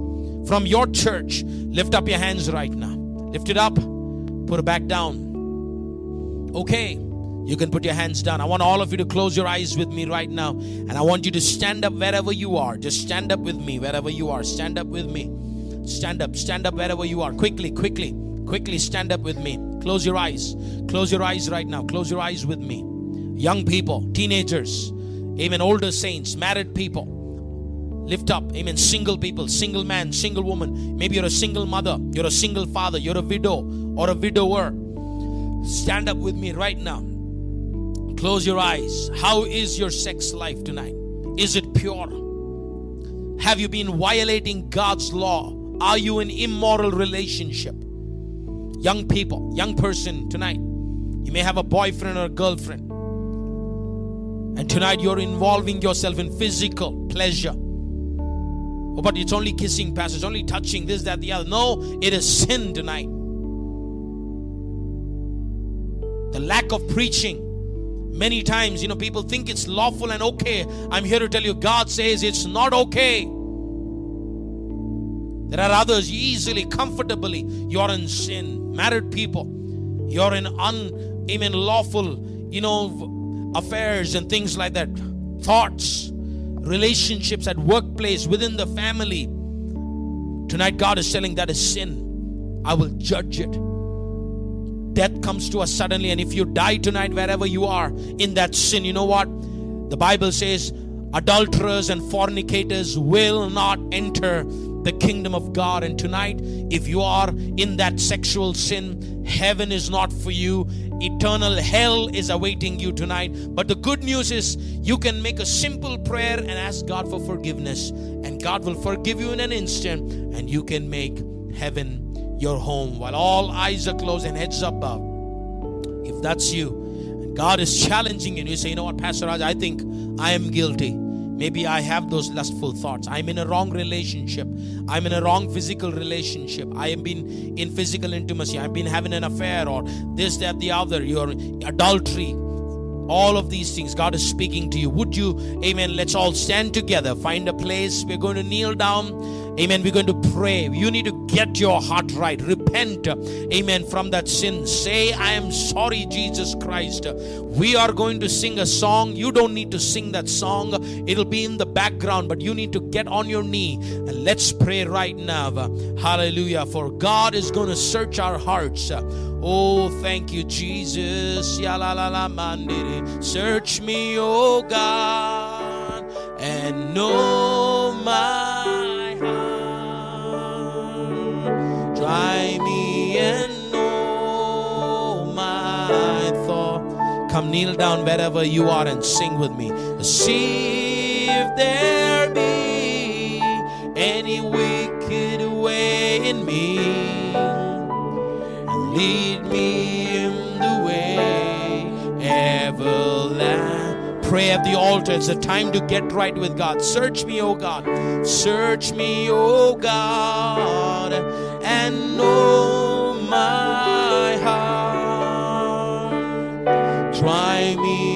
from 0.46 0.66
your 0.66 0.86
church. 0.86 1.42
Lift 1.44 1.94
up 1.94 2.08
your 2.08 2.18
hands 2.18 2.50
right 2.50 2.72
now. 2.72 2.94
Lift 2.94 3.50
it 3.50 3.56
up, 3.56 3.74
put 4.46 4.58
it 4.58 4.64
back 4.64 4.86
down. 4.86 6.52
Okay, 6.54 6.92
you 7.46 7.56
can 7.56 7.70
put 7.70 7.84
your 7.84 7.94
hands 7.94 8.22
down. 8.22 8.40
I 8.40 8.44
want 8.44 8.62
all 8.62 8.80
of 8.80 8.90
you 8.90 8.96
to 8.96 9.04
close 9.04 9.36
your 9.36 9.46
eyes 9.46 9.76
with 9.76 9.88
me 9.88 10.06
right 10.06 10.30
now. 10.30 10.50
And 10.50 10.92
I 10.92 11.02
want 11.02 11.26
you 11.26 11.30
to 11.32 11.40
stand 11.40 11.84
up 11.84 11.92
wherever 11.92 12.32
you 12.32 12.56
are. 12.56 12.76
Just 12.76 13.02
stand 13.02 13.30
up 13.30 13.40
with 13.40 13.56
me 13.56 13.78
wherever 13.78 14.08
you 14.08 14.30
are. 14.30 14.42
Stand 14.42 14.78
up 14.78 14.86
with 14.86 15.06
me. 15.06 15.30
Stand 15.86 16.20
up, 16.20 16.36
stand 16.36 16.66
up 16.66 16.74
wherever 16.74 17.04
you 17.04 17.22
are. 17.22 17.32
Quickly, 17.32 17.70
quickly, 17.70 18.14
quickly 18.46 18.78
stand 18.78 19.12
up 19.12 19.20
with 19.20 19.38
me. 19.38 19.58
Close 19.80 20.04
your 20.04 20.16
eyes. 20.16 20.54
Close 20.88 21.12
your 21.12 21.22
eyes 21.22 21.48
right 21.48 21.66
now. 21.66 21.84
Close 21.84 22.10
your 22.10 22.20
eyes 22.20 22.44
with 22.44 22.58
me. 22.58 22.84
Young 23.36 23.64
people, 23.64 24.10
teenagers, 24.12 24.90
amen, 25.38 25.60
older 25.60 25.92
saints, 25.92 26.36
married 26.36 26.74
people. 26.74 27.04
Lift 28.06 28.30
up, 28.30 28.54
amen, 28.56 28.76
single 28.76 29.18
people, 29.18 29.46
single 29.46 29.84
man, 29.84 30.12
single 30.12 30.42
woman. 30.42 30.96
Maybe 30.96 31.16
you're 31.16 31.26
a 31.26 31.30
single 31.30 31.66
mother, 31.66 31.98
you're 32.12 32.26
a 32.26 32.30
single 32.30 32.66
father, 32.66 32.98
you're 32.98 33.18
a 33.18 33.22
widow 33.22 33.62
or 33.96 34.08
a 34.08 34.14
widower. 34.14 34.72
Stand 35.66 36.08
up 36.08 36.16
with 36.16 36.34
me 36.34 36.52
right 36.52 36.78
now. 36.78 37.00
Close 38.16 38.46
your 38.46 38.58
eyes. 38.58 39.10
How 39.20 39.44
is 39.44 39.78
your 39.78 39.90
sex 39.90 40.32
life 40.32 40.64
tonight? 40.64 40.94
Is 41.36 41.56
it 41.56 41.74
pure? 41.74 42.08
Have 43.40 43.60
you 43.60 43.68
been 43.68 43.98
violating 43.98 44.70
God's 44.70 45.12
law? 45.12 45.52
Are 45.80 45.98
you 45.98 46.20
in 46.20 46.30
immoral 46.30 46.90
relationship? 46.90 47.74
Young 48.82 49.06
people, 49.08 49.52
young 49.54 49.76
person 49.76 50.28
tonight, 50.28 50.56
you 50.56 51.32
may 51.32 51.40
have 51.40 51.56
a 51.56 51.62
boyfriend 51.62 52.16
or 52.16 52.26
a 52.26 52.28
girlfriend. 52.28 52.90
And 54.58 54.70
tonight 54.70 55.00
you're 55.00 55.18
involving 55.18 55.82
yourself 55.82 56.18
in 56.18 56.36
physical 56.38 57.06
pleasure. 57.08 57.52
Oh, 57.54 59.02
but 59.02 59.18
it's 59.18 59.34
only 59.34 59.52
kissing, 59.52 59.94
Pastor. 59.94 60.16
It's 60.16 60.24
only 60.24 60.44
touching 60.44 60.86
this, 60.86 61.02
that, 61.02 61.20
the 61.20 61.32
other. 61.32 61.48
No, 61.48 61.98
it 62.00 62.14
is 62.14 62.26
sin 62.26 62.72
tonight. 62.72 63.08
The 66.32 66.40
lack 66.40 66.72
of 66.72 66.88
preaching. 66.88 67.42
Many 68.16 68.42
times, 68.42 68.80
you 68.80 68.88
know, 68.88 68.96
people 68.96 69.22
think 69.22 69.50
it's 69.50 69.68
lawful 69.68 70.10
and 70.10 70.22
okay. 70.22 70.64
I'm 70.90 71.04
here 71.04 71.18
to 71.18 71.28
tell 71.28 71.42
you, 71.42 71.52
God 71.52 71.90
says 71.90 72.22
it's 72.22 72.46
not 72.46 72.72
okay. 72.72 73.28
There 75.48 75.60
are 75.60 75.70
others 75.70 76.10
easily, 76.10 76.64
comfortably, 76.66 77.42
you're 77.68 77.90
in 77.90 78.08
sin. 78.08 78.74
Married 78.74 79.10
people, 79.12 79.46
you're 80.08 80.34
in 80.34 80.46
un, 80.46 81.26
amen, 81.30 81.52
lawful, 81.52 82.18
you 82.50 82.60
know, 82.60 83.52
affairs 83.54 84.14
and 84.14 84.28
things 84.28 84.58
like 84.58 84.72
that. 84.74 84.88
Thoughts, 85.42 86.10
relationships 86.12 87.46
at 87.46 87.56
workplace, 87.58 88.26
within 88.26 88.56
the 88.56 88.66
family. 88.66 89.26
Tonight, 90.48 90.76
God 90.78 90.98
is 90.98 91.12
telling 91.12 91.36
that 91.36 91.48
is 91.48 91.74
sin. 91.74 92.62
I 92.64 92.74
will 92.74 92.90
judge 92.98 93.38
it. 93.38 93.52
Death 94.94 95.22
comes 95.22 95.48
to 95.50 95.60
us 95.60 95.70
suddenly, 95.70 96.10
and 96.10 96.20
if 96.20 96.32
you 96.34 96.44
die 96.44 96.78
tonight, 96.78 97.12
wherever 97.14 97.46
you 97.46 97.66
are 97.66 97.92
in 98.18 98.34
that 98.34 98.54
sin, 98.54 98.84
you 98.84 98.92
know 98.92 99.04
what? 99.04 99.26
The 99.90 99.96
Bible 99.96 100.32
says 100.32 100.72
adulterers 101.14 101.90
and 101.90 102.02
fornicators 102.10 102.98
will 102.98 103.48
not 103.48 103.78
enter 103.92 104.44
the 104.86 104.92
kingdom 104.92 105.34
of 105.34 105.52
God. 105.52 105.82
And 105.82 105.98
tonight, 105.98 106.38
if 106.70 106.86
you 106.86 107.02
are 107.02 107.28
in 107.56 107.76
that 107.76 107.98
sexual 107.98 108.54
sin, 108.54 109.24
heaven 109.26 109.72
is 109.72 109.90
not 109.90 110.12
for 110.12 110.30
you. 110.30 110.64
Eternal 111.00 111.56
hell 111.56 112.08
is 112.14 112.30
awaiting 112.30 112.78
you 112.78 112.92
tonight. 112.92 113.32
But 113.50 113.66
the 113.68 113.74
good 113.74 114.02
news 114.02 114.30
is 114.30 114.56
you 114.56 114.96
can 114.96 115.20
make 115.20 115.40
a 115.40 115.44
simple 115.44 115.98
prayer 115.98 116.38
and 116.38 116.50
ask 116.50 116.86
God 116.86 117.10
for 117.10 117.20
forgiveness, 117.20 117.90
and 117.90 118.40
God 118.40 118.64
will 118.64 118.80
forgive 118.80 119.20
you 119.20 119.32
in 119.32 119.40
an 119.40 119.52
instant, 119.52 120.10
and 120.34 120.48
you 120.48 120.62
can 120.62 120.88
make 120.88 121.18
heaven 121.54 122.38
your 122.38 122.58
home 122.58 122.98
while 122.98 123.16
all 123.16 123.50
eyes 123.50 123.88
are 123.88 123.94
closed 123.94 124.24
and 124.24 124.36
heads 124.36 124.62
up 124.62 124.80
bowed. 124.80 125.04
If 126.06 126.22
that's 126.22 126.52
you, 126.52 126.68
and 127.22 127.36
God 127.36 127.58
is 127.58 127.84
challenging 127.86 128.36
you, 128.36 128.42
and 128.42 128.48
you 128.48 128.56
say, 128.56 128.68
You 128.68 128.76
know 128.76 128.84
what, 128.84 128.98
Pastor 128.98 129.26
Raj, 129.26 129.40
I 129.40 129.54
think 129.54 129.82
I 130.20 130.30
am 130.32 130.50
guilty. 130.50 131.05
Maybe 131.36 131.66
I 131.66 131.80
have 131.82 132.08
those 132.08 132.30
lustful 132.30 132.72
thoughts. 132.72 133.06
I'm 133.10 133.28
in 133.28 133.36
a 133.36 133.46
wrong 133.46 133.70
relationship. 133.70 134.48
I'm 134.88 135.06
in 135.06 135.12
a 135.12 135.20
wrong 135.20 135.52
physical 135.52 135.92
relationship. 135.92 136.66
I 136.74 136.88
have 136.88 137.04
been 137.04 137.58
in 137.58 137.70
physical 137.76 138.14
intimacy. 138.14 138.58
I've 138.58 138.72
been 138.72 138.86
having 138.86 139.12
an 139.12 139.22
affair 139.22 139.68
or 139.68 139.84
this, 140.14 140.38
that, 140.38 140.58
the 140.60 140.70
other. 140.72 141.02
Your 141.02 141.30
adultery. 141.30 142.34
All 143.08 143.36
of 143.36 143.50
these 143.50 143.72
things, 143.72 143.94
God 143.94 144.16
is 144.16 144.28
speaking 144.28 144.68
to 144.70 144.80
you. 144.80 144.90
Would 144.90 145.16
you, 145.16 145.38
amen? 145.62 145.94
Let's 145.94 146.16
all 146.16 146.32
stand 146.32 146.74
together. 146.74 147.14
Find 147.14 147.48
a 147.48 147.54
place. 147.54 148.04
We're 148.04 148.16
going 148.16 148.34
to 148.36 148.42
kneel 148.42 148.74
down 148.74 149.45
Amen. 149.58 149.82
We're 149.82 149.92
going 149.92 150.06
to 150.06 150.20
pray. 150.32 150.68
You 150.68 150.90
need 150.90 151.06
to 151.06 151.26
get 151.26 151.58
your 151.58 151.80
heart 151.80 152.12
right. 152.12 152.40
Repent. 152.42 153.08
Amen. 153.08 153.86
From 153.86 154.10
that 154.10 154.28
sin. 154.28 154.66
Say, 154.66 155.12
I 155.12 155.32
am 155.32 155.50
sorry, 155.50 156.06
Jesus 156.10 156.54
Christ. 156.60 157.06
We 157.14 157.74
are 157.74 157.92
going 157.92 158.20
to 158.20 158.28
sing 158.28 158.58
a 158.58 158.66
song. 158.66 159.12
You 159.16 159.32
don't 159.32 159.54
need 159.54 159.70
to 159.70 159.80
sing 159.80 160.12
that 160.12 160.28
song, 160.28 160.74
it'll 161.08 161.24
be 161.24 161.44
in 161.44 161.56
the 161.56 161.66
background, 161.66 162.28
but 162.28 162.40
you 162.40 162.54
need 162.54 162.72
to 162.72 162.80
get 162.80 163.06
on 163.06 163.28
your 163.28 163.42
knee 163.42 163.74
and 163.74 164.24
let's 164.24 164.52
pray 164.52 164.84
right 164.84 165.16
now. 165.16 165.50
Hallelujah. 165.98 166.66
For 166.66 166.90
God 166.90 167.34
is 167.34 167.50
going 167.50 167.68
to 167.68 167.76
search 167.76 168.18
our 168.18 168.38
hearts. 168.38 168.90
Oh, 168.92 169.88
thank 170.02 170.32
you, 170.32 170.44
Jesus. 170.44 171.56
Search 173.20 173.80
me, 173.80 174.18
oh 174.18 174.62
God, 174.62 176.04
and 176.40 176.94
know 176.94 177.92
my 178.04 178.55
Try 182.06 182.58
me 182.62 183.18
and 183.18 183.72
know 183.72 185.24
my 185.34 186.30
thought. 186.46 187.28
Come 187.32 187.50
kneel 187.50 187.74
down 187.74 188.04
wherever 188.04 188.44
you 188.44 188.68
are 188.68 188.86
and 188.86 189.04
sing 189.04 189.40
with 189.40 189.50
me. 189.56 189.72
See 190.04 191.26
if 191.28 191.56
there 191.56 192.32
be 192.32 193.40
any 193.96 194.40
wicked 194.40 195.50
way 195.50 196.28
in 196.30 196.44
me. 196.44 196.78
And 197.34 198.94
lead 198.94 199.42
me 199.46 200.16
in 200.16 200.60
the 200.60 200.84
way 200.86 201.90
everlasting. 202.22 204.20
Pray 204.22 204.50
at 204.50 204.62
the 204.62 204.78
altar. 204.78 205.10
It's 205.12 205.26
a 205.26 205.34
time 205.34 205.72
to 205.72 205.80
get 205.80 206.12
right 206.12 206.36
with 206.36 206.56
God. 206.56 206.80
Search 206.80 207.24
me, 207.24 207.40
O 207.40 207.56
God. 207.56 207.84
Search 208.24 208.92
me, 208.92 209.28
O 209.28 209.74
God, 209.74 211.12
and 211.66 212.16
know 212.16 213.14
my 213.28 214.36
heart. 214.46 216.14
Try 217.12 217.74
me 217.74 218.15